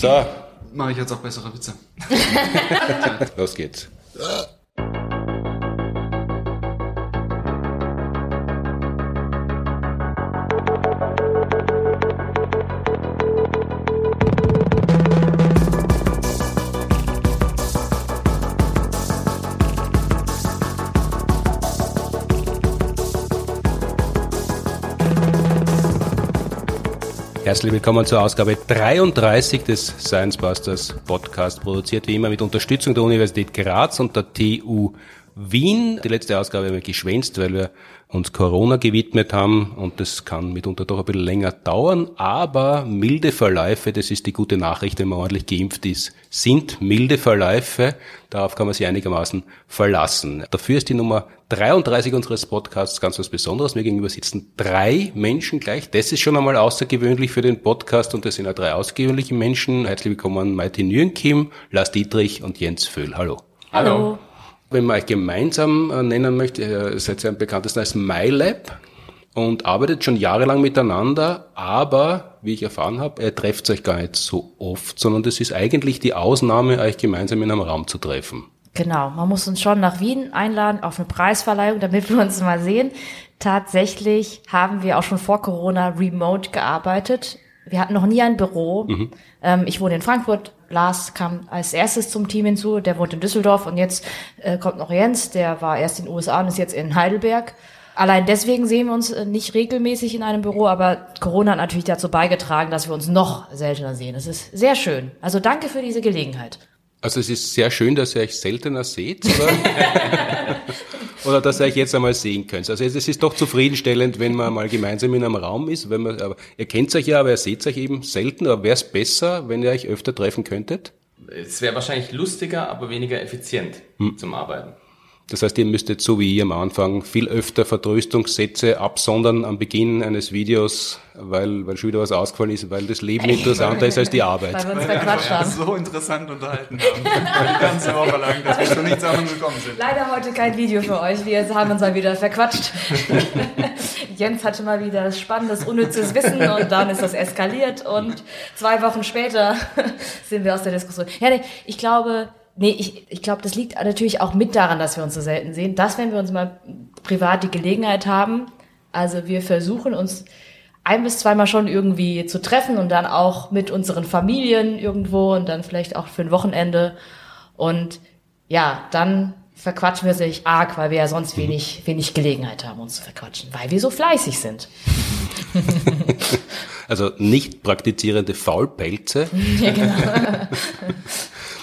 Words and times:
So. 0.00 0.24
Mache 0.72 0.92
ich 0.92 0.98
jetzt 0.98 1.10
auch 1.12 1.18
bessere 1.18 1.52
Witze. 1.52 1.74
Los 3.36 3.54
geht's. 3.54 3.88
Herzlich 27.48 27.72
willkommen 27.72 28.04
zur 28.04 28.20
Ausgabe 28.20 28.58
33 28.66 29.62
des 29.62 29.86
Science 29.86 30.36
Busters 30.36 30.94
Podcast, 31.06 31.62
produziert 31.62 32.06
wie 32.06 32.16
immer 32.16 32.28
mit 32.28 32.42
Unterstützung 32.42 32.92
der 32.92 33.02
Universität 33.02 33.54
Graz 33.54 33.98
und 34.00 34.14
der 34.14 34.30
TU 34.34 34.92
Wien. 35.40 36.00
Die 36.02 36.08
letzte 36.08 36.36
Ausgabe 36.38 36.66
haben 36.66 36.74
wir 36.74 36.80
geschwänzt, 36.80 37.38
weil 37.38 37.52
wir 37.52 37.70
uns 38.08 38.32
Corona 38.32 38.76
gewidmet 38.76 39.32
haben 39.32 39.72
und 39.76 40.00
das 40.00 40.24
kann 40.24 40.52
mitunter 40.52 40.84
doch 40.84 40.98
ein 40.98 41.04
bisschen 41.04 41.22
länger 41.22 41.52
dauern, 41.52 42.10
aber 42.16 42.84
milde 42.84 43.30
Verläufe, 43.30 43.92
das 43.92 44.10
ist 44.10 44.26
die 44.26 44.32
gute 44.32 44.56
Nachricht, 44.56 44.98
wenn 44.98 45.08
man 45.08 45.18
ordentlich 45.18 45.46
geimpft 45.46 45.86
ist, 45.86 46.12
sind 46.28 46.80
milde 46.80 47.18
Verläufe, 47.18 47.94
darauf 48.30 48.56
kann 48.56 48.66
man 48.66 48.74
sich 48.74 48.86
einigermaßen 48.86 49.44
verlassen. 49.68 50.44
Dafür 50.50 50.78
ist 50.78 50.88
die 50.88 50.94
Nummer 50.94 51.28
33 51.50 52.14
unseres 52.14 52.46
Podcasts 52.46 53.00
ganz 53.00 53.18
was 53.18 53.28
Besonderes. 53.28 53.74
Mir 53.74 53.84
gegenüber 53.84 54.08
sitzen 54.08 54.52
drei 54.56 55.12
Menschen 55.14 55.60
gleich. 55.60 55.90
Das 55.90 56.12
ist 56.12 56.20
schon 56.20 56.36
einmal 56.36 56.56
außergewöhnlich 56.56 57.30
für 57.30 57.42
den 57.42 57.62
Podcast 57.62 58.14
und 58.14 58.24
das 58.24 58.34
sind 58.34 58.46
ja 58.46 58.52
drei 58.52 58.72
außergewöhnliche 58.72 59.34
Menschen. 59.34 59.86
Herzlich 59.86 60.10
willkommen 60.10 60.54
Martin 60.54 60.88
Nürnkim, 60.88 61.52
Lars 61.70 61.92
Dietrich 61.92 62.42
und 62.42 62.58
Jens 62.58 62.86
Föhl. 62.86 63.16
Hallo. 63.16 63.38
Hallo. 63.72 64.18
Wenn 64.70 64.84
man 64.84 64.96
euch 64.96 65.06
gemeinsam 65.06 65.90
äh, 65.90 66.02
nennen 66.02 66.36
möchte, 66.36 66.62
ihr 66.62 67.00
seid 67.00 67.22
ja 67.22 67.30
am 67.30 67.38
bekanntesten 67.38 67.80
als 67.80 67.94
MyLab 67.94 68.78
und 69.34 69.64
arbeitet 69.64 70.04
schon 70.04 70.16
jahrelang 70.16 70.60
miteinander, 70.60 71.48
aber, 71.54 72.38
wie 72.42 72.54
ich 72.54 72.62
erfahren 72.62 73.00
habe, 73.00 73.22
ihr 73.22 73.34
trefft 73.34 73.70
euch 73.70 73.82
gar 73.82 73.96
nicht 73.96 74.16
so 74.16 74.52
oft, 74.58 74.98
sondern 74.98 75.22
das 75.22 75.40
ist 75.40 75.52
eigentlich 75.52 76.00
die 76.00 76.12
Ausnahme, 76.12 76.80
euch 76.80 76.98
gemeinsam 76.98 77.42
in 77.42 77.50
einem 77.50 77.62
Raum 77.62 77.86
zu 77.86 77.98
treffen. 77.98 78.44
Genau, 78.74 79.10
man 79.10 79.28
muss 79.28 79.48
uns 79.48 79.60
schon 79.60 79.80
nach 79.80 80.00
Wien 80.00 80.32
einladen 80.32 80.82
auf 80.82 80.98
eine 80.98 81.08
Preisverleihung, 81.08 81.80
damit 81.80 82.10
wir 82.10 82.18
uns 82.18 82.40
mal 82.40 82.60
sehen. 82.60 82.90
Tatsächlich 83.38 84.42
haben 84.48 84.82
wir 84.82 84.98
auch 84.98 85.02
schon 85.02 85.18
vor 85.18 85.42
Corona 85.42 85.88
remote 85.88 86.50
gearbeitet. 86.50 87.38
Wir 87.66 87.80
hatten 87.80 87.94
noch 87.94 88.06
nie 88.06 88.22
ein 88.22 88.36
Büro. 88.36 88.84
Mhm. 88.84 89.10
Ähm, 89.42 89.64
ich 89.66 89.80
wohne 89.80 89.96
in 89.96 90.02
Frankfurt. 90.02 90.52
Lars 90.68 91.14
kam 91.14 91.48
als 91.50 91.72
erstes 91.72 92.10
zum 92.10 92.28
Team 92.28 92.46
hinzu. 92.46 92.80
Der 92.80 92.98
wohnt 92.98 93.12
in 93.12 93.20
Düsseldorf 93.20 93.66
und 93.66 93.76
jetzt 93.76 94.04
äh, 94.38 94.58
kommt 94.58 94.78
noch 94.78 94.90
Jens. 94.90 95.30
Der 95.30 95.60
war 95.62 95.78
erst 95.78 95.98
in 95.98 96.06
den 96.06 96.14
USA 96.14 96.40
und 96.40 96.48
ist 96.48 96.58
jetzt 96.58 96.74
in 96.74 96.94
Heidelberg. 96.94 97.54
Allein 97.94 98.26
deswegen 98.26 98.66
sehen 98.68 98.86
wir 98.86 98.94
uns 98.94 99.10
äh, 99.10 99.24
nicht 99.24 99.54
regelmäßig 99.54 100.14
in 100.14 100.22
einem 100.22 100.42
Büro, 100.42 100.68
aber 100.68 101.08
Corona 101.18 101.52
hat 101.52 101.58
natürlich 101.58 101.84
dazu 101.84 102.08
beigetragen, 102.08 102.70
dass 102.70 102.88
wir 102.88 102.94
uns 102.94 103.08
noch 103.08 103.52
seltener 103.52 103.96
sehen. 103.96 104.14
Das 104.14 104.28
ist 104.28 104.56
sehr 104.56 104.76
schön. 104.76 105.10
Also 105.20 105.40
danke 105.40 105.68
für 105.68 105.82
diese 105.82 106.00
Gelegenheit. 106.00 106.60
Also 107.00 107.18
es 107.18 107.28
ist 107.28 107.54
sehr 107.54 107.70
schön, 107.70 107.94
dass 107.96 108.14
ihr 108.14 108.22
euch 108.22 108.38
seltener 108.38 108.84
seht, 108.84 109.24
oder? 111.24 111.40
dass 111.40 111.60
ihr 111.60 111.66
euch 111.66 111.76
jetzt 111.76 111.94
einmal 111.94 112.14
sehen 112.14 112.46
könnt. 112.46 112.68
Also 112.68 112.84
es 112.84 113.08
ist 113.08 113.22
doch 113.22 113.34
zufriedenstellend, 113.34 114.18
wenn 114.18 114.34
man 114.34 114.52
mal 114.52 114.68
gemeinsam 114.68 115.14
in 115.14 115.24
einem 115.24 115.36
Raum 115.36 115.68
ist. 115.68 115.90
Wenn 115.90 116.02
man, 116.02 116.20
aber 116.20 116.36
ihr 116.56 116.66
kennt 116.66 116.94
euch 116.94 117.06
ja, 117.06 117.20
aber 117.20 117.30
ihr 117.30 117.36
seht 117.36 117.66
euch 117.66 117.76
eben 117.76 118.02
selten. 118.02 118.46
Aber 118.46 118.62
wäre 118.62 118.74
es 118.74 118.84
besser, 118.84 119.48
wenn 119.48 119.62
ihr 119.62 119.70
euch 119.70 119.86
öfter 119.86 120.14
treffen 120.14 120.44
könntet? 120.44 120.92
Es 121.28 121.60
wäre 121.60 121.74
wahrscheinlich 121.74 122.12
lustiger, 122.12 122.68
aber 122.70 122.90
weniger 122.90 123.20
effizient 123.20 123.82
hm. 123.98 124.16
zum 124.16 124.34
Arbeiten. 124.34 124.74
Das 125.30 125.42
heißt, 125.42 125.58
ihr 125.58 125.66
müsstet 125.66 126.00
so 126.00 126.18
wie 126.18 126.36
ich 126.36 126.42
am 126.42 126.52
Anfang 126.52 127.02
viel 127.02 127.28
öfter 127.28 127.66
Vertröstungssätze 127.66 128.80
absondern 128.80 129.44
am 129.44 129.58
Beginn 129.58 130.02
eines 130.02 130.32
Videos, 130.32 131.00
weil, 131.12 131.66
weil 131.66 131.76
schon 131.76 131.88
wieder 131.88 131.98
was 131.98 132.12
ausgefallen 132.12 132.52
ist, 132.52 132.70
weil 132.70 132.86
das 132.86 133.02
Leben 133.02 133.28
interessanter 133.28 133.86
ist 133.86 133.98
als 133.98 134.08
die 134.08 134.22
Arbeit. 134.22 134.54
Weil 134.54 134.68
wir 134.68 134.76
uns 134.76 134.84
verquatscht 134.86 135.30
haben. 135.30 135.50
so 135.50 135.74
interessant 135.74 136.30
unterhalten 136.30 136.78
haben. 136.80 137.02
Die 137.04 137.60
ganze 137.60 137.94
Woche 137.94 138.16
lang, 138.16 138.42
dass 138.42 138.58
wir 138.58 138.66
schon 138.74 138.84
nichts 138.84 139.04
anderes 139.04 139.34
gekommen 139.34 139.56
sind. 139.62 139.78
Leider 139.78 140.10
heute 140.10 140.32
kein 140.32 140.56
Video 140.56 140.80
für 140.80 140.98
euch. 140.98 141.22
Wir 141.26 141.46
haben 141.54 141.72
uns 141.72 141.82
mal 141.82 141.94
wieder 141.94 142.16
verquatscht. 142.16 142.72
Jens 144.16 144.42
hatte 144.44 144.62
mal 144.62 144.82
wieder 144.82 145.12
spannendes, 145.12 145.64
unnützes 145.64 146.14
Wissen 146.14 146.40
und 146.40 146.72
dann 146.72 146.88
ist 146.88 147.02
das 147.02 147.12
eskaliert 147.12 147.84
und 147.84 148.22
zwei 148.56 148.80
Wochen 148.80 149.04
später 149.04 149.56
sind 150.28 150.44
wir 150.44 150.54
aus 150.54 150.62
der 150.62 150.72
Diskussion. 150.72 151.06
Ja, 151.20 151.28
nee, 151.28 151.42
ich 151.66 151.76
glaube, 151.76 152.30
Nee, 152.60 152.74
ich, 152.76 153.06
ich 153.08 153.22
glaube, 153.22 153.40
das 153.42 153.54
liegt 153.54 153.76
natürlich 153.76 154.20
auch 154.20 154.34
mit 154.34 154.56
daran, 154.56 154.80
dass 154.80 154.96
wir 154.96 155.04
uns 155.04 155.14
so 155.14 155.20
selten 155.20 155.54
sehen. 155.54 155.76
Dass, 155.76 155.96
wenn 155.96 156.12
wir 156.12 156.18
uns 156.18 156.32
mal 156.32 156.58
privat 157.04 157.44
die 157.44 157.50
Gelegenheit 157.50 158.06
haben, 158.06 158.46
also 158.90 159.28
wir 159.28 159.42
versuchen 159.42 159.94
uns 159.94 160.24
ein 160.82 161.04
bis 161.04 161.18
zweimal 161.18 161.46
schon 161.46 161.68
irgendwie 161.68 162.26
zu 162.26 162.40
treffen 162.40 162.78
und 162.78 162.88
dann 162.88 163.06
auch 163.06 163.50
mit 163.50 163.70
unseren 163.70 164.04
Familien 164.04 164.78
irgendwo 164.78 165.34
und 165.34 165.48
dann 165.48 165.62
vielleicht 165.62 165.94
auch 165.94 166.08
für 166.08 166.22
ein 166.22 166.30
Wochenende. 166.30 166.96
Und 167.56 168.00
ja, 168.48 168.80
dann 168.90 169.34
verquatschen 169.54 170.06
wir 170.06 170.14
sich 170.14 170.46
arg, 170.46 170.78
weil 170.78 170.90
wir 170.90 170.98
ja 170.98 171.08
sonst 171.08 171.36
wenig, 171.36 171.82
wenig 171.84 172.14
Gelegenheit 172.14 172.64
haben, 172.64 172.80
uns 172.80 172.96
zu 172.96 173.02
verquatschen, 173.02 173.50
weil 173.52 173.70
wir 173.70 173.80
so 173.80 173.90
fleißig 173.90 174.38
sind. 174.38 174.68
also 176.88 177.10
nicht 177.18 177.62
praktizierende 177.62 178.34
Faulpelze. 178.34 179.28
ja, 179.60 179.72
genau. 179.72 179.94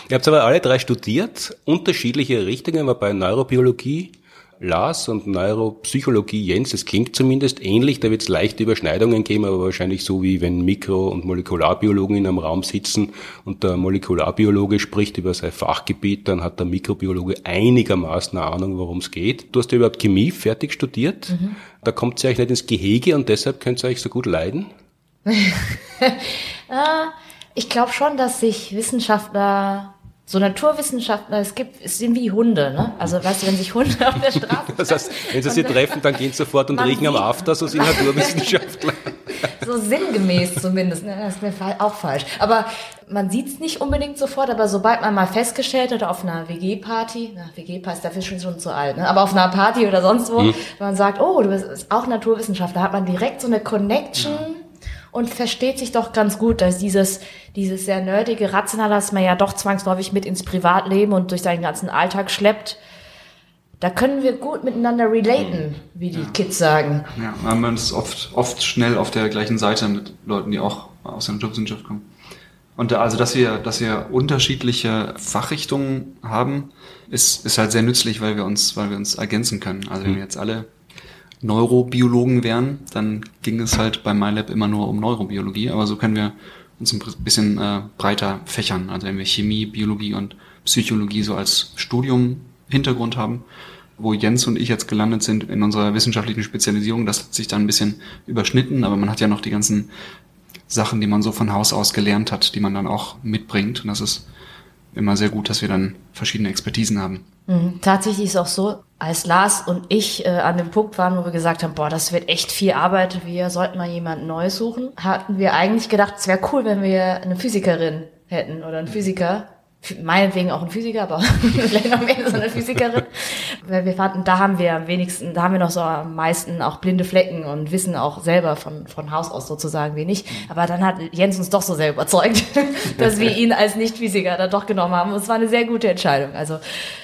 Ihr 0.10 0.16
habt 0.16 0.28
aber 0.28 0.44
alle 0.44 0.60
drei 0.60 0.80
studiert, 0.80 1.58
unterschiedliche 1.66 2.46
Richtungen, 2.46 2.86
wobei 2.88 3.14
Neurobiologie 3.14 4.12
Lars 4.60 5.10
und 5.10 5.28
Neuropsychologie 5.28 6.42
Jens, 6.42 6.72
das 6.72 6.86
klingt 6.86 7.16
zumindest 7.16 7.64
ähnlich, 7.64 8.00
da 8.00 8.10
wird 8.10 8.22
es 8.22 8.30
leichte 8.30 8.64
Überschneidungen 8.64 9.24
geben, 9.24 9.46
aber 9.46 9.60
wahrscheinlich 9.60 10.06
so 10.06 10.24
wie 10.24 10.40
wenn 10.40 10.64
Mikro- 10.64 11.10
und 11.10 11.26
Molekularbiologen 11.26 12.16
in 12.16 12.26
einem 12.26 12.40
Raum 12.40 12.64
sitzen 12.64 13.14
und 13.44 13.64
der 13.64 13.76
Molekularbiologe 13.76 14.80
spricht 14.80 15.18
über 15.18 15.34
sein 15.34 15.52
Fachgebiet, 15.52 16.28
dann 16.28 16.42
hat 16.42 16.60
der 16.60 16.66
Mikrobiologe 16.66 17.36
einigermaßen 17.44 18.38
eine 18.38 18.48
Ahnung, 18.48 18.78
worum 18.78 19.00
es 19.00 19.12
geht. 19.12 19.54
Du 19.54 19.60
hast 19.60 19.72
ja 19.72 19.78
überhaupt 19.78 20.00
Chemie 20.00 20.32
fertig 20.32 20.72
studiert, 20.72 21.32
mhm. 21.32 21.56
da 21.84 21.92
kommt 21.92 22.20
sie 22.20 22.28
euch 22.28 22.38
nicht 22.38 22.50
ins 22.50 22.66
Gehege 22.66 23.16
und 23.16 23.28
deshalb 23.28 23.60
könnt 23.60 23.84
ihr 23.84 23.90
euch 23.90 24.02
so 24.02 24.10
gut 24.10 24.26
leiden? 24.26 24.68
Ah, 26.70 27.12
ich 27.56 27.68
glaube 27.68 27.92
schon, 27.92 28.16
dass 28.16 28.40
sich 28.40 28.74
Wissenschaftler 28.74 29.95
so 30.28 30.40
Naturwissenschaftler, 30.40 31.38
es 31.38 31.54
gibt, 31.54 31.86
es 31.86 32.00
sind 32.00 32.16
wie 32.16 32.32
Hunde, 32.32 32.72
ne? 32.72 32.94
Also 32.98 33.24
weißt 33.24 33.44
du, 33.44 33.48
wenn 33.48 33.58
sich 33.58 33.76
Hunde 33.76 33.96
auf 34.08 34.20
der 34.20 34.32
Straße. 34.32 34.74
Das 34.76 34.92
heißt, 34.92 35.12
wenn 35.32 35.44
sie 35.44 35.50
sie 35.52 35.64
treffen, 35.64 36.02
dann 36.02 36.16
gehen 36.16 36.32
sie 36.32 36.38
sofort 36.38 36.72
und 36.72 36.80
riechen 36.80 37.06
am 37.06 37.16
After, 37.16 37.54
so 37.54 37.68
sind 37.68 37.86
Naturwissenschaftler. 37.86 38.94
so 39.64 39.78
sinngemäß 39.78 40.56
zumindest, 40.56 41.04
ne? 41.04 41.16
Das 41.16 41.36
ist 41.36 41.42
mir 41.44 41.54
auch 41.78 41.94
falsch. 41.94 42.26
Aber 42.40 42.66
man 43.08 43.30
sieht 43.30 43.48
es 43.50 43.60
nicht 43.60 43.82
unbedingt 43.82 44.18
sofort, 44.18 44.50
aber 44.50 44.68
sobald 44.68 45.02
man 45.02 45.14
mal 45.14 45.28
festgestellt 45.28 45.92
hat, 45.92 46.04
auf 46.04 46.24
einer 46.24 46.50
WG-Party, 46.50 47.34
na, 47.36 47.50
WG-Party 47.56 47.98
ist 47.98 48.06
dafür 48.06 48.24
schon, 48.24 48.40
schon 48.40 48.58
zu 48.58 48.74
alt, 48.74 48.98
ne? 48.98 49.08
Aber 49.08 49.22
auf 49.22 49.32
einer 49.32 49.50
Party 49.50 49.86
oder 49.86 50.02
sonst 50.02 50.32
wo, 50.32 50.40
hm. 50.40 50.56
man 50.80 50.96
sagt, 50.96 51.22
oh, 51.22 51.40
du 51.44 51.50
bist 51.50 51.86
auch 51.92 52.08
Naturwissenschaftler, 52.08 52.82
hat 52.82 52.94
man 52.94 53.06
direkt 53.06 53.42
so 53.42 53.48
eine 53.48 53.60
Connection. 53.60 54.34
Ja 54.34 54.55
und 55.16 55.30
versteht 55.30 55.80
sich 55.80 55.94
doch 55.94 56.12
ganz 56.12 56.38
gut, 56.38 56.60
dass 56.60 56.78
dieses, 56.78 57.22
dieses 57.56 57.86
sehr 57.86 58.02
nerdige, 58.02 58.52
rationale, 58.52 58.96
das 58.96 59.14
man 59.14 59.24
ja 59.24 59.38
doch 59.38 59.54
zwangsläufig 59.54 60.12
mit 60.12 60.26
ins 60.26 60.44
Privatleben 60.44 61.14
und 61.14 61.32
durch 61.32 61.42
seinen 61.42 61.62
ganzen 61.62 61.88
Alltag 61.88 62.30
schleppt, 62.30 62.78
da 63.80 63.90
können 63.90 64.24
wir 64.24 64.34
gut 64.34 64.66
miteinander 64.66 65.10
relaten, 65.10 65.76
wie 65.94 66.10
die 66.10 66.20
ja. 66.20 66.30
Kids 66.34 66.58
sagen. 66.58 67.06
Ja, 67.16 67.56
man 67.56 67.76
ist 67.76 67.94
oft, 67.94 68.32
oft 68.34 68.62
schnell 68.62 68.98
auf 68.98 69.10
der 69.10 69.30
gleichen 69.30 69.58
Seite 69.58 69.88
mit 69.88 70.14
Leuten, 70.26 70.52
die 70.52 70.60
auch 70.60 70.90
aus 71.06 71.28
der 71.28 71.36
Naturwissenschaft 71.36 71.86
kommen. 71.86 72.02
Und 72.76 72.92
also, 72.92 73.16
dass 73.16 73.36
wir, 73.36 73.58
dass 73.58 73.80
wir 73.80 74.08
unterschiedliche 74.12 75.14
Fachrichtungen 75.16 76.18
haben, 76.24 76.72
ist, 77.10 77.46
ist 77.46 77.58
halt 77.58 77.72
sehr 77.72 77.84
nützlich, 77.84 78.20
weil 78.20 78.36
wir 78.36 78.44
uns, 78.44 78.76
weil 78.76 78.90
wir 78.90 78.98
uns 78.98 79.16
ergänzen 79.16 79.62
können. 79.62 79.88
Also, 79.88 80.04
wenn 80.04 80.10
wir 80.10 80.18
mhm. 80.18 80.24
jetzt 80.24 80.36
alle 80.36 80.66
Neurobiologen 81.42 82.44
wären, 82.44 82.80
dann 82.94 83.26
ging 83.42 83.60
es 83.60 83.78
halt 83.78 84.04
bei 84.04 84.14
MyLab 84.14 84.50
immer 84.50 84.68
nur 84.68 84.88
um 84.88 85.00
Neurobiologie, 85.00 85.70
aber 85.70 85.86
so 85.88 85.96
können 85.96 86.16
wir 86.16 86.34
uns 86.80 86.94
ein 86.94 87.02
bisschen 87.20 87.58
äh, 87.58 87.82
breiter 87.98 88.42
fächern. 88.46 88.90
Also 88.90 89.08
wenn 89.08 89.18
wir 89.18 89.26
Chemie, 89.26 89.66
Biologie 89.66 90.14
und 90.14 90.36
Psychologie 90.66 91.24
so 91.24 91.36
als 91.36 91.74
Studium 91.76 92.38
Hintergrund 92.70 93.18
haben, 93.18 93.44
wo 93.98 94.14
Jens 94.14 94.46
und 94.48 94.58
ich 94.60 94.68
jetzt 94.68 94.88
gelandet 94.88 95.24
sind 95.24 95.50
in 95.50 95.64
unserer 95.64 95.94
wissenschaftlichen 95.94 96.44
Spezialisierung, 96.44 97.06
das 97.06 97.20
hat 97.20 97.34
sich 97.34 97.48
dann 97.48 97.64
ein 97.64 97.68
bisschen 97.68 97.96
überschnitten, 98.28 98.84
aber 98.84 98.98
man 98.98 99.10
hat 99.10 99.22
ja 99.22 99.28
noch 99.28 99.42
die 99.42 99.52
ganzen 99.52 99.90
Sachen, 100.68 101.00
die 101.00 101.08
man 101.08 101.22
so 101.22 101.32
von 101.32 101.54
Haus 101.54 101.74
aus 101.74 101.94
gelernt 101.94 102.32
hat, 102.32 102.56
die 102.56 102.60
man 102.60 102.74
dann 102.74 102.88
auch 102.88 103.18
mitbringt. 103.24 103.82
Und 103.82 103.88
das 103.88 104.02
ist 104.02 104.28
immer 104.96 105.16
sehr 105.16 105.30
gut, 105.30 105.50
dass 105.50 105.62
wir 105.62 105.70
dann 105.70 105.96
verschiedene 106.12 106.50
Expertisen 106.50 107.00
haben. 107.00 107.22
Mhm. 107.48 107.80
Tatsächlich 107.82 108.26
ist 108.26 108.36
es 108.36 108.42
auch 108.42 108.48
so, 108.48 108.84
als 108.98 109.26
Lars 109.26 109.64
und 109.68 109.86
ich 109.90 110.26
äh, 110.26 110.30
an 110.30 110.58
dem 110.58 110.72
Punkt 110.72 110.98
waren, 110.98 111.18
wo 111.18 111.26
wir 111.26 111.32
gesagt 111.32 111.64
haben, 111.64 111.74
boah, 111.74 111.90
das 111.90 112.14
wird 112.14 112.30
echt 112.30 112.52
viel 112.52 112.72
Arbeit, 112.72 113.26
wir 113.26 113.50
sollten 113.50 113.78
mal 113.78 113.90
jemanden 113.90 114.26
Neues 114.26 114.56
suchen, 114.58 114.92
hatten 114.96 115.38
wir 115.38 115.54
eigentlich 115.54 115.90
gedacht, 115.90 116.16
es 116.18 116.28
wäre 116.28 116.40
cool, 116.52 116.64
wenn 116.66 116.82
wir 116.82 117.22
eine 117.22 117.36
Physikerin 117.36 118.06
hätten 118.28 118.64
oder 118.64 118.80
einen 118.80 118.88
Physiker, 118.88 119.48
meinetwegen 120.04 120.52
auch 120.52 120.62
ein 120.62 120.70
Physiker, 120.70 121.04
aber 121.04 121.20
vielleicht 121.42 121.90
noch 121.90 122.02
mehr 122.02 122.30
so 122.30 122.36
eine 122.36 122.50
Physikerin. 122.50 123.04
Weil 123.68 123.86
wir 123.86 123.94
fanden, 123.94 124.24
da 124.24 124.38
haben 124.40 124.60
wir 124.60 124.74
am 124.74 124.88
wenigsten, 124.88 125.34
da 125.34 125.44
haben 125.44 125.54
wir 125.54 125.60
noch 125.60 125.72
so 125.72 125.82
am 125.82 126.16
meisten 126.16 126.62
auch 126.62 126.78
blinde 126.78 127.04
Flecken 127.04 127.44
und 127.44 127.72
wissen 127.72 127.96
auch 127.96 128.24
selber 128.24 128.56
von, 128.56 128.88
von 128.88 129.12
Haus 129.12 129.32
aus 129.32 129.48
sozusagen 129.48 129.96
wenig. 129.96 130.26
Aber 130.50 130.66
dann 130.66 130.86
hat 130.86 130.96
Jens 131.12 131.38
uns 131.38 131.50
doch 131.50 131.62
so 131.62 131.76
sehr 131.76 131.92
überzeugt, 131.92 132.44
dass 132.98 133.20
wir 133.20 133.36
ihn 133.36 133.52
als 133.52 133.76
Nicht-Physiker 133.76 134.38
da 134.38 134.48
doch 134.48 134.66
genommen 134.66 134.94
haben. 134.94 135.12
Und 135.12 135.18
es 135.22 135.28
war 135.28 135.36
eine 135.36 135.48
sehr 135.48 135.66
gute 135.66 135.88
Entscheidung. 135.88 136.34
Also, 136.34 136.60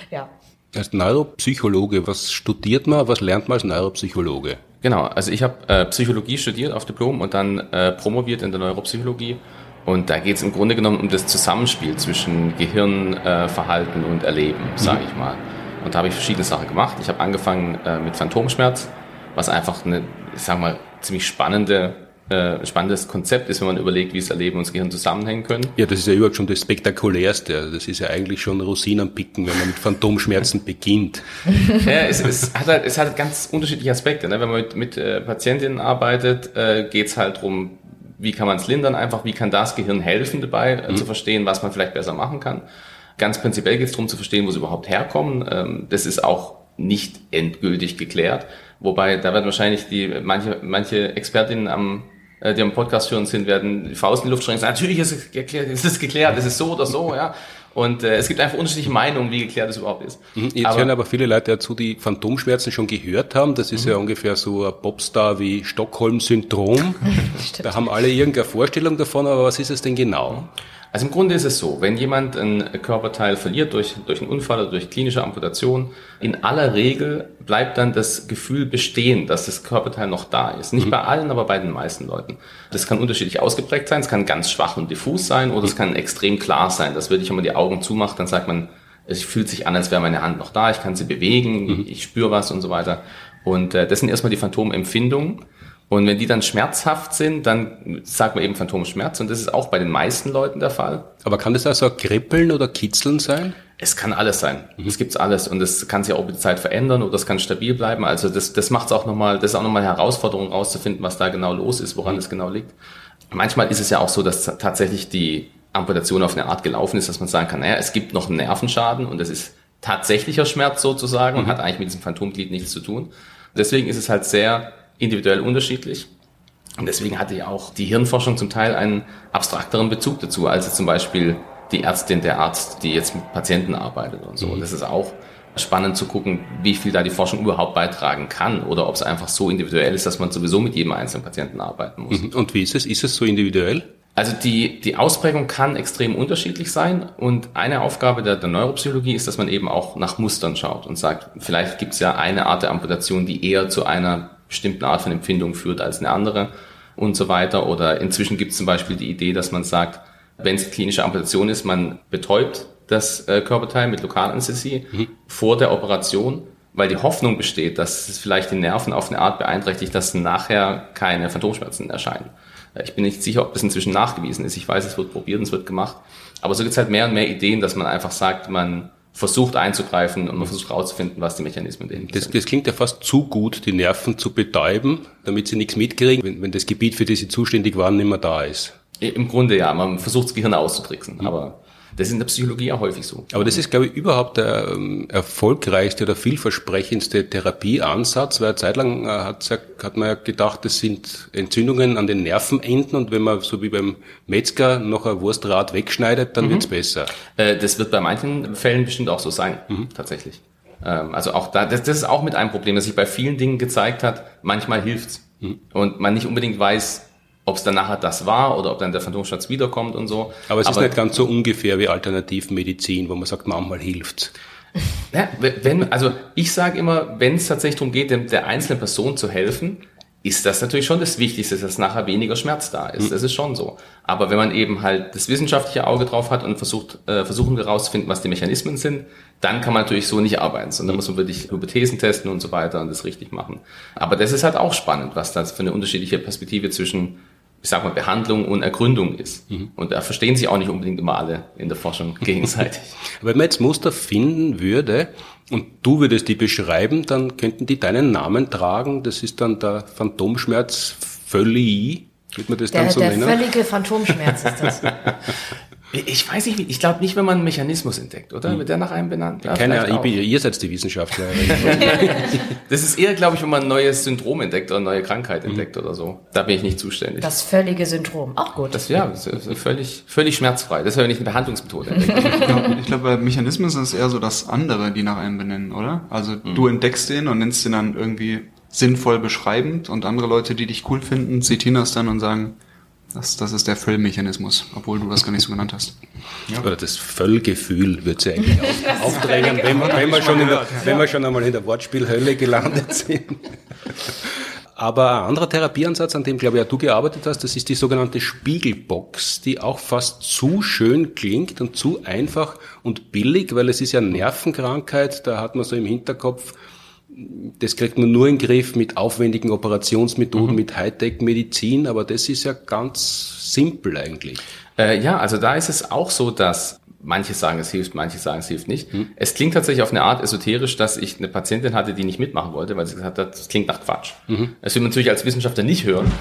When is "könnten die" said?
257.38-257.80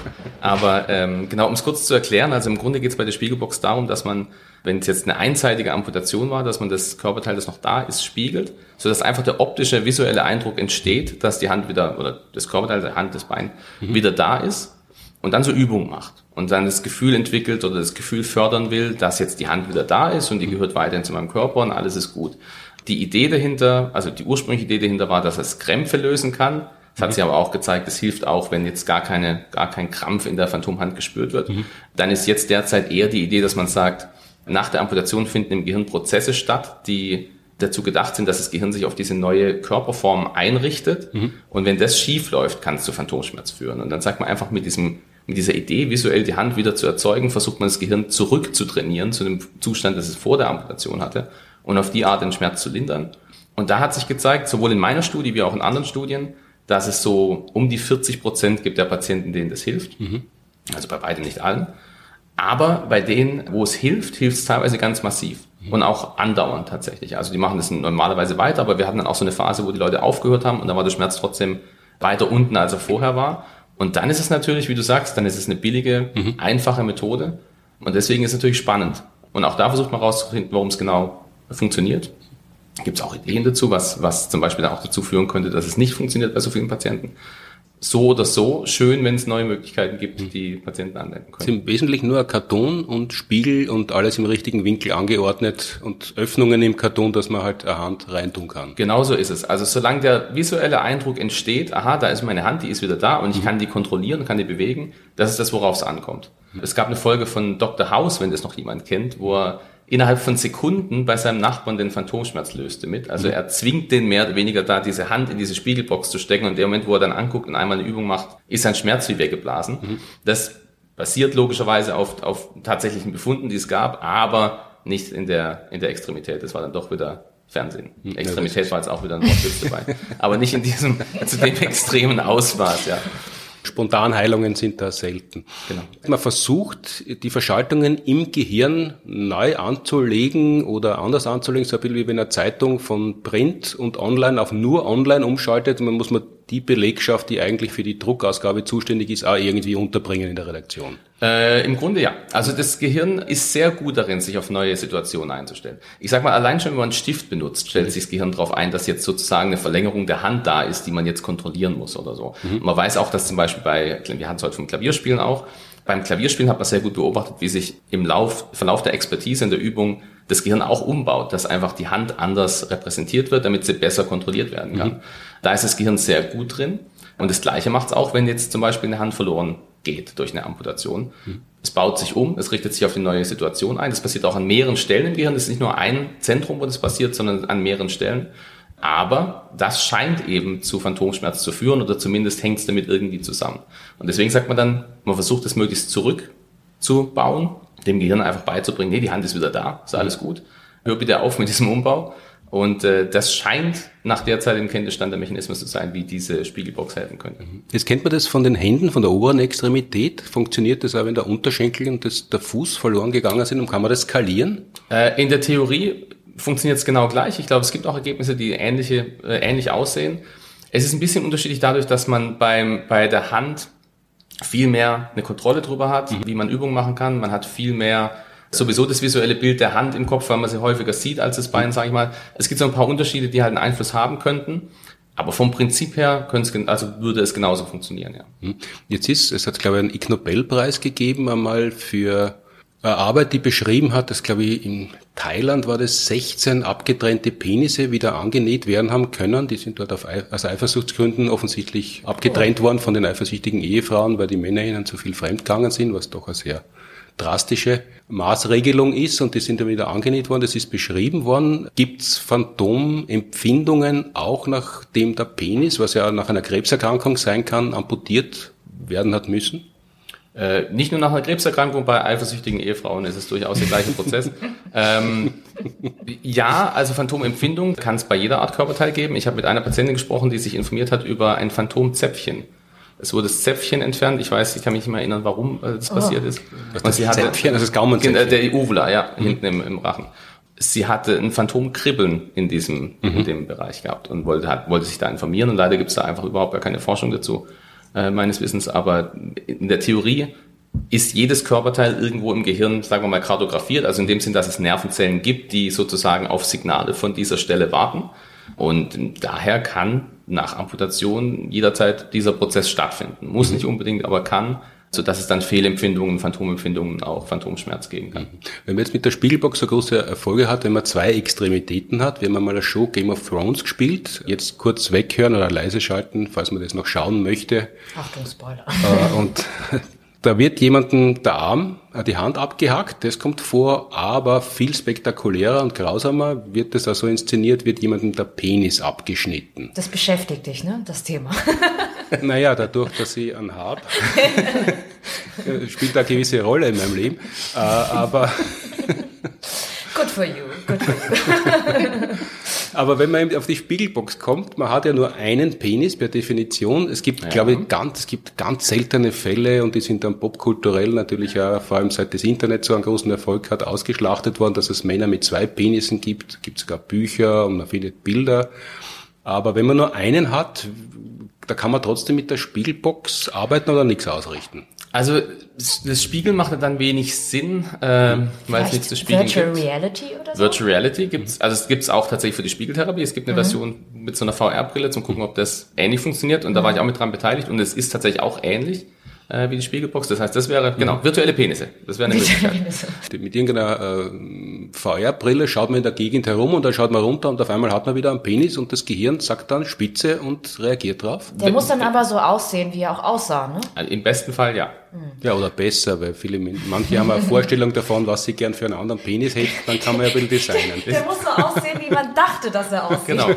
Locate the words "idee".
23.01-23.27, 24.65-24.79, 33.23-33.41, 45.55-45.89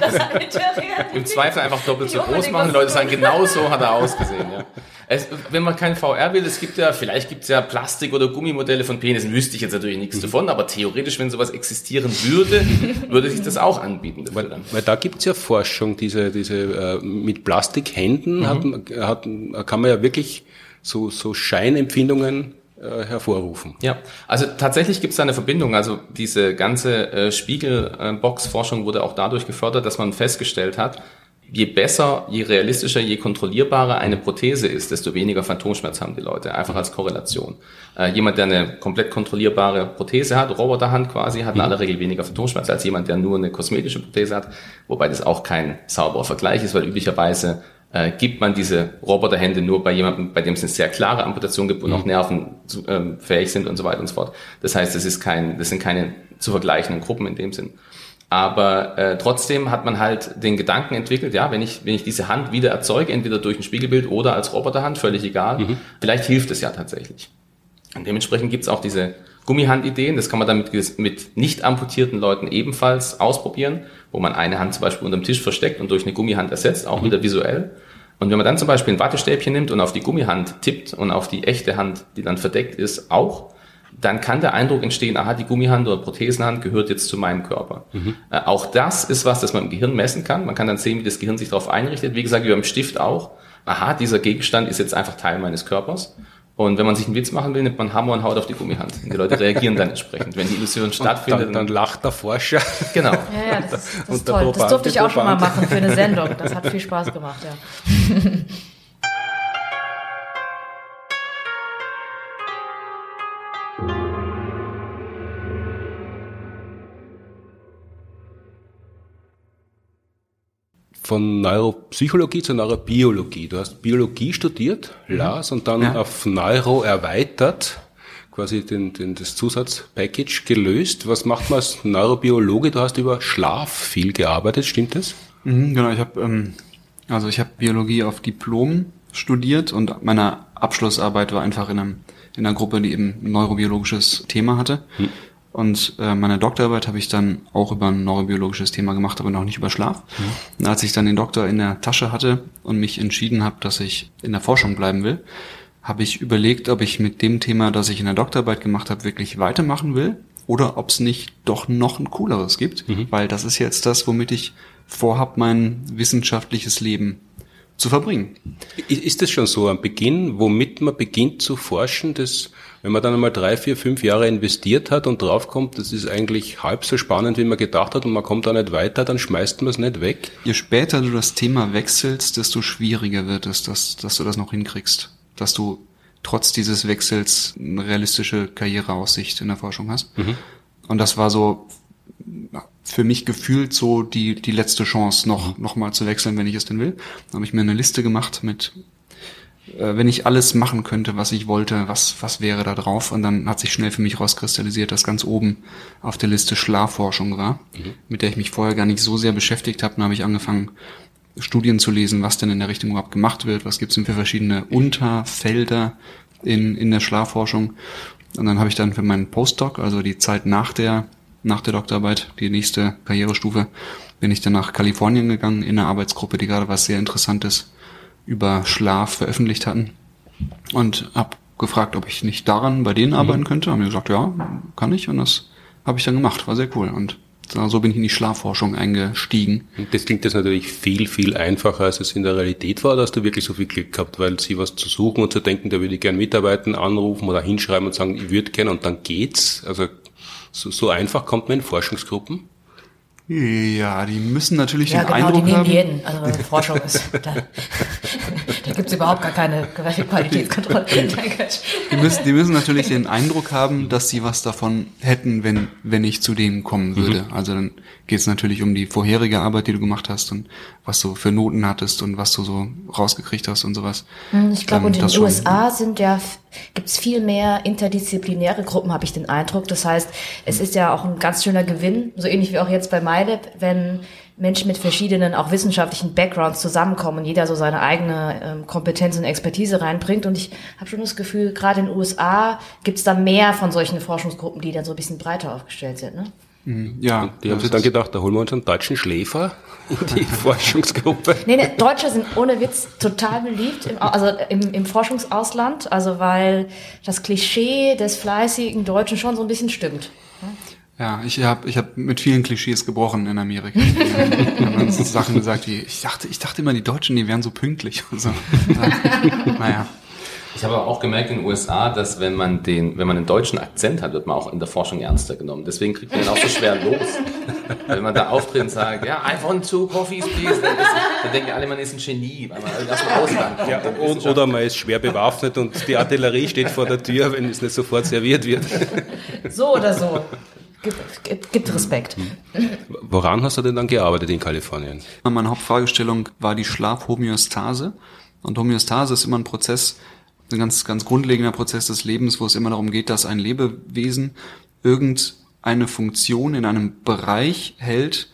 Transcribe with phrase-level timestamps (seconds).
[1.14, 4.51] Im Zweifel einfach doppelt so groß machen, die Leute sagen, genau so hat er ausgesehen,
[4.51, 4.64] ja.
[5.07, 8.29] Es, wenn man kein VR will, es gibt ja, vielleicht gibt es ja Plastik- oder
[8.29, 10.23] Gummimodelle von Penissen, wüsste ich jetzt natürlich nichts mhm.
[10.23, 12.67] davon, aber theoretisch, wenn sowas existieren würde,
[13.11, 14.25] würde sich das auch anbieten.
[14.33, 16.57] Weil, weil, da gibt es ja Forschung, diese, diese
[17.03, 18.47] äh, mit Plastikhänden mhm.
[18.47, 20.45] hat, hat, kann man ja wirklich
[20.85, 23.75] so, so Scheinempfindungen äh, hervorrufen.
[23.83, 25.75] Ja, also tatsächlich gibt es da eine Verbindung.
[25.75, 31.03] Also diese ganze äh, Spiegelbox-Forschung wurde auch dadurch gefördert, dass man festgestellt hat,
[31.51, 36.55] je besser, je realistischer, je kontrollierbarer eine Prothese ist, desto weniger Phantomschmerz haben die Leute.
[36.55, 37.55] Einfach als Korrelation.
[37.97, 42.25] Äh, jemand, der eine komplett kontrollierbare Prothese hat, Roboterhand quasi, hat in aller Regel weniger
[42.25, 44.49] Phantomschmerz als jemand, der nur eine kosmetische Prothese hat.
[44.88, 47.62] Wobei das auch kein sauberer Vergleich ist, weil üblicherweise
[47.94, 51.68] äh, gibt man diese Roboterhände nur bei jemandem, bei dem es eine sehr klare Amputation
[51.68, 52.11] gibt, wo noch mhm.
[52.11, 54.35] Nerven zu, ähm, fähig sind und so weiter und so fort.
[54.61, 57.70] Das heißt, das ist kein, das sind keine zu vergleichenden Gruppen in dem Sinn.
[58.30, 62.26] Aber äh, trotzdem hat man halt den Gedanken entwickelt, ja, wenn ich, wenn ich diese
[62.26, 65.76] Hand wieder erzeuge, entweder durch ein Spiegelbild oder als Roboterhand, völlig egal, mhm.
[66.00, 67.30] vielleicht hilft es ja tatsächlich.
[67.94, 69.14] Und dementsprechend gibt es auch diese
[69.46, 74.59] Gummihandideen, das kann man dann mit, mit nicht amputierten Leuten ebenfalls ausprobieren, wo man eine
[74.59, 77.07] Hand zum Beispiel unter dem Tisch versteckt und durch eine Gummihand ersetzt, auch mhm.
[77.07, 77.72] wieder visuell.
[78.20, 81.11] Und wenn man dann zum Beispiel ein Wattestäbchen nimmt und auf die Gummihand tippt und
[81.11, 83.52] auf die echte Hand, die dann verdeckt ist, auch,
[84.00, 87.85] dann kann der Eindruck entstehen, aha, die Gummihand oder Prothesenhand gehört jetzt zu meinem Körper.
[87.92, 88.14] Mhm.
[88.30, 90.46] Äh, auch das ist was, das man im Gehirn messen kann.
[90.46, 92.14] Man kann dann sehen, wie das Gehirn sich darauf einrichtet.
[92.14, 93.33] Wie gesagt, wie beim Stift auch.
[93.66, 96.16] Aha, dieser Gegenstand ist jetzt einfach Teil meines Körpers.
[96.57, 98.55] Und wenn man sich einen Witz machen will, nimmt man Hammer und haut auf die
[98.55, 98.93] Gummihand.
[99.03, 100.37] Und die Leute reagieren dann entsprechend.
[100.37, 101.47] Wenn die Illusion stattfindet.
[101.47, 102.61] Dann, dann, lacht der Forscher.
[102.93, 103.11] Genau.
[103.11, 104.53] Ja, ja, das, das ist toll.
[104.55, 106.29] Das durfte ich auch schon mal machen für eine Sendung.
[106.38, 108.21] Das hat viel Spaß gemacht, ja.
[121.14, 123.46] von Neuropsychologie zur Neurobiologie.
[123.46, 125.18] Du hast Biologie studiert, mhm.
[125.18, 125.94] Lars, und dann ja.
[125.94, 127.79] auf Neuro erweitert,
[128.33, 131.07] quasi den, den, das Zusatzpackage gelöst.
[131.07, 132.72] Was macht man als Neurobiologe?
[132.72, 135.14] Du hast über Schlaf viel gearbeitet, stimmt das?
[135.44, 136.55] Mhm, genau, ich habe ähm,
[137.07, 141.96] also ich habe Biologie auf Diplom studiert und meine Abschlussarbeit war einfach in, einem,
[142.37, 144.83] in einer Gruppe, die eben ein neurobiologisches Thema hatte.
[144.98, 145.11] Mhm.
[145.55, 149.45] Und äh, meine Doktorarbeit habe ich dann auch über ein neurobiologisches Thema gemacht, aber noch
[149.45, 150.03] nicht über Schlaf.
[150.19, 150.25] Mhm.
[150.59, 153.79] Und als ich dann den Doktor in der Tasche hatte und mich entschieden habe, dass
[153.79, 155.23] ich in der Forschung bleiben will,
[155.81, 159.05] habe ich überlegt, ob ich mit dem Thema, das ich in der Doktorarbeit gemacht habe,
[159.05, 160.17] wirklich weitermachen will
[160.49, 163.07] oder ob es nicht doch noch ein cooleres gibt, mhm.
[163.11, 164.55] weil das ist jetzt das, womit ich
[164.88, 167.21] vorhab, mein wissenschaftliches Leben
[167.77, 168.35] zu verbringen.
[168.88, 172.51] Ist das schon so am Beginn, womit man beginnt zu forschen, dass
[172.85, 176.62] wenn man dann einmal drei, vier, fünf Jahre investiert hat und draufkommt, das ist eigentlich
[176.62, 179.62] halb so spannend, wie man gedacht hat und man kommt da nicht weiter, dann schmeißt
[179.62, 180.31] man es nicht weg?
[180.44, 184.51] Je später du das Thema wechselst, desto schwieriger wird es, dass, dass du das noch
[184.51, 185.16] hinkriegst.
[185.35, 185.87] Dass du
[186.23, 190.16] trotz dieses Wechsels eine realistische Karriereaussicht in der Forschung hast.
[190.18, 190.37] Mhm.
[190.87, 191.66] Und das war so
[192.83, 196.55] für mich gefühlt so die, die letzte Chance, noch, noch mal zu wechseln, wenn ich
[196.55, 196.99] es denn will.
[197.31, 198.73] Da habe ich mir eine Liste gemacht mit
[199.78, 203.12] äh, wenn ich alles machen könnte, was ich wollte, was, was wäre da drauf?
[203.12, 205.58] Und dann hat sich schnell für mich rauskristallisiert, dass ganz oben
[206.02, 207.94] auf der Liste Schlafforschung war, mhm.
[208.08, 209.94] mit der ich mich vorher gar nicht so sehr beschäftigt habe.
[209.96, 210.70] Dann habe ich angefangen,
[211.38, 214.04] Studien zu lesen, was denn in der Richtung überhaupt gemacht wird, was gibt es denn
[214.04, 215.96] für verschiedene Unterfelder
[216.42, 217.74] in, in der Schlafforschung.
[218.37, 221.06] Und dann habe ich dann für meinen Postdoc, also die Zeit nach der,
[221.42, 223.66] nach der Doktorarbeit, die nächste Karrierestufe,
[224.20, 227.72] bin ich dann nach Kalifornien gegangen in eine Arbeitsgruppe, die gerade was sehr Interessantes
[228.26, 229.90] über Schlaf veröffentlicht hatten
[230.72, 233.18] und habe gefragt, ob ich nicht daran bei denen mhm.
[233.18, 233.70] arbeiten könnte.
[233.70, 234.32] Haben die gesagt, ja,
[234.76, 235.50] kann ich und das
[235.84, 236.46] habe ich dann gemacht.
[236.46, 237.18] War sehr cool und
[237.68, 239.68] so bin ich in die Schlafforschung eingestiegen.
[239.92, 242.96] Das klingt jetzt natürlich viel, viel einfacher, als es in der Realität war.
[242.96, 245.40] Da hast du wirklich so viel Glück gehabt, weil sie was zu suchen und zu
[245.40, 248.84] denken, da würde ich gern mitarbeiten, anrufen oder hinschreiben und sagen, ich würde gerne und
[248.84, 249.62] dann geht's.
[249.66, 249.88] Also
[250.52, 252.48] so, so einfach kommt man in Forschungsgruppen.
[253.26, 255.70] Ja, die müssen natürlich ja, den genau, Eindruck die nehmen haben.
[255.70, 256.04] jeden.
[256.04, 257.37] Also Forschung ist, da,
[258.64, 259.66] da gibt es überhaupt gar keine
[260.09, 260.87] Qualitätskontrolle.
[261.90, 266.05] die, müssen, die müssen natürlich den Eindruck haben, dass sie was davon hätten, wenn, wenn
[266.05, 267.22] ich zu denen kommen würde.
[267.22, 267.33] Mhm.
[267.33, 267.72] Also dann
[268.07, 270.48] geht es natürlich um die vorherige Arbeit, die du gemacht hast und
[270.85, 274.05] was du für Noten hattest und was du so rausgekriegt hast und sowas.
[274.31, 276.20] Hm, ich glaube, und in den USA sind ja
[276.74, 279.68] gibt es viel mehr interdisziplinäre Gruppen, habe ich den Eindruck.
[279.68, 280.09] Das heißt,
[280.44, 283.53] es ist ja auch ein ganz schöner Gewinn, so ähnlich wie auch jetzt bei MyLab,
[283.59, 284.00] wenn
[284.37, 289.25] Menschen mit verschiedenen auch wissenschaftlichen Backgrounds zusammenkommen und jeder so seine eigene ähm, Kompetenz und
[289.25, 290.27] Expertise reinbringt.
[290.27, 293.70] Und ich habe schon das Gefühl, gerade in den USA gibt es da mehr von
[293.70, 296.16] solchen Forschungsgruppen, die dann so ein bisschen breiter aufgestellt sind.
[296.16, 296.33] Ne?
[296.64, 296.97] Mhm.
[297.01, 297.31] Ja.
[297.44, 299.53] Die haben sich dann gedacht, da holen wir uns einen deutschen Schläfer
[299.88, 301.37] in die Forschungsgruppe.
[301.47, 306.68] Nee, nee, Deutsche sind ohne Witz total beliebt, im, also im, im Forschungsausland, also weil
[307.05, 310.11] das Klischee des fleißigen Deutschen schon so ein bisschen stimmt.
[310.98, 313.80] Ja, ich habe ich hab mit vielen Klischees gebrochen in Amerika.
[313.80, 317.42] Wir haben uns Sachen gesagt, wie ich dachte, ich dachte immer, die Deutschen, die wären
[317.42, 318.30] so pünktlich und so.
[319.59, 319.87] naja.
[320.57, 323.59] Ich habe auch gemerkt in den USA, dass wenn man den, wenn man einen deutschen
[323.59, 325.64] Akzent hat, wird man auch in der Forschung ernster genommen.
[325.64, 327.09] Deswegen kriegt man ihn auch so schwer los.
[327.88, 330.90] wenn man da auftritt und sagt, ja, I want two coffees, please, dann, ist,
[331.24, 333.68] dann denken alle, man ist ein Genie, weil man aus dem Ausland kommt.
[334.24, 337.61] Ja, oder man ist schwer bewaffnet und die Artillerie steht vor der Tür, wenn es
[337.61, 338.64] nicht sofort serviert wird.
[339.50, 340.20] So oder so.
[341.23, 342.16] Gibt, gibt Respekt.
[343.01, 345.01] Woran hast du denn dann gearbeitet in Kalifornien?
[345.25, 347.94] Meine Hauptfragestellung war die Schlafhomöostase.
[348.42, 349.99] Und Homöostase ist immer ein Prozess,
[350.53, 354.33] ein ganz, ganz grundlegender Prozess des Lebens, wo es immer darum geht, dass ein Lebewesen
[354.83, 358.29] irgendeine Funktion in einem Bereich hält,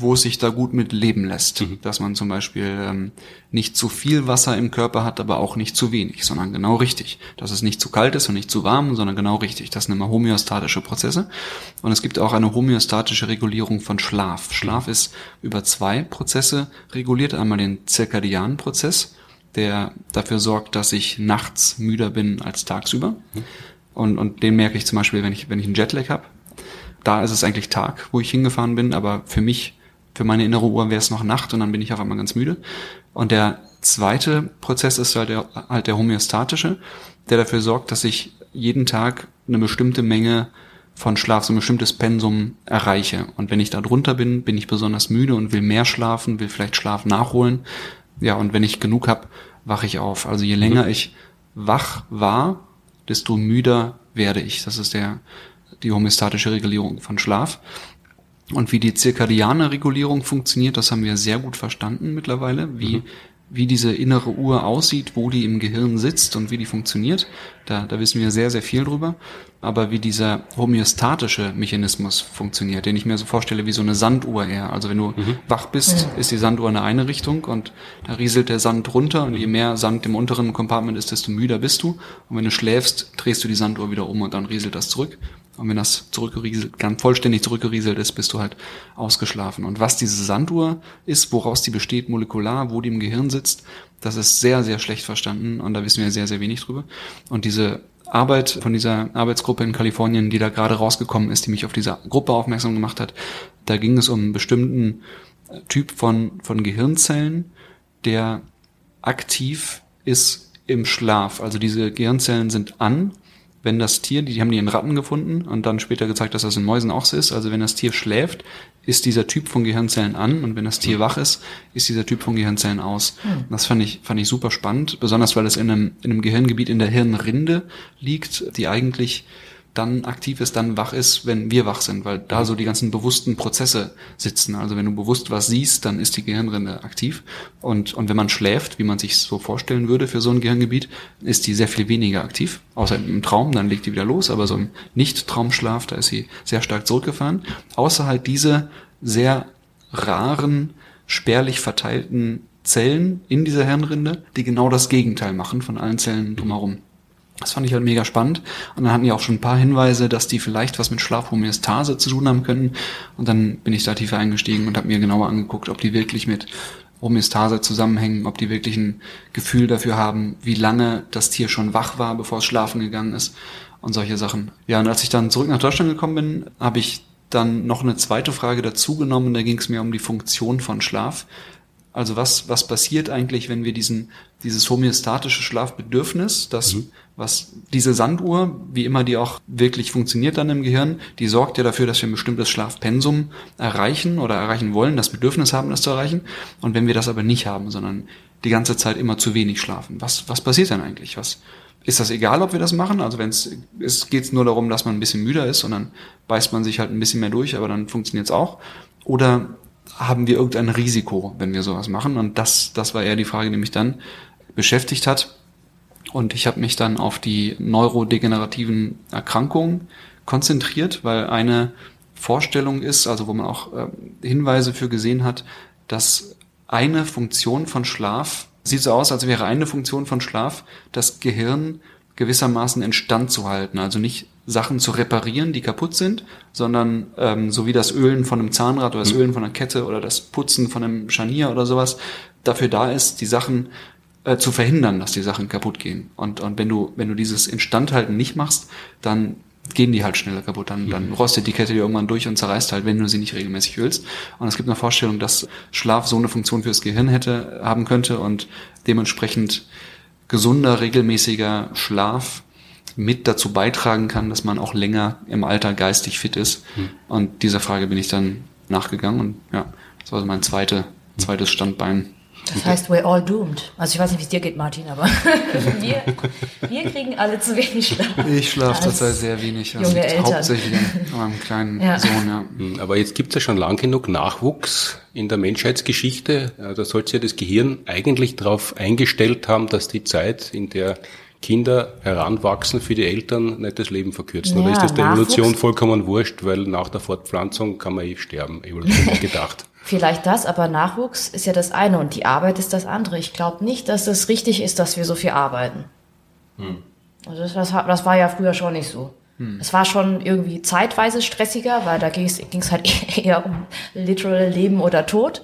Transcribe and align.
wo 0.00 0.14
es 0.14 0.22
sich 0.22 0.38
da 0.38 0.48
gut 0.48 0.72
mit 0.72 0.92
leben 0.92 1.24
lässt. 1.24 1.60
Mhm. 1.60 1.78
Dass 1.82 2.00
man 2.00 2.14
zum 2.14 2.28
Beispiel 2.28 2.78
ähm, 2.80 3.12
nicht 3.50 3.76
zu 3.76 3.88
viel 3.88 4.26
Wasser 4.26 4.56
im 4.56 4.70
Körper 4.70 5.04
hat, 5.04 5.20
aber 5.20 5.38
auch 5.38 5.56
nicht 5.56 5.76
zu 5.76 5.92
wenig, 5.92 6.24
sondern 6.24 6.52
genau 6.52 6.76
richtig. 6.76 7.18
Dass 7.36 7.50
es 7.50 7.62
nicht 7.62 7.80
zu 7.80 7.90
kalt 7.90 8.14
ist 8.14 8.28
und 8.28 8.34
nicht 8.34 8.50
zu 8.50 8.64
warm, 8.64 8.96
sondern 8.96 9.16
genau 9.16 9.36
richtig. 9.36 9.70
Das 9.70 9.84
sind 9.84 9.94
immer 9.94 10.08
homöostatische 10.08 10.80
Prozesse. 10.80 11.28
Und 11.82 11.92
es 11.92 12.02
gibt 12.02 12.18
auch 12.18 12.32
eine 12.32 12.54
homöostatische 12.54 13.28
Regulierung 13.28 13.80
von 13.80 13.98
Schlaf. 13.98 14.52
Schlaf 14.52 14.86
mhm. 14.86 14.92
ist 14.92 15.14
über 15.42 15.64
zwei 15.64 16.02
Prozesse 16.02 16.68
reguliert. 16.92 17.34
Einmal 17.34 17.58
den 17.58 17.86
zirkadianen 17.86 18.56
Prozess, 18.56 19.14
der 19.54 19.92
dafür 20.12 20.38
sorgt, 20.38 20.74
dass 20.74 20.92
ich 20.92 21.18
nachts 21.18 21.78
müder 21.78 22.10
bin 22.10 22.42
als 22.42 22.64
tagsüber. 22.64 23.16
Und, 23.94 24.16
und 24.18 24.42
den 24.42 24.54
merke 24.54 24.78
ich 24.78 24.86
zum 24.86 24.96
Beispiel, 24.96 25.22
wenn 25.22 25.32
ich, 25.32 25.48
wenn 25.48 25.58
ich 25.58 25.66
einen 25.66 25.74
Jetlag 25.74 26.08
habe. 26.08 26.24
Da 27.04 27.22
ist 27.22 27.30
es 27.30 27.44
eigentlich 27.44 27.68
Tag, 27.68 28.08
wo 28.12 28.20
ich 28.20 28.30
hingefahren 28.30 28.74
bin, 28.74 28.92
aber 28.92 29.22
für 29.26 29.40
mich, 29.40 29.77
für 30.18 30.24
meine 30.24 30.44
innere 30.44 30.66
Uhr 30.66 30.90
wäre 30.90 30.98
es 30.98 31.12
noch 31.12 31.22
Nacht 31.22 31.54
und 31.54 31.60
dann 31.60 31.70
bin 31.70 31.80
ich 31.80 31.92
auf 31.92 32.00
einmal 32.00 32.18
ganz 32.18 32.34
müde. 32.34 32.56
Und 33.14 33.30
der 33.30 33.60
zweite 33.82 34.50
Prozess 34.60 34.98
ist 34.98 35.14
halt 35.14 35.28
der, 35.28 35.48
halt 35.68 35.86
der 35.86 35.96
homöostatische, 35.96 36.78
der 37.30 37.38
dafür 37.38 37.60
sorgt, 37.60 37.92
dass 37.92 38.02
ich 38.02 38.32
jeden 38.52 38.84
Tag 38.84 39.28
eine 39.46 39.58
bestimmte 39.58 40.02
Menge 40.02 40.48
von 40.96 41.16
Schlaf, 41.16 41.44
so 41.44 41.52
ein 41.52 41.56
bestimmtes 41.56 41.92
Pensum 41.92 42.56
erreiche. 42.64 43.26
Und 43.36 43.52
wenn 43.52 43.60
ich 43.60 43.70
da 43.70 43.80
drunter 43.80 44.14
bin, 44.14 44.42
bin 44.42 44.58
ich 44.58 44.66
besonders 44.66 45.08
müde 45.08 45.36
und 45.36 45.52
will 45.52 45.62
mehr 45.62 45.84
schlafen, 45.84 46.40
will 46.40 46.48
vielleicht 46.48 46.74
Schlaf 46.74 47.04
nachholen. 47.04 47.60
Ja, 48.20 48.34
und 48.34 48.52
wenn 48.52 48.64
ich 48.64 48.80
genug 48.80 49.06
habe, 49.06 49.28
wache 49.64 49.86
ich 49.86 50.00
auf. 50.00 50.26
Also 50.26 50.44
je 50.44 50.56
länger 50.56 50.82
mhm. 50.82 50.90
ich 50.90 51.14
wach 51.54 52.02
war, 52.10 52.66
desto 53.08 53.36
müder 53.36 54.00
werde 54.14 54.40
ich. 54.40 54.64
Das 54.64 54.78
ist 54.78 54.94
der, 54.94 55.20
die 55.84 55.92
homöostatische 55.92 56.50
Regulierung 56.50 57.00
von 57.00 57.18
Schlaf. 57.18 57.60
Und 58.52 58.72
wie 58.72 58.80
die 58.80 58.94
zirkadiane 58.94 59.70
Regulierung 59.70 60.22
funktioniert, 60.22 60.76
das 60.76 60.90
haben 60.90 61.04
wir 61.04 61.16
sehr 61.16 61.38
gut 61.38 61.56
verstanden 61.56 62.14
mittlerweile, 62.14 62.78
wie, 62.78 62.96
mhm. 62.96 63.02
wie 63.50 63.66
diese 63.66 63.92
innere 63.92 64.30
Uhr 64.30 64.64
aussieht, 64.64 65.12
wo 65.16 65.28
die 65.28 65.44
im 65.44 65.58
Gehirn 65.58 65.98
sitzt 65.98 66.34
und 66.34 66.50
wie 66.50 66.56
die 66.56 66.64
funktioniert. 66.64 67.26
Da, 67.66 67.84
da 67.84 68.00
wissen 68.00 68.20
wir 68.20 68.30
sehr, 68.30 68.50
sehr 68.50 68.62
viel 68.62 68.84
drüber. 68.84 69.16
Aber 69.60 69.90
wie 69.90 69.98
dieser 69.98 70.44
homöostatische 70.56 71.52
Mechanismus 71.54 72.20
funktioniert, 72.20 72.86
den 72.86 72.96
ich 72.96 73.04
mir 73.04 73.18
so 73.18 73.26
vorstelle 73.26 73.66
wie 73.66 73.72
so 73.72 73.82
eine 73.82 73.96
Sanduhr 73.96 74.46
eher. 74.46 74.72
Also 74.72 74.88
wenn 74.88 74.98
du 74.98 75.08
mhm. 75.08 75.38
wach 75.48 75.66
bist, 75.66 76.06
mhm. 76.06 76.20
ist 76.20 76.30
die 76.30 76.38
Sanduhr 76.38 76.70
in 76.70 76.76
eine 76.76 77.06
Richtung 77.08 77.44
und 77.44 77.72
da 78.06 78.14
rieselt 78.14 78.48
der 78.48 78.60
Sand 78.60 78.94
runter 78.94 79.24
und 79.24 79.34
je 79.34 79.48
mehr 79.48 79.76
Sand 79.76 80.06
im 80.06 80.14
unteren 80.14 80.54
Compartment 80.54 80.96
ist, 80.96 81.10
desto 81.10 81.32
müder 81.32 81.58
bist 81.58 81.82
du. 81.82 81.98
Und 82.30 82.36
wenn 82.36 82.44
du 82.44 82.50
schläfst, 82.50 83.12
drehst 83.16 83.44
du 83.44 83.48
die 83.48 83.56
Sanduhr 83.56 83.90
wieder 83.90 84.08
um 84.08 84.22
und 84.22 84.32
dann 84.32 84.46
rieselt 84.46 84.74
das 84.74 84.88
zurück. 84.88 85.18
Und 85.58 85.68
wenn 85.68 85.76
das 85.76 86.10
zurückgerieselt, 86.10 86.78
ganz 86.78 87.02
vollständig 87.02 87.42
zurückgerieselt 87.42 87.98
ist, 87.98 88.12
bist 88.12 88.32
du 88.32 88.40
halt 88.40 88.56
ausgeschlafen. 88.94 89.64
Und 89.64 89.80
was 89.80 89.96
diese 89.96 90.24
Sanduhr 90.24 90.80
ist, 91.04 91.32
woraus 91.32 91.62
die 91.62 91.70
besteht, 91.70 92.08
molekular, 92.08 92.70
wo 92.70 92.80
die 92.80 92.88
im 92.88 93.00
Gehirn 93.00 93.28
sitzt, 93.28 93.64
das 94.00 94.16
ist 94.16 94.40
sehr, 94.40 94.62
sehr 94.62 94.78
schlecht 94.78 95.04
verstanden 95.04 95.60
und 95.60 95.74
da 95.74 95.84
wissen 95.84 96.02
wir 96.02 96.10
sehr, 96.12 96.28
sehr 96.28 96.40
wenig 96.40 96.60
drüber. 96.60 96.84
Und 97.28 97.44
diese 97.44 97.80
Arbeit 98.06 98.50
von 98.50 98.72
dieser 98.72 99.10
Arbeitsgruppe 99.14 99.64
in 99.64 99.72
Kalifornien, 99.72 100.30
die 100.30 100.38
da 100.38 100.48
gerade 100.48 100.76
rausgekommen 100.76 101.30
ist, 101.30 101.46
die 101.46 101.50
mich 101.50 101.66
auf 101.66 101.72
diese 101.72 101.98
Gruppe 102.08 102.32
aufmerksam 102.32 102.74
gemacht 102.74 103.00
hat, 103.00 103.12
da 103.66 103.76
ging 103.76 103.98
es 103.98 104.08
um 104.08 104.20
einen 104.20 104.32
bestimmten 104.32 105.02
Typ 105.68 105.90
von, 105.90 106.32
von 106.42 106.62
Gehirnzellen, 106.62 107.50
der 108.04 108.42
aktiv 109.02 109.82
ist 110.04 110.52
im 110.66 110.84
Schlaf. 110.84 111.40
Also 111.40 111.58
diese 111.58 111.90
Gehirnzellen 111.90 112.50
sind 112.50 112.80
an 112.80 113.12
wenn 113.62 113.78
das 113.78 114.02
Tier, 114.02 114.22
die, 114.22 114.34
die 114.34 114.40
haben 114.40 114.50
die 114.50 114.58
in 114.58 114.68
Ratten 114.68 114.94
gefunden 114.94 115.42
und 115.42 115.66
dann 115.66 115.80
später 115.80 116.06
gezeigt, 116.06 116.34
dass 116.34 116.42
das 116.42 116.56
in 116.56 116.64
Mäusen 116.64 116.90
auch 116.90 117.04
so 117.04 117.16
ist. 117.16 117.32
Also 117.32 117.50
wenn 117.50 117.60
das 117.60 117.74
Tier 117.74 117.92
schläft, 117.92 118.44
ist 118.86 119.04
dieser 119.04 119.26
Typ 119.26 119.48
von 119.48 119.64
Gehirnzellen 119.64 120.16
an 120.16 120.44
und 120.44 120.56
wenn 120.56 120.64
das 120.64 120.78
Tier 120.78 120.98
wach 120.98 121.18
ist, 121.18 121.42
ist 121.74 121.88
dieser 121.88 122.06
Typ 122.06 122.22
von 122.22 122.36
Gehirnzellen 122.36 122.80
aus. 122.80 123.16
Mhm. 123.22 123.44
Das 123.50 123.66
fand 123.66 123.82
ich, 123.82 124.00
fand 124.02 124.20
ich 124.20 124.28
super 124.28 124.50
spannend, 124.50 125.00
besonders 125.00 125.36
weil 125.36 125.44
es 125.44 125.56
in 125.56 125.70
einem, 125.70 125.92
in 126.02 126.12
einem 126.12 126.22
Gehirngebiet 126.22 126.68
in 126.68 126.78
der 126.78 126.88
Hirnrinde 126.88 127.68
liegt, 128.00 128.56
die 128.56 128.68
eigentlich 128.68 129.26
dann 129.78 130.04
aktiv 130.04 130.40
ist, 130.40 130.56
dann 130.56 130.76
wach 130.76 130.92
ist, 130.92 131.24
wenn 131.24 131.50
wir 131.50 131.64
wach 131.64 131.80
sind, 131.80 132.04
weil 132.04 132.18
da 132.18 132.44
so 132.44 132.54
die 132.54 132.64
ganzen 132.64 132.90
bewussten 132.90 133.36
Prozesse 133.36 133.94
sitzen. 134.16 134.56
Also 134.56 134.76
wenn 134.76 134.84
du 134.84 134.94
bewusst 134.94 135.30
was 135.30 135.46
siehst, 135.46 135.84
dann 135.84 136.00
ist 136.00 136.16
die 136.16 136.24
Gehirnrinde 136.24 136.82
aktiv. 136.82 137.22
Und, 137.60 137.94
und 137.94 138.08
wenn 138.08 138.16
man 138.16 138.28
schläft, 138.28 138.78
wie 138.78 138.84
man 138.84 138.98
sich 138.98 139.16
so 139.18 139.38
vorstellen 139.38 139.88
würde 139.88 140.08
für 140.08 140.20
so 140.20 140.30
ein 140.30 140.40
Gehirngebiet, 140.40 140.88
ist 141.22 141.46
die 141.46 141.54
sehr 141.54 141.68
viel 141.68 141.88
weniger 141.88 142.24
aktiv. 142.24 142.60
Außer 142.74 142.96
im 142.96 143.22
Traum, 143.22 143.52
dann 143.52 143.68
legt 143.68 143.86
die 143.86 143.92
wieder 143.92 144.04
los, 144.04 144.30
aber 144.30 144.46
so 144.46 144.56
im 144.56 144.70
Nicht-Traumschlaf, 144.94 145.86
da 145.86 145.96
ist 145.96 146.08
sie 146.08 146.26
sehr 146.44 146.62
stark 146.62 146.86
zurückgefahren. 146.86 147.44
Außer 147.76 148.06
halt 148.06 148.26
diese 148.26 148.70
sehr 149.00 149.46
raren, 149.92 150.70
spärlich 151.06 151.60
verteilten 151.60 152.42
Zellen 152.64 153.20
in 153.28 153.44
dieser 153.44 153.64
Hirnrinde, 153.64 154.24
die 154.36 154.44
genau 154.44 154.68
das 154.68 154.88
Gegenteil 154.88 155.32
machen 155.32 155.62
von 155.62 155.78
allen 155.78 155.98
Zellen 155.98 156.36
drumherum. 156.36 156.78
Das 157.40 157.52
fand 157.52 157.66
ich 157.66 157.72
halt 157.72 157.84
mega 157.84 158.04
spannend. 158.04 158.42
Und 158.74 158.84
dann 158.84 158.92
hatten 158.92 159.04
die 159.04 159.12
auch 159.12 159.20
schon 159.20 159.36
ein 159.36 159.40
paar 159.40 159.56
Hinweise, 159.56 160.08
dass 160.08 160.26
die 160.26 160.38
vielleicht 160.38 160.78
was 160.78 160.90
mit 160.90 161.00
Schlafhomöostase 161.00 161.96
zu 161.96 162.10
tun 162.10 162.28
haben 162.28 162.42
können. 162.42 162.72
Und 163.16 163.28
dann 163.28 163.58
bin 163.58 163.72
ich 163.72 163.84
da 163.84 163.94
tiefer 163.94 164.18
eingestiegen 164.18 164.66
und 164.66 164.76
habe 164.76 164.88
mir 164.88 164.98
genauer 164.98 165.28
angeguckt, 165.28 165.68
ob 165.68 165.80
die 165.80 165.92
wirklich 165.92 166.26
mit 166.26 166.46
Homöostase 167.00 167.60
zusammenhängen, 167.60 168.26
ob 168.26 168.38
die 168.38 168.50
wirklich 168.50 168.76
ein 168.76 169.00
Gefühl 169.32 169.66
dafür 169.66 169.96
haben, 169.96 170.36
wie 170.42 170.54
lange 170.54 171.04
das 171.10 171.30
Tier 171.30 171.48
schon 171.48 171.74
wach 171.74 171.98
war, 171.98 172.16
bevor 172.16 172.38
es 172.38 172.44
schlafen 172.44 172.80
gegangen 172.80 173.14
ist 173.14 173.36
und 173.80 173.92
solche 173.92 174.16
Sachen. 174.16 174.50
Ja, 174.66 174.80
und 174.80 174.88
als 174.88 175.02
ich 175.02 175.08
dann 175.08 175.30
zurück 175.30 175.48
nach 175.48 175.58
Deutschland 175.58 175.90
gekommen 175.90 176.14
bin, 176.14 176.50
habe 176.58 176.80
ich 176.80 177.04
dann 177.30 177.66
noch 177.66 177.82
eine 177.82 177.96
zweite 177.96 178.32
Frage 178.32 178.62
dazu 178.62 178.96
genommen. 178.96 179.34
Da 179.34 179.42
ging 179.42 179.58
es 179.58 179.68
mir 179.68 179.80
um 179.80 179.92
die 179.92 179.98
Funktion 179.98 180.60
von 180.60 180.80
Schlaf. 180.80 181.26
Also 181.92 182.16
was, 182.16 182.48
was 182.48 182.66
passiert 182.66 183.10
eigentlich, 183.10 183.48
wenn 183.48 183.64
wir 183.64 183.72
diesen, 183.72 184.10
dieses 184.42 184.68
homöostatische 184.70 185.42
Schlafbedürfnis, 185.42 186.48
das, 186.48 186.74
mhm. 186.74 186.90
was 187.16 187.52
diese 187.72 187.94
Sanduhr, 187.94 188.60
wie 188.72 188.84
immer 188.84 189.04
die 189.04 189.16
auch 189.16 189.40
wirklich 189.46 189.90
funktioniert 189.90 190.38
dann 190.38 190.50
im 190.50 190.62
Gehirn, 190.62 191.00
die 191.18 191.28
sorgt 191.28 191.58
ja 191.58 191.64
dafür, 191.64 191.86
dass 191.86 192.00
wir 192.00 192.08
ein 192.08 192.12
bestimmtes 192.12 192.48
Schlafpensum 192.48 193.30
erreichen 193.56 194.18
oder 194.18 194.36
erreichen 194.36 194.74
wollen, 194.74 194.96
das 194.96 195.08
Bedürfnis 195.08 195.52
haben, 195.52 195.70
das 195.70 195.82
zu 195.82 195.90
erreichen. 195.90 196.20
Und 196.60 196.74
wenn 196.74 196.86
wir 196.86 196.94
das 196.94 197.08
aber 197.08 197.22
nicht 197.22 197.46
haben, 197.46 197.70
sondern 197.70 198.08
die 198.44 198.50
ganze 198.50 198.76
Zeit 198.76 198.96
immer 198.96 199.18
zu 199.18 199.34
wenig 199.34 199.60
schlafen, 199.60 200.00
was, 200.00 200.28
was 200.28 200.40
passiert 200.40 200.70
dann 200.70 200.82
eigentlich? 200.82 201.16
Was, 201.16 201.40
ist 201.88 202.00
das 202.00 202.10
egal, 202.10 202.42
ob 202.42 202.52
wir 202.52 202.58
das 202.58 202.74
machen? 202.74 203.00
Also 203.00 203.16
wenn 203.16 203.30
es, 203.30 203.56
es 203.80 204.10
geht 204.10 204.30
nur 204.34 204.44
darum, 204.44 204.68
dass 204.68 204.84
man 204.84 204.94
ein 204.94 205.00
bisschen 205.00 205.24
müder 205.24 205.46
ist 205.46 205.64
und 205.64 205.70
dann 205.70 205.90
beißt 206.26 206.52
man 206.52 206.62
sich 206.62 206.80
halt 206.80 206.90
ein 206.90 207.00
bisschen 207.00 207.20
mehr 207.20 207.30
durch, 207.30 207.56
aber 207.56 207.66
dann 207.66 207.88
funktioniert 207.88 208.26
es 208.26 208.30
auch. 208.30 208.58
Oder 209.04 209.56
haben 209.98 210.26
wir 210.26 210.36
irgendein 210.36 210.68
Risiko, 210.68 211.34
wenn 211.38 211.52
wir 211.52 211.62
sowas 211.62 211.88
machen? 211.88 212.16
Und 212.16 212.38
das, 212.38 212.72
das 212.72 212.94
war 212.94 213.02
eher 213.02 213.16
die 213.16 213.24
Frage, 213.24 213.50
die 213.50 213.56
mich 213.56 213.72
dann 213.72 213.96
beschäftigt 214.54 215.06
hat. 215.06 215.36
Und 216.12 216.34
ich 216.34 216.46
habe 216.46 216.60
mich 216.60 216.76
dann 216.76 216.96
auf 216.96 217.18
die 217.18 217.56
neurodegenerativen 217.58 218.98
Erkrankungen 219.10 219.88
konzentriert, 220.24 221.04
weil 221.04 221.28
eine 221.28 221.72
Vorstellung 222.14 222.82
ist, 222.82 223.06
also 223.06 223.26
wo 223.26 223.34
man 223.34 223.46
auch 223.46 223.72
äh, 223.72 223.88
Hinweise 224.22 224.72
für 224.72 224.88
gesehen 224.88 225.24
hat, 225.24 225.44
dass 225.86 226.36
eine 226.66 227.04
Funktion 227.04 227.66
von 227.66 227.84
Schlaf 227.84 228.48
sieht 228.64 228.82
so 228.82 228.92
aus, 228.92 229.12
als 229.12 229.26
wäre 229.26 229.44
eine 229.44 229.66
Funktion 229.66 230.06
von 230.06 230.20
Schlaf 230.20 230.64
das 230.92 231.20
Gehirn 231.20 231.80
gewissermaßen 232.16 232.82
in 232.82 232.92
Stand 232.92 233.30
zu 233.30 233.48
halten. 233.48 233.78
Also 233.78 233.98
nicht 233.98 234.26
Sachen 234.48 234.80
zu 234.80 234.92
reparieren, 234.92 235.52
die 235.52 235.60
kaputt 235.60 235.94
sind, 235.94 236.24
sondern 236.54 237.08
ähm, 237.18 237.50
so 237.50 237.66
wie 237.66 237.74
das 237.74 237.92
Ölen 237.92 238.24
von 238.24 238.40
einem 238.40 238.50
Zahnrad 238.50 238.94
oder 238.94 239.04
das 239.04 239.12
mhm. 239.12 239.20
Ölen 239.20 239.32
von 239.34 239.44
einer 239.44 239.52
Kette 239.52 239.84
oder 239.84 240.00
das 240.00 240.22
Putzen 240.22 240.68
von 240.68 240.82
einem 240.82 241.10
Scharnier 241.10 241.50
oder 241.50 241.66
sowas 241.66 241.98
dafür 242.44 242.68
da 242.68 242.90
ist, 242.90 243.20
die 243.20 243.26
Sachen 243.26 243.68
äh, 244.24 244.38
zu 244.38 244.50
verhindern, 244.50 245.00
dass 245.00 245.12
die 245.12 245.20
Sachen 245.20 245.50
kaputt 245.50 245.78
gehen. 245.78 246.10
Und, 246.16 246.40
und 246.40 246.58
wenn 246.58 246.68
du, 246.68 246.94
wenn 246.96 247.08
du 247.08 247.14
dieses 247.14 247.46
Instandhalten 247.46 248.16
nicht 248.16 248.36
machst, 248.36 248.70
dann 249.02 249.36
gehen 249.74 249.92
die 249.92 250.02
halt 250.02 250.16
schneller 250.16 250.40
kaputt. 250.40 250.70
Dann, 250.70 250.88
dann 250.88 251.08
mhm. 251.08 251.12
rostet 251.12 251.46
die 251.46 251.52
Kette 251.52 251.74
dir 251.74 251.80
irgendwann 251.80 252.06
durch 252.06 252.26
und 252.26 252.38
zerreißt 252.38 252.72
halt, 252.72 252.86
wenn 252.86 252.98
du 252.98 253.06
sie 253.06 253.18
nicht 253.18 253.34
regelmäßig 253.34 253.76
ölst. 253.76 254.06
Und 254.38 254.48
es 254.48 254.56
gibt 254.56 254.66
eine 254.66 254.76
Vorstellung, 254.76 255.18
dass 255.18 255.46
Schlaf 255.72 256.06
so 256.06 256.16
eine 256.16 256.28
Funktion 256.28 256.62
fürs 256.62 256.80
Gehirn 256.80 257.08
hätte, 257.08 257.60
haben 257.62 257.84
könnte 257.84 258.18
und 258.18 258.48
dementsprechend 258.86 259.66
gesunder, 260.26 260.80
regelmäßiger 260.80 261.68
Schlaf 261.74 262.42
mit 262.98 263.28
dazu 263.28 263.52
beitragen 263.52 264.08
kann, 264.08 264.28
dass 264.28 264.42
man 264.42 264.58
auch 264.58 264.74
länger 264.74 265.20
im 265.28 265.44
Alter 265.44 265.72
geistig 265.72 266.18
fit 266.18 266.34
ist. 266.34 266.64
Hm. 266.74 266.88
Und 267.06 267.44
dieser 267.44 267.60
Frage 267.60 267.86
bin 267.86 267.96
ich 267.96 268.08
dann 268.08 268.42
nachgegangen 268.68 269.20
und 269.20 269.36
ja, 269.52 269.72
das 270.00 270.10
war 270.10 270.18
so 270.18 270.26
mein 270.26 270.42
zweite, 270.42 270.84
zweites 271.16 271.48
Standbein. 271.48 272.12
Das 272.52 272.64
heißt, 272.64 272.90
we're 272.90 273.04
all 273.04 273.22
doomed. 273.22 273.72
Also 273.76 273.94
ich 273.94 274.00
weiß 274.00 274.10
nicht, 274.10 274.18
wie 274.18 274.24
es 274.24 274.28
dir 274.30 274.40
geht, 274.40 274.56
Martin, 274.56 274.88
aber 274.88 275.04
wir, 275.80 276.02
wir 276.68 276.90
kriegen 276.90 277.16
alle 277.16 277.38
zu 277.38 277.54
wenig 277.54 277.86
Schlaf. 277.86 278.26
Ich 278.26 278.50
schlafe 278.50 278.82
zurzeit 278.82 279.14
sehr 279.14 279.40
wenig. 279.42 279.76
Also 279.76 279.90
junge 279.90 280.04
Eltern. 280.04 280.34
Hauptsächlich 280.34 280.74
an 280.74 281.18
meinem 281.18 281.40
kleinen 281.40 281.80
ja. 281.80 282.00
Sohn, 282.00 282.26
ja. 282.26 282.44
Hm, 282.56 282.80
aber 282.80 282.96
jetzt 282.96 283.14
gibt 283.14 283.28
es 283.28 283.34
ja 283.36 283.40
schon 283.40 283.58
lang 283.58 283.76
genug 283.76 284.08
Nachwuchs 284.08 284.98
in 285.14 285.28
der 285.28 285.38
Menschheitsgeschichte. 285.38 286.52
Da 286.74 286.84
sollte 286.84 287.12
ja 287.12 287.18
das 287.20 287.36
Gehirn 287.36 287.78
eigentlich 287.86 288.34
darauf 288.34 288.76
eingestellt 288.76 289.46
haben, 289.46 289.68
dass 289.68 289.86
die 289.86 290.02
Zeit, 290.02 290.52
in 290.52 290.68
der 290.68 290.98
Kinder 291.40 291.94
heranwachsen, 292.02 292.80
für 292.80 292.94
die 292.94 293.06
Eltern 293.06 293.60
nicht 293.60 293.78
das 293.78 293.90
Leben 293.90 294.12
verkürzen? 294.12 294.58
Ja, 294.58 294.64
Oder 294.64 294.72
ist 294.72 294.82
das 294.82 294.94
der 294.94 295.04
Nachwuchs 295.04 295.32
Evolution 295.34 295.54
vollkommen 295.54 296.06
wurscht, 296.06 296.44
weil 296.44 296.58
nach 296.58 296.88
der 296.88 297.00
Fortpflanzung 297.00 297.78
kann 297.78 297.94
man 297.94 298.04
eh 298.04 298.16
sterben, 298.16 298.64
Evolution 298.64 299.06
gedacht? 299.20 299.64
Vielleicht 299.82 300.26
das, 300.26 300.44
aber 300.44 300.68
Nachwuchs 300.68 301.28
ist 301.28 301.46
ja 301.46 301.52
das 301.52 301.72
eine 301.72 301.98
und 301.98 302.14
die 302.14 302.26
Arbeit 302.26 302.58
ist 302.58 302.72
das 302.72 302.84
andere. 302.84 303.18
Ich 303.18 303.32
glaube 303.32 303.64
nicht, 303.64 303.88
dass 303.88 304.06
es 304.06 304.28
richtig 304.28 304.62
ist, 304.62 304.78
dass 304.78 304.96
wir 304.96 305.04
so 305.04 305.14
viel 305.14 305.30
arbeiten. 305.30 305.84
Hm. 306.58 306.82
Also 307.26 307.42
das, 307.42 307.54
das, 307.54 308.04
war 308.04 308.16
ja 308.16 308.28
früher 308.28 308.52
schon 308.52 308.74
nicht 308.74 308.88
so. 308.88 309.14
Hm. 309.38 309.58
Es 309.60 309.72
war 309.72 309.84
schon 309.84 310.20
irgendwie 310.20 310.60
zeitweise 310.60 311.22
stressiger, 311.22 311.82
weil 311.84 311.98
da 311.98 312.10
ging 312.10 312.26
es 312.26 312.72
halt 312.72 313.18
eher 313.24 313.46
um 313.46 313.66
literal 313.94 314.48
Leben 314.50 314.80
oder 314.80 315.06
Tod. 315.06 315.42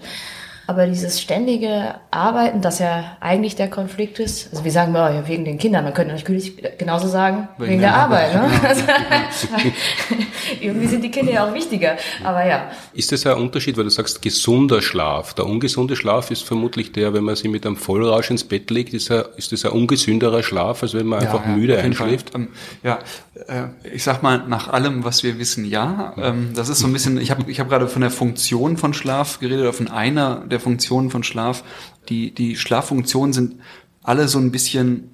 Aber 0.67 0.87
dieses 0.87 1.21
ständige 1.21 1.97
Arbeiten, 2.11 2.63
das 2.63 2.79
ja 2.79 3.17
eigentlich 3.21 3.55
der 3.55 3.69
Konflikt 3.69 4.19
ist, 4.19 4.51
also 4.51 4.65
wir 4.65 4.73
sagen 4.73 4.93
mal 4.93 5.15
ja, 5.15 5.29
wegen 5.29 5.45
den 5.45 5.59
Kindern, 5.59 5.85
man 5.85 5.93
könnte 5.93 6.15
natürlich 6.15 6.57
genauso 6.79 7.07
sagen, 7.07 7.49
wegen, 7.59 7.73
wegen 7.73 7.81
der, 7.83 7.91
der, 7.91 7.99
Arbeit. 7.99 8.35
Arbeit 8.35 8.63
ne? 8.63 8.69
also, 8.69 8.85
irgendwie 10.61 10.87
sind 10.87 11.03
die 11.03 11.11
Kinder 11.11 11.33
ja 11.33 11.49
auch 11.49 11.55
wichtiger. 11.55 11.97
Aber 12.23 12.47
ja. 12.47 12.71
Ist 12.95 13.13
das 13.13 13.27
ein 13.27 13.37
Unterschied, 13.37 13.77
weil 13.77 13.85
du 13.85 13.91
sagst, 13.91 14.23
gesunder 14.23 14.81
Schlaf? 14.81 15.35
Der 15.35 15.47
ungesunde 15.47 15.97
Schlaf 15.97 16.31
ist 16.31 16.45
vermutlich 16.45 16.93
der, 16.93 17.13
wenn 17.13 17.25
man 17.25 17.37
sich 17.37 17.51
mit 17.51 17.67
einem 17.67 17.77
Vollrausch 17.77 18.31
ins 18.31 18.45
Bett 18.45 18.71
legt, 18.71 18.95
ist, 18.95 19.11
er, 19.11 19.31
ist 19.37 19.53
das 19.53 19.65
ein 19.67 19.73
ungesünderer 19.73 20.43
Schlaf, 20.43 20.83
als 20.83 20.95
wenn 20.95 21.07
man 21.07 21.21
ja, 21.21 21.27
einfach 21.29 21.47
ja, 21.47 21.53
müde 21.53 21.79
einschläft? 21.79 22.35
Ähm, 22.35 22.49
ja, 22.83 23.01
äh, 23.35 23.65
ich 23.93 24.03
sag 24.03 24.23
mal, 24.23 24.45
nach 24.49 24.69
allem, 24.69 25.05
was 25.05 25.23
wir 25.23 25.39
wissen, 25.39 25.65
ja. 25.65 26.15
Ähm, 26.17 26.53
das 26.55 26.69
ist 26.69 26.79
so 26.79 26.87
ein 26.87 26.93
bisschen, 26.93 27.19
ich 27.19 27.31
habe 27.31 27.51
ich 27.51 27.61
hab 27.61 27.69
gerade 27.69 27.89
von 27.89 28.01
der 28.01 28.11
Funktion 28.11 28.77
von 28.77 28.95
Schlaf 28.95 29.41
geredet, 29.41 29.61
oder 29.61 29.73
von 29.73 29.89
einer 29.89 30.43
der 30.55 30.61
Funktionen 30.61 31.11
von 31.11 31.23
Schlaf. 31.23 31.65
Die, 32.09 32.33
die 32.33 32.57
Schlaffunktionen 32.57 33.33
sind 33.33 33.57
alle 34.03 34.29
so 34.29 34.39
ein 34.39 34.53
bisschen 34.53 35.11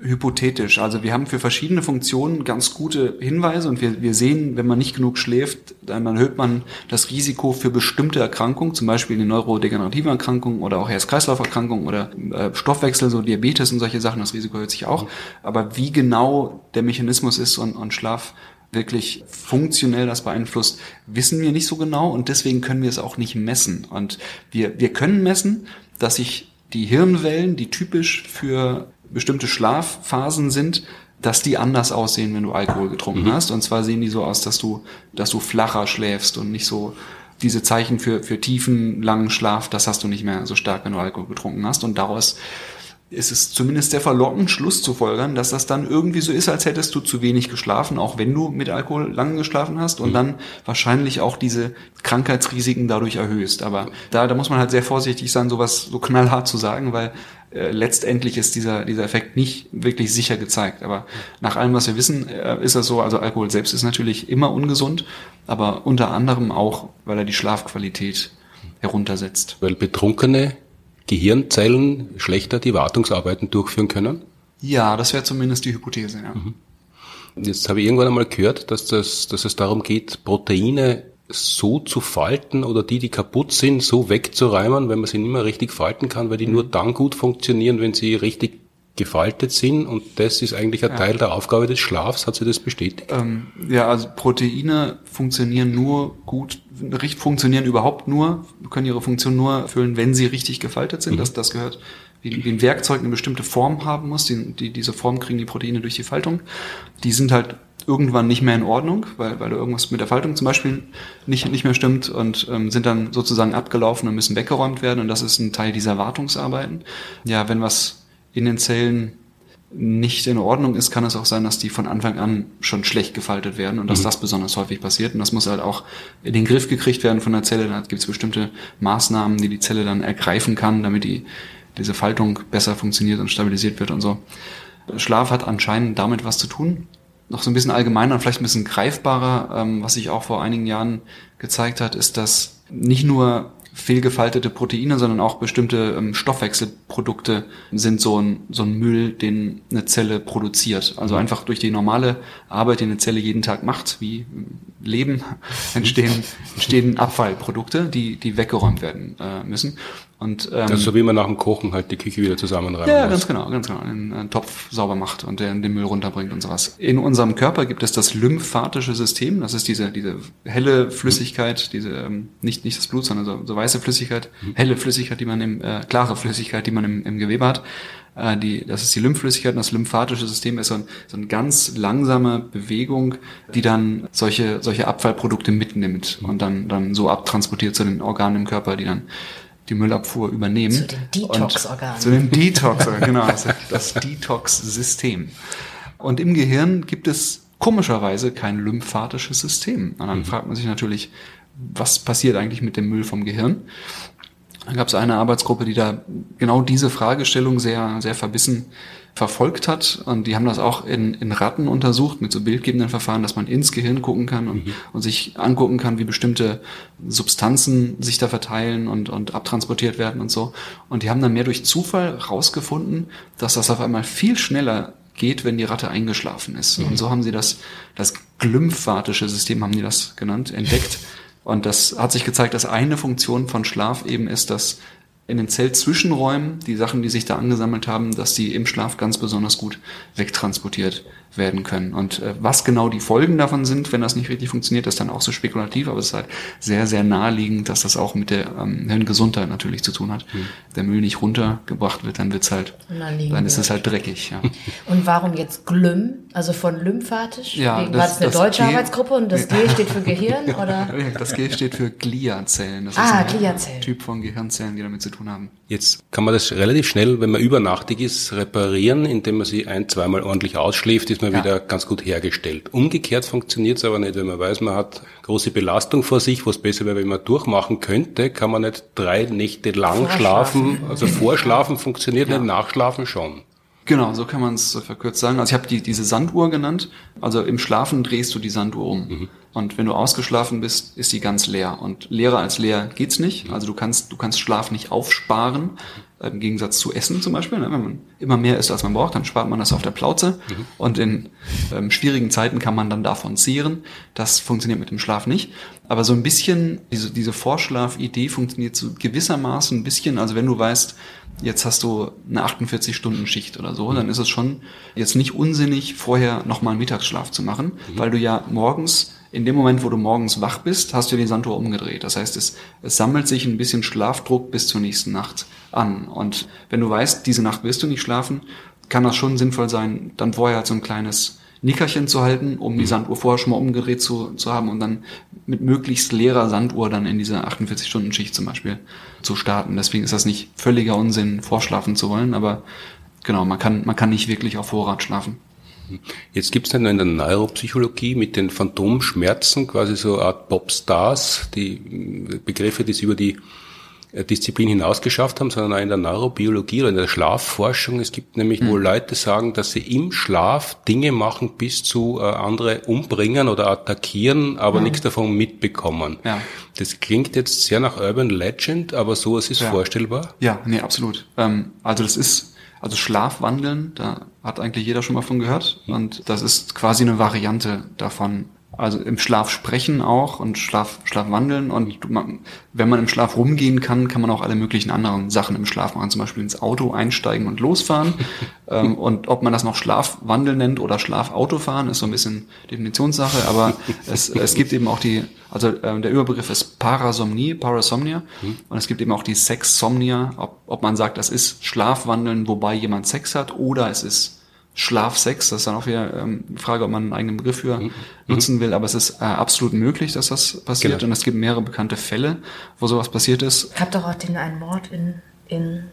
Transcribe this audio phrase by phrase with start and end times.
[0.00, 0.78] hypothetisch.
[0.78, 4.78] Also wir haben für verschiedene Funktionen ganz gute Hinweise und wir, wir sehen, wenn man
[4.78, 10.10] nicht genug schläft, dann erhöht man das Risiko für bestimmte Erkrankungen, zum Beispiel eine neurodegenerative
[10.10, 14.70] Erkrankung oder auch Herz-Kreislauf-Erkrankung oder äh, Stoffwechsel, so Diabetes und solche Sachen, das Risiko erhöht
[14.70, 15.08] sich auch.
[15.42, 18.34] Aber wie genau der Mechanismus ist und, und Schlaf
[18.72, 23.16] wirklich funktionell das beeinflusst, wissen wir nicht so genau und deswegen können wir es auch
[23.16, 23.86] nicht messen.
[23.88, 24.18] Und
[24.50, 25.66] wir, wir können messen,
[25.98, 30.82] dass sich die Hirnwellen, die typisch für bestimmte Schlafphasen sind,
[31.22, 33.32] dass die anders aussehen, wenn du Alkohol getrunken mhm.
[33.32, 33.50] hast.
[33.50, 36.94] Und zwar sehen die so aus, dass du, dass du flacher schläfst und nicht so
[37.42, 40.92] diese Zeichen für, für tiefen, langen Schlaf, das hast du nicht mehr so stark, wenn
[40.92, 41.84] du Alkohol getrunken hast.
[41.84, 42.38] Und daraus
[43.08, 46.64] ist es zumindest sehr verlockend, Schluss zu folgern, dass das dann irgendwie so ist, als
[46.64, 50.14] hättest du zu wenig geschlafen, auch wenn du mit Alkohol lange geschlafen hast und mhm.
[50.14, 53.62] dann wahrscheinlich auch diese Krankheitsrisiken dadurch erhöhst.
[53.62, 57.12] Aber da, da muss man halt sehr vorsichtig sein, sowas so knallhart zu sagen, weil
[57.52, 60.82] äh, letztendlich ist dieser, dieser Effekt nicht wirklich sicher gezeigt.
[60.82, 61.06] Aber
[61.40, 64.50] nach allem, was wir wissen, äh, ist das so, also Alkohol selbst ist natürlich immer
[64.52, 65.04] ungesund,
[65.46, 68.32] aber unter anderem auch, weil er die Schlafqualität
[68.80, 69.58] heruntersetzt.
[69.60, 70.56] Weil Betrunkene
[71.06, 74.22] Gehirnzellen schlechter die Wartungsarbeiten durchführen können?
[74.60, 76.34] Ja, das wäre zumindest die Hypothese, ja.
[76.34, 76.54] Mhm.
[77.36, 82.00] Jetzt habe ich irgendwann einmal gehört, dass, das, dass es darum geht, Proteine so zu
[82.00, 86.08] falten oder die, die kaputt sind, so wegzuräumen, wenn man sie nicht mehr richtig falten
[86.08, 88.60] kann, weil die nur dann gut funktionieren, wenn sie richtig
[88.96, 90.96] gefaltet sind und das ist eigentlich ein ja.
[90.96, 92.26] Teil der Aufgabe des Schlafs.
[92.26, 93.10] Hat sie das bestätigt?
[93.10, 96.62] Ähm, ja, also Proteine funktionieren nur gut,
[97.18, 101.14] funktionieren überhaupt nur, können ihre Funktion nur erfüllen, wenn sie richtig gefaltet sind.
[101.14, 101.18] Mhm.
[101.18, 101.78] Das, das gehört
[102.22, 104.24] wie, wie ein Werkzeug eine bestimmte Form haben muss.
[104.24, 106.40] Die, die, diese Form kriegen die Proteine durch die Faltung.
[107.04, 107.56] Die sind halt
[107.86, 110.82] irgendwann nicht mehr in Ordnung, weil, weil irgendwas mit der Faltung zum Beispiel
[111.26, 115.00] nicht, nicht mehr stimmt und ähm, sind dann sozusagen abgelaufen und müssen weggeräumt werden.
[115.00, 116.82] Und das ist ein Teil dieser Wartungsarbeiten.
[117.24, 118.05] Ja, wenn was
[118.36, 119.12] in den Zellen
[119.72, 123.14] nicht in Ordnung ist, kann es auch sein, dass die von Anfang an schon schlecht
[123.14, 124.04] gefaltet werden und dass mhm.
[124.04, 125.14] das besonders häufig passiert.
[125.14, 125.84] Und das muss halt auch
[126.22, 127.68] in den Griff gekriegt werden von der Zelle.
[127.68, 131.24] Da gibt es bestimmte Maßnahmen, die die Zelle dann ergreifen kann, damit die,
[131.78, 134.18] diese Faltung besser funktioniert und stabilisiert wird und so.
[134.98, 136.86] Schlaf hat anscheinend damit was zu tun.
[137.28, 140.42] Noch so ein bisschen allgemeiner und vielleicht ein bisschen greifbarer, ähm, was sich auch vor
[140.42, 141.00] einigen Jahren
[141.38, 148.20] gezeigt hat, ist, dass nicht nur fehlgefaltete Proteine, sondern auch bestimmte ähm, Stoffwechselprodukte sind so
[148.20, 150.94] ein, so ein Müll, den eine Zelle produziert.
[150.96, 151.20] Also mhm.
[151.20, 152.16] einfach durch die normale
[152.48, 154.24] Arbeit, die eine Zelle jeden Tag macht, wie
[154.82, 155.22] Leben,
[155.74, 159.76] entstehen, entstehen Abfallprodukte, die, die weggeräumt werden äh, müssen.
[160.18, 162.88] Und, ähm, das ist so wie man nach dem Kochen halt die Küche wieder zusammenreibt.
[162.88, 163.10] Ja, muss.
[163.10, 163.80] ganz genau, ganz genau.
[163.80, 166.74] Einen, einen Topf sauber macht und den, den Müll runterbringt und sowas.
[166.78, 169.40] In unserem Körper gibt es das lymphatische System.
[169.40, 173.56] Das ist diese, diese helle Flüssigkeit, diese, ähm, nicht, nicht das Blut, sondern so, so
[173.56, 174.54] weiße Flüssigkeit, mhm.
[174.54, 177.62] helle Flüssigkeit, die man im, äh, klare Flüssigkeit, die man im, im Gewebe hat.
[178.16, 181.26] Äh, die, das ist die Lymphflüssigkeit und das lymphatische System ist so, ein, so eine
[181.26, 183.16] ganz langsame Bewegung,
[183.54, 188.46] die dann solche, solche Abfallprodukte mitnimmt und dann, dann so abtransportiert zu den Organen im
[188.46, 189.02] Körper, die dann
[189.68, 190.72] die Müllabfuhr übernehmen.
[190.72, 192.00] Zu den Detox-Organen.
[192.00, 195.30] Zu den Detox-Organen, genau, also das Detox-System.
[195.98, 199.94] Und im Gehirn gibt es komischerweise kein lymphatisches System.
[199.98, 200.24] Und dann mhm.
[200.24, 201.10] fragt man sich natürlich,
[201.56, 203.62] was passiert eigentlich mit dem Müll vom Gehirn?
[204.66, 206.02] Da gab es eine Arbeitsgruppe, die da
[206.38, 208.66] genau diese Fragestellung sehr, sehr verbissen
[209.16, 210.02] verfolgt hat.
[210.04, 213.46] Und die haben das auch in, in Ratten untersucht mit so bildgebenden Verfahren, dass man
[213.46, 214.74] ins Gehirn gucken kann und, mhm.
[214.92, 216.60] und sich angucken kann, wie bestimmte
[217.08, 220.52] Substanzen sich da verteilen und, und abtransportiert werden und so.
[220.90, 223.06] Und die haben dann mehr durch Zufall rausgefunden,
[223.38, 226.78] dass das auf einmal viel schneller geht, wenn die Ratte eingeschlafen ist.
[226.78, 226.88] Mhm.
[226.88, 227.56] Und so haben sie das,
[227.94, 230.98] das glymphatische System haben die das genannt, entdeckt.
[231.42, 234.78] Und das hat sich gezeigt, dass eine Funktion von Schlaf eben ist, dass
[235.28, 239.18] in den Zellzwischenräumen, die Sachen, die sich da angesammelt haben, dass die im Schlaf ganz
[239.18, 239.78] besonders gut
[240.14, 241.04] wegtransportiert
[241.36, 241.94] werden können.
[241.94, 245.10] Und äh, was genau die Folgen davon sind, wenn das nicht richtig funktioniert, ist dann
[245.10, 246.26] auch so spekulativ, aber es ist halt
[246.60, 250.24] sehr, sehr naheliegend, dass das auch mit der ähm, Hirngesundheit natürlich zu tun hat.
[250.32, 250.46] Mhm.
[250.74, 254.30] Der Müll nicht runtergebracht wird, dann wird's halt, dann ist es halt dreckig.
[254.30, 254.40] Ja.
[254.86, 257.56] Und warum jetzt Glym, also von lymphatisch?
[257.56, 260.44] Ja, War das, das eine das deutsche G Arbeitsgruppe und das G steht für Gehirn?
[260.54, 260.88] oder?
[261.18, 262.86] Das G steht für Gliazellen.
[262.86, 263.80] Das ah, ist ein Gliazellen.
[263.80, 265.50] Typ von Gehirnzellen, die damit zu tun haben.
[265.68, 269.88] Jetzt kann man das relativ schnell, wenn man übernachtig ist, reparieren, indem man sie ein,
[269.88, 271.38] zweimal ordentlich ausschläft, ist man ja.
[271.38, 272.72] wieder ganz gut hergestellt.
[272.72, 276.58] Umgekehrt funktioniert es aber nicht, wenn man weiß, man hat große Belastung vor sich, was
[276.58, 280.80] besser wäre, wenn man durchmachen könnte, kann man nicht drei Nächte lang schlafen.
[280.88, 282.38] Also vorschlafen funktioniert ja.
[282.38, 283.42] nicht, nachschlafen schon.
[283.86, 285.38] Genau, so kann man es verkürzt sagen.
[285.38, 286.90] Also ich habe die, diese Sanduhr genannt.
[287.20, 289.08] Also im Schlafen drehst du die Sanduhr um.
[289.08, 289.28] Mhm.
[289.52, 291.80] Und wenn du ausgeschlafen bist, ist die ganz leer.
[291.80, 293.46] Und leerer als leer geht's nicht.
[293.46, 293.54] Mhm.
[293.54, 295.78] Also du kannst, du kannst Schlaf nicht aufsparen.
[296.18, 297.58] Im Gegensatz zu Essen zum Beispiel.
[297.58, 297.70] Ne?
[297.70, 300.40] Wenn man immer mehr isst, als man braucht, dann spart man das auf der Plauze.
[300.48, 300.66] Mhm.
[300.78, 301.28] Und in
[301.72, 303.84] ähm, schwierigen Zeiten kann man dann davon zehren.
[304.14, 305.52] Das funktioniert mit dem Schlaf nicht.
[305.88, 310.18] Aber so ein bisschen, diese, diese Vorschlafidee funktioniert so gewissermaßen ein bisschen.
[310.18, 310.96] Also wenn du weißt,
[311.42, 314.62] jetzt hast du eine 48-Stunden-Schicht oder so, dann ist es schon
[314.94, 317.98] jetzt nicht unsinnig, vorher nochmal einen Mittagsschlaf zu machen, mhm.
[317.98, 321.26] weil du ja morgens in dem Moment, wo du morgens wach bist, hast du die
[321.26, 322.04] Sanduhr umgedreht.
[322.04, 326.08] Das heißt, es, es sammelt sich ein bisschen Schlafdruck bis zur nächsten Nacht an.
[326.08, 328.42] Und wenn du weißt, diese Nacht wirst du nicht schlafen,
[328.88, 332.82] kann das schon sinnvoll sein, dann vorher so ein kleines Nickerchen zu halten, um die
[332.82, 332.86] mhm.
[332.86, 335.04] Sanduhr vorher schon mal umgedreht zu, zu haben und dann
[335.46, 338.78] mit möglichst leerer Sanduhr dann in diese 48-Stunden-Schicht zum Beispiel
[339.22, 339.76] zu starten.
[339.76, 342.62] Deswegen ist das nicht völliger Unsinn, vorschlafen zu wollen, aber
[343.24, 345.38] genau, man kann, man kann nicht wirklich auf Vorrat schlafen.
[346.32, 351.48] Jetzt gibt es dann in der Neuropsychologie mit den Phantomschmerzen quasi so eine Art Popstars,
[351.54, 351.76] die
[352.44, 353.36] Begriffe, die es über die
[354.16, 358.00] äh, Disziplin hinausgeschafft haben, sondern auch in der Neurobiologie oder in der Schlafforschung.
[358.00, 358.68] Es gibt nämlich, mhm.
[358.68, 363.68] wo Leute sagen, dass sie im Schlaf Dinge machen, bis zu äh, andere umbringen oder
[363.68, 364.84] attackieren, aber mhm.
[364.84, 366.18] nichts davon mitbekommen.
[366.24, 366.40] Ja.
[366.78, 369.70] Das klingt jetzt sehr nach Urban Legend, aber sowas ist ja.
[369.70, 370.34] vorstellbar.
[370.40, 371.26] Ja, nee, absolut.
[371.36, 375.80] Ähm, also das ist also Schlafwandeln, da hat eigentlich jeder schon mal von gehört.
[375.86, 378.46] Und das ist quasi eine Variante davon.
[378.78, 381.70] Also im Schlaf sprechen auch und Schlaf, Schlaf wandeln.
[381.70, 382.40] Und man,
[382.74, 385.94] wenn man im Schlaf rumgehen kann, kann man auch alle möglichen anderen Sachen im Schlaf
[385.94, 386.10] machen.
[386.10, 388.12] Zum Beispiel ins Auto einsteigen und losfahren.
[388.68, 393.48] ähm, und ob man das noch Schlafwandel nennt oder Schlafautofahren, ist so ein bisschen Definitionssache.
[393.48, 393.74] Aber
[394.06, 398.22] es, es gibt eben auch die, also äh, der Überbegriff ist Parasomnie, Parasomnia.
[398.42, 398.56] Mhm.
[398.68, 402.74] Und es gibt eben auch die Sexsomnia, ob, ob man sagt, das ist Schlafwandeln, wobei
[402.74, 404.35] jemand Sex hat, oder es ist
[404.76, 405.48] Schlafsex.
[405.48, 407.90] Das ist dann auch wieder ähm, die Frage, ob man einen eigenen Begriff für mhm.
[408.26, 408.74] nutzen will.
[408.74, 411.00] Aber es ist äh, absolut möglich, dass das passiert.
[411.00, 411.06] Genau.
[411.06, 412.36] Und es gibt mehrere bekannte Fälle,
[412.78, 413.72] wo sowas passiert ist.
[413.74, 415.14] Ich habe doch auch den einen Mord in,
[415.48, 415.84] in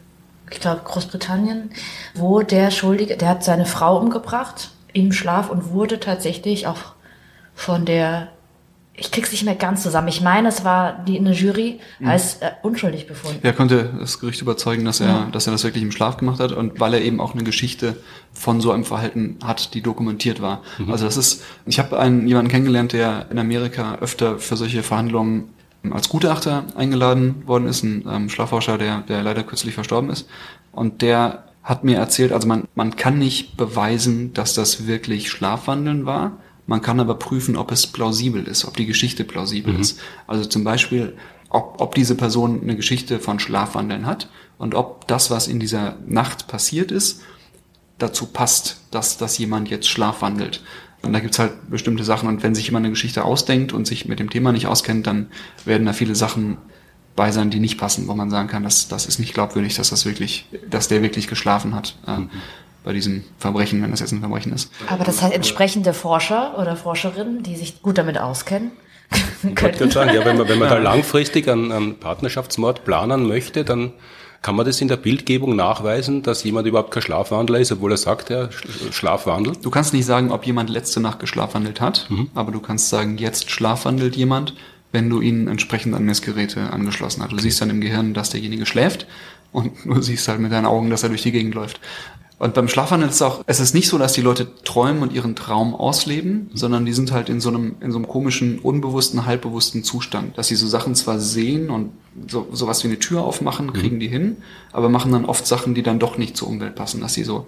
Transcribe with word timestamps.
ich 0.52 0.60
glaube, 0.60 0.82
Großbritannien, 0.84 1.72
wo 2.14 2.42
der 2.42 2.72
Schuldige, 2.72 3.16
der 3.16 3.30
hat 3.30 3.44
seine 3.46 3.66
Frau 3.66 3.98
umgebracht 3.98 4.72
im 4.92 5.14
Schlaf 5.14 5.50
und 5.50 5.72
wurde 5.72 6.02
tatsächlich 6.02 6.68
auch 6.68 6.94
von 7.56 7.86
der 7.86 8.33
ich 8.96 9.12
krieg's 9.12 9.32
nicht 9.32 9.44
mehr 9.44 9.56
ganz 9.56 9.82
zusammen. 9.82 10.08
Ich 10.08 10.22
meine, 10.22 10.50
es 10.50 10.64
war 10.64 11.04
die 11.08 11.18
eine 11.18 11.32
Jury 11.32 11.80
mhm. 12.00 12.08
als 12.08 12.36
äh, 12.36 12.52
unschuldig 12.62 13.08
befunden. 13.08 13.40
Er 13.42 13.54
konnte 13.54 13.90
das 14.00 14.20
Gericht 14.20 14.42
überzeugen, 14.42 14.86
dass 14.86 15.00
er, 15.00 15.08
ja. 15.08 15.28
dass 15.32 15.48
er 15.48 15.52
das 15.54 15.64
wirklich 15.64 15.84
im 15.84 15.92
Schlaf 15.92 16.18
gemacht 16.18 16.40
hat 16.40 16.52
und 16.52 16.80
weil 16.80 16.94
er 16.94 17.02
eben 17.02 17.20
auch 17.20 17.34
eine 17.34 17.44
Geschichte 17.44 17.98
von 18.34 18.62
so 18.62 18.72
einem 18.72 18.86
Verhalten 18.86 19.38
hat, 19.44 19.74
die 19.74 19.82
dokumentiert 19.82 20.42
war. 20.42 20.62
Mhm. 20.78 20.92
Also 20.92 21.06
das 21.06 21.18
ist, 21.18 21.44
ich 21.66 21.80
habe 21.80 22.00
einen 22.00 22.28
jemanden 22.28 22.52
kennengelernt, 22.52 22.94
der 22.94 23.28
in 23.32 23.40
Amerika 23.40 23.96
öfter 23.96 24.38
für 24.38 24.58
solche 24.58 24.84
Verhandlungen 24.84 25.50
als 25.90 26.08
Gutachter 26.08 26.66
eingeladen 26.76 27.48
worden 27.48 27.68
ist, 27.68 27.84
ein 27.84 28.06
ähm, 28.08 28.30
Schlafforscher, 28.30 28.78
der, 28.78 29.02
der 29.02 29.24
leider 29.24 29.44
kürzlich 29.44 29.74
verstorben 29.74 30.12
ist. 30.12 30.30
Und 30.72 31.02
der 31.02 31.46
hat 31.64 31.84
mir 31.84 31.98
erzählt, 31.98 32.32
also 32.32 32.48
man, 32.48 32.66
man 32.76 32.96
kann 32.96 33.18
nicht 33.18 33.58
beweisen, 33.58 34.34
dass 34.34 34.54
das 34.54 34.86
wirklich 34.86 35.30
Schlafwandeln 35.32 36.06
war, 36.06 36.34
man 36.66 36.82
kann 36.82 37.00
aber 37.00 37.16
prüfen, 37.16 37.58
ob 37.58 37.72
es 37.72 37.88
plausibel 37.88 38.46
ist, 38.46 38.66
ob 38.66 38.78
die 38.78 38.86
Geschichte 38.86 39.24
plausibel 39.24 39.74
mhm. 39.74 39.82
ist. 39.82 40.00
Also 40.28 40.46
zum 40.46 40.64
Beispiel, 40.64 41.18
ob, 41.50 41.76
ob 41.80 41.96
diese 41.96 42.16
Person 42.16 42.62
eine 42.62 42.76
Geschichte 42.76 43.20
von 43.20 43.40
Schlafwandeln 43.40 44.06
hat 44.06 44.30
und 44.58 44.76
ob 44.76 45.08
das, 45.08 45.30
was 45.30 45.48
in 45.48 45.60
dieser 45.60 45.98
Nacht 46.08 46.48
passiert 46.48 46.92
ist, 46.92 47.22
dazu 47.98 48.28
passt, 48.28 48.82
dass, 48.92 49.18
dass 49.18 49.38
jemand 49.38 49.70
jetzt 49.70 49.88
schlafwandelt. 49.88 50.64
Und 51.04 51.12
da 51.14 51.20
gibt's 51.20 51.38
halt 51.38 51.70
bestimmte 51.70 52.06
Sachen. 52.06 52.30
Und 52.30 52.44
wenn 52.44 52.56
sich 52.56 52.66
jemand 52.66 52.86
eine 52.86 52.94
Geschichte 52.94 53.26
ausdenkt 53.26 53.74
und 53.74 53.86
sich 53.86 54.06
mit 54.08 54.20
dem 54.20 54.30
Thema 54.30 54.54
nicht 54.54 54.68
auskennt, 54.68 55.06
dann 55.06 55.28
werden 55.66 55.86
da 55.86 55.94
viele 55.94 56.16
Sachen 56.16 56.58
bei 57.16 57.32
sein, 57.32 57.52
die 57.52 57.60
nicht 57.60 57.78
passen, 57.78 58.08
wo 58.08 58.16
man 58.16 58.30
sagen 58.32 58.48
kann, 58.48 58.64
das, 58.64 58.88
das 58.88 59.06
ist 59.06 59.20
nicht 59.20 59.34
glaubwürdig, 59.34 59.76
dass 59.76 59.90
das 59.90 60.06
wirklich, 60.06 60.48
dass 60.70 60.88
der 60.88 61.02
wirklich 61.02 61.28
geschlafen 61.28 61.76
hat. 61.76 61.98
Mhm 62.08 62.30
bei 62.84 62.94
diesem 62.94 63.24
Verbrechen, 63.38 63.82
wenn 63.82 63.92
das 63.92 64.00
jetzt 64.00 64.12
ein 64.12 64.20
Verbrechen 64.20 64.54
ist. 64.54 64.72
Aber 64.88 65.04
das 65.04 65.22
heißt, 65.22 65.34
entsprechende 65.34 65.94
Forscher 65.94 66.58
oder 66.60 66.76
Forscherinnen, 66.76 67.44
die 67.44 67.56
sich 67.56 67.82
gut 67.82 67.98
damit 67.98 68.18
auskennen, 68.18 68.72
ich 69.44 69.62
wollte 69.62 69.92
sagen, 69.92 70.14
ja, 70.14 70.26
wenn 70.26 70.38
man, 70.38 70.48
wenn 70.48 70.60
man 70.60 70.70
da 70.70 70.78
langfristig 70.78 71.48
einen, 71.48 71.72
einen 71.72 72.00
Partnerschaftsmord 72.00 72.84
planen 72.84 73.28
möchte, 73.28 73.64
dann 73.64 73.94
kann 74.44 74.56
man 74.56 74.66
das 74.66 74.82
in 74.82 74.90
der 74.90 74.98
Bildgebung 74.98 75.56
nachweisen, 75.56 76.22
dass 76.22 76.44
jemand 76.44 76.68
überhaupt 76.68 76.92
kein 76.92 77.02
Schlafwandler 77.02 77.60
ist, 77.60 77.72
obwohl 77.72 77.92
er 77.92 77.98
sagt, 77.98 78.30
er 78.30 78.50
schlafwandelt? 78.92 79.64
Du 79.64 79.70
kannst 79.70 79.94
nicht 79.94 80.06
sagen, 80.06 80.32
ob 80.32 80.46
jemand 80.46 80.70
letzte 80.70 81.00
Nacht 81.00 81.20
geschlafwandelt 81.20 81.80
hat, 81.80 82.08
mhm. 82.10 82.30
aber 82.36 82.52
du 82.52 82.60
kannst 82.60 82.90
sagen, 82.90 83.18
jetzt 83.18 83.50
schlafwandelt 83.50 84.18
jemand, 84.18 84.54
wenn 84.92 85.10
du 85.10 85.22
ihn 85.22 85.48
entsprechend 85.48 85.96
an 85.96 86.04
Messgeräte 86.04 86.72
angeschlossen 86.72 87.24
hast. 87.24 87.32
Du 87.32 87.40
siehst 87.40 87.62
dann 87.62 87.70
im 87.70 87.80
Gehirn, 87.80 88.14
dass 88.14 88.32
derjenige 88.32 88.66
schläft 88.66 89.08
und 89.54 89.72
du 89.86 90.02
siehst 90.02 90.28
halt 90.28 90.42
mit 90.42 90.52
deinen 90.52 90.66
Augen, 90.66 90.90
dass 90.90 91.04
er 91.04 91.10
durch 91.10 91.24
die 91.24 91.32
Gegend 91.32 91.56
läuft. 91.56 91.80
Und 92.40 92.56
beim 92.56 92.68
Schlafwandel 92.68 93.10
ist 93.10 93.16
es 93.16 93.22
auch, 93.22 93.44
es 93.48 93.60
ist 93.60 93.74
nicht 93.74 93.88
so, 93.88 93.98
dass 93.98 94.14
die 94.14 94.22
Leute 94.22 94.48
träumen 94.64 95.04
und 95.04 95.14
ihren 95.14 95.36
Traum 95.36 95.76
ausleben, 95.76 96.50
sondern 96.54 96.86
die 96.86 96.94
sind 96.94 97.12
halt 97.12 97.30
in 97.30 97.40
so 97.40 97.50
einem, 97.50 97.76
in 97.80 97.92
so 97.92 97.98
einem 97.98 98.08
komischen, 98.08 98.60
unbewussten, 98.60 99.26
halbbewussten 99.26 99.84
Zustand, 99.84 100.38
dass 100.38 100.48
sie 100.48 100.56
so 100.56 100.68
Sachen 100.68 100.96
zwar 100.96 101.20
sehen 101.20 101.70
und 101.70 101.92
so, 102.28 102.48
sowas 102.52 102.84
wie 102.84 102.88
eine 102.88 103.00
Tür 103.00 103.24
aufmachen, 103.24 103.68
mhm. 103.68 103.74
kriegen 103.74 104.00
die 104.00 104.08
hin, 104.08 104.38
aber 104.72 104.90
machen 104.90 105.12
dann 105.12 105.26
oft 105.26 105.46
Sachen, 105.46 105.74
die 105.74 105.84
dann 105.84 106.00
doch 106.00 106.18
nicht 106.18 106.36
zur 106.36 106.48
Umwelt 106.48 106.76
passen, 106.76 107.02
dass 107.02 107.14
sie 107.14 107.24
so, 107.24 107.48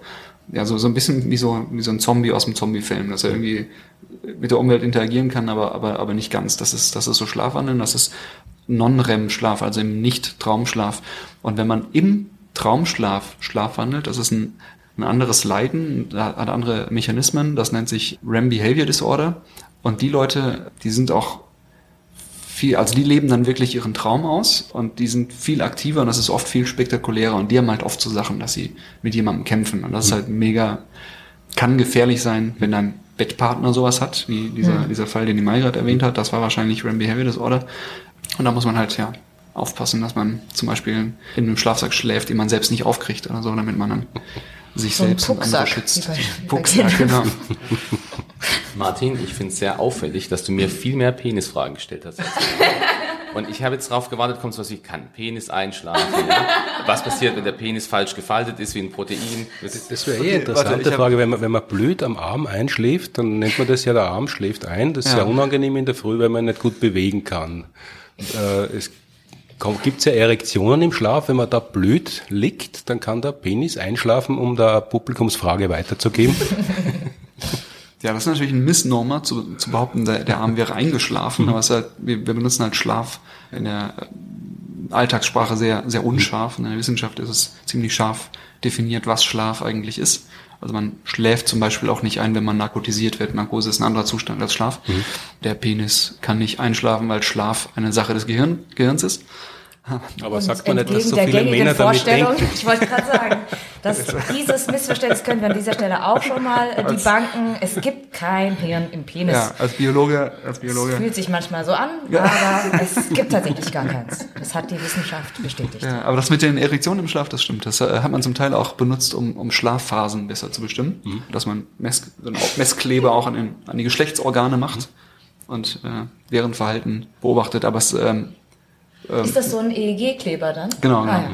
ja, 0.52 0.64
so, 0.64 0.78
so 0.78 0.86
ein 0.86 0.94
bisschen 0.94 1.30
wie 1.30 1.36
so, 1.36 1.66
wie 1.72 1.82
so 1.82 1.90
ein 1.90 2.00
Zombie 2.00 2.32
aus 2.32 2.44
dem 2.44 2.54
Zombie-Film, 2.54 3.10
dass 3.10 3.24
er 3.24 3.30
irgendwie 3.30 3.66
mit 4.38 4.50
der 4.50 4.58
Umwelt 4.58 4.82
interagieren 4.82 5.28
kann, 5.28 5.48
aber, 5.48 5.74
aber, 5.74 5.98
aber 5.98 6.14
nicht 6.14 6.30
ganz. 6.30 6.56
Das 6.56 6.72
ist, 6.72 6.94
das 6.94 7.08
ist 7.08 7.16
so 7.16 7.26
Schlafwandeln, 7.26 7.78
das 7.78 7.94
ist 7.94 8.12
Non-REM-Schlaf, 8.68 9.62
also 9.62 9.80
im 9.80 10.00
Nicht-Traumschlaf. 10.00 11.02
Und 11.42 11.56
wenn 11.56 11.66
man 11.66 11.86
im 11.92 12.30
Traumschlaf 12.54 13.36
schlafwandelt, 13.40 14.06
das 14.06 14.18
ist 14.18 14.32
ein 14.32 14.54
ein 14.96 15.04
anderes 15.04 15.44
Leiden, 15.44 16.08
hat 16.14 16.48
andere 16.48 16.88
Mechanismen, 16.90 17.56
das 17.56 17.72
nennt 17.72 17.88
sich 17.88 18.18
REM 18.26 18.48
Behavior 18.48 18.86
Disorder. 18.86 19.42
Und 19.82 20.00
die 20.00 20.08
Leute, 20.08 20.70
die 20.82 20.90
sind 20.90 21.10
auch 21.10 21.40
viel, 22.56 22.76
also 22.76 22.94
die 22.94 23.02
leben 23.02 23.28
dann 23.28 23.46
wirklich 23.46 23.74
ihren 23.74 23.92
Traum 23.92 24.24
aus 24.24 24.70
und 24.72 24.98
die 24.98 25.06
sind 25.06 25.32
viel 25.32 25.60
aktiver 25.60 26.00
und 26.00 26.06
das 26.06 26.16
ist 26.16 26.30
oft 26.30 26.48
viel 26.48 26.66
spektakulärer 26.66 27.34
und 27.34 27.52
die 27.52 27.58
haben 27.58 27.70
halt 27.70 27.82
oft 27.82 28.00
so 28.00 28.08
Sachen, 28.08 28.40
dass 28.40 28.54
sie 28.54 28.74
mit 29.02 29.14
jemandem 29.14 29.44
kämpfen 29.44 29.84
und 29.84 29.92
das 29.92 30.06
ist 30.06 30.12
halt 30.12 30.28
mega, 30.28 30.78
kann 31.54 31.76
gefährlich 31.76 32.22
sein, 32.22 32.56
wenn 32.58 32.72
dein 32.72 32.94
Bettpartner 33.18 33.74
sowas 33.74 34.00
hat, 34.00 34.24
wie 34.28 34.48
dieser, 34.48 34.74
ja. 34.74 34.86
dieser 34.86 35.06
Fall, 35.06 35.26
den 35.26 35.36
die 35.36 35.42
Mai 35.42 35.60
gerade 35.60 35.78
erwähnt 35.78 36.02
hat, 36.02 36.16
das 36.16 36.32
war 36.32 36.40
wahrscheinlich 36.40 36.82
REM 36.82 36.98
Behavior 36.98 37.24
Disorder 37.24 37.66
und 38.38 38.46
da 38.46 38.52
muss 38.52 38.64
man 38.64 38.78
halt, 38.78 38.96
ja, 38.96 39.12
aufpassen, 39.52 40.00
dass 40.00 40.14
man 40.14 40.40
zum 40.52 40.68
Beispiel 40.68 41.12
in 41.36 41.44
einem 41.44 41.56
Schlafsack 41.56 41.94
schläft, 41.94 42.28
den 42.28 42.36
man 42.36 42.48
selbst 42.48 42.70
nicht 42.70 42.84
aufkriegt 42.84 43.28
oder 43.28 43.42
so, 43.42 43.54
damit 43.54 43.76
man 43.76 43.90
dann 43.90 44.06
sich 44.76 44.96
so 44.96 45.04
selbst 45.04 45.28
und 45.28 45.42
andere 45.42 45.66
schützt. 45.66 46.08
Pucksack, 46.48 46.98
genau. 46.98 47.24
Martin, 48.76 49.18
ich 49.22 49.32
finde 49.32 49.52
es 49.52 49.58
sehr 49.58 49.80
auffällig, 49.80 50.28
dass 50.28 50.44
du 50.44 50.52
mir 50.52 50.68
viel 50.68 50.96
mehr 50.96 51.12
Penisfragen 51.12 51.74
gestellt 51.74 52.04
hast. 52.04 52.20
Und 53.34 53.50
ich 53.50 53.62
habe 53.62 53.74
jetzt 53.74 53.90
darauf 53.90 54.08
gewartet, 54.08 54.40
kommt 54.40 54.54
so 54.54 54.60
was 54.60 54.70
wie, 54.70 54.78
kann 54.78 55.08
Penis 55.14 55.50
einschlafen? 55.50 56.26
Ja? 56.26 56.46
Was 56.86 57.04
passiert, 57.04 57.36
wenn 57.36 57.44
der 57.44 57.52
Penis 57.52 57.86
falsch 57.86 58.14
gefaltet 58.14 58.60
ist, 58.60 58.74
wie 58.74 58.80
ein 58.80 58.90
Protein? 58.90 59.46
Das, 59.60 59.88
das 59.88 60.06
wäre 60.06 60.24
eh 60.24 60.30
eine 60.30 60.38
interessante 60.38 60.84
Warte, 60.86 60.96
Frage. 60.96 61.18
Wenn 61.18 61.28
man, 61.28 61.40
wenn 61.42 61.50
man 61.50 61.62
blöd 61.68 62.02
am 62.02 62.16
Arm 62.16 62.46
einschläft, 62.46 63.18
dann 63.18 63.38
nennt 63.38 63.58
man 63.58 63.68
das 63.68 63.84
ja, 63.84 63.92
der 63.92 64.04
Arm 64.04 64.28
schläft 64.28 64.64
ein. 64.64 64.94
Das 64.94 65.04
ist 65.04 65.12
ja, 65.12 65.18
ja 65.18 65.24
unangenehm 65.24 65.76
in 65.76 65.84
der 65.84 65.94
Früh, 65.94 66.18
weil 66.18 66.30
man 66.30 66.46
nicht 66.46 66.60
gut 66.60 66.80
bewegen 66.80 67.24
kann. 67.24 67.64
Äh, 68.18 68.74
es 68.74 68.90
Gibt 69.82 70.00
es 70.00 70.04
ja 70.04 70.12
Erektionen 70.12 70.82
im 70.82 70.92
Schlaf? 70.92 71.28
Wenn 71.28 71.36
man 71.36 71.48
da 71.48 71.60
blöd 71.60 72.22
liegt, 72.28 72.90
dann 72.90 73.00
kann 73.00 73.22
der 73.22 73.32
Penis 73.32 73.78
einschlafen, 73.78 74.38
um 74.38 74.54
da 74.54 74.80
Publikumsfrage 74.80 75.68
weiterzugeben. 75.68 76.36
Ja, 78.02 78.12
das 78.12 78.24
ist 78.24 78.26
natürlich 78.26 78.52
ein 78.52 78.64
Missnomer, 78.64 79.22
zu, 79.22 79.56
zu 79.56 79.70
behaupten, 79.70 80.04
der, 80.04 80.22
der 80.22 80.38
Arm 80.38 80.56
wäre 80.56 80.74
eingeschlafen, 80.74 81.48
aber 81.48 81.58
es 81.58 81.66
ist 81.66 81.70
halt, 81.70 81.86
wir, 81.98 82.26
wir 82.26 82.34
benutzen 82.34 82.62
halt 82.62 82.76
Schlaf 82.76 83.20
in 83.50 83.64
der 83.64 83.94
äh, 83.98 84.94
Alltagssprache 84.94 85.56
sehr, 85.56 85.82
sehr 85.86 86.04
unscharf. 86.04 86.58
In 86.58 86.64
der 86.64 86.76
Wissenschaft 86.76 87.18
ist 87.18 87.28
es 87.28 87.54
ziemlich 87.64 87.94
scharf 87.94 88.30
definiert, 88.62 89.06
was 89.06 89.24
Schlaf 89.24 89.62
eigentlich 89.62 89.98
ist. 89.98 90.26
Also 90.60 90.74
man 90.74 90.92
schläft 91.04 91.48
zum 91.48 91.60
Beispiel 91.60 91.88
auch 91.88 92.02
nicht 92.02 92.20
ein, 92.20 92.34
wenn 92.34 92.44
man 92.44 92.56
narkotisiert 92.56 93.20
wird. 93.20 93.34
Narkose 93.34 93.70
ist 93.70 93.80
ein 93.80 93.84
anderer 93.84 94.04
Zustand 94.04 94.40
als 94.40 94.54
Schlaf. 94.54 94.80
Mhm. 94.86 95.04
Der 95.44 95.54
Penis 95.54 96.18
kann 96.22 96.38
nicht 96.38 96.60
einschlafen, 96.60 97.08
weil 97.08 97.22
Schlaf 97.22 97.68
eine 97.76 97.92
Sache 97.92 98.14
des 98.14 98.26
Gehirn, 98.26 98.64
Gehirns 98.74 99.02
ist. 99.02 99.22
Aber 100.22 100.40
sagt 100.40 100.66
man 100.66 100.76
nicht, 100.76 100.92
dass 100.92 101.04
so 101.10 101.16
viele 101.16 101.44
Männer 101.44 101.74
damit 101.74 102.06
denken? 102.06 102.44
Ich 102.52 102.66
wollte 102.66 102.86
gerade 102.86 103.06
sagen, 103.06 103.36
dass 103.82 104.04
dieses 104.36 104.66
Missverständnis 104.66 105.22
können 105.22 105.40
wir 105.40 105.48
an 105.48 105.54
dieser 105.54 105.74
Stelle 105.74 106.04
auch 106.04 106.20
schon 106.20 106.42
mal 106.42 106.70
äh, 106.70 106.84
die 106.84 106.96
Banken. 106.96 107.56
Es 107.60 107.80
gibt 107.80 108.12
kein 108.12 108.56
Hirn 108.56 108.88
im 108.90 109.04
Penis. 109.04 109.34
Ja, 109.34 109.52
als 109.58 109.74
Biologe, 109.74 110.32
als 110.44 110.58
Biologe. 110.58 110.92
Es 110.92 110.98
fühlt 110.98 111.14
sich 111.14 111.28
manchmal 111.28 111.64
so 111.64 111.72
an, 111.72 111.90
ja. 112.10 112.24
aber 112.24 112.82
es 112.82 113.08
gibt 113.10 113.30
tatsächlich 113.30 113.70
gar 113.70 113.84
keins. 113.84 114.26
Das 114.36 114.56
hat 114.56 114.72
die 114.72 114.82
Wissenschaft 114.82 115.40
bestätigt. 115.40 115.84
Ja, 115.84 116.02
aber 116.02 116.16
das 116.16 116.30
mit 116.30 116.42
den 116.42 116.58
Erektionen 116.58 117.00
im 117.00 117.08
Schlaf, 117.08 117.28
das 117.28 117.44
stimmt. 117.44 117.64
Das 117.64 117.80
äh, 117.80 118.00
hat 118.00 118.10
man 118.10 118.22
zum 118.22 118.34
Teil 118.34 118.54
auch 118.54 118.72
benutzt, 118.72 119.14
um, 119.14 119.36
um 119.36 119.52
Schlafphasen 119.52 120.26
besser 120.26 120.50
zu 120.50 120.62
bestimmen. 120.62 121.00
Mhm. 121.04 121.22
Dass 121.30 121.46
man 121.46 121.64
Mess, 121.78 122.12
so 122.20 122.32
Messkleber 122.56 123.12
auch 123.12 123.28
an, 123.28 123.34
den, 123.34 123.54
an 123.66 123.78
die 123.78 123.84
Geschlechtsorgane 123.84 124.56
macht 124.56 124.88
mhm. 125.46 125.54
und 125.54 125.80
äh, 125.84 126.06
deren 126.32 126.54
Verhalten 126.54 127.06
beobachtet. 127.20 127.64
Aber 127.64 127.78
es 127.78 127.92
ähm, 127.92 128.34
ist 129.24 129.36
das 129.36 129.50
so 129.50 129.58
ein 129.58 129.70
EEG-Kleber 129.70 130.52
dann? 130.52 130.70
Genau, 130.80 131.02
genau. 131.02 131.12
Ah, 131.12 131.22
ja. 131.22 131.30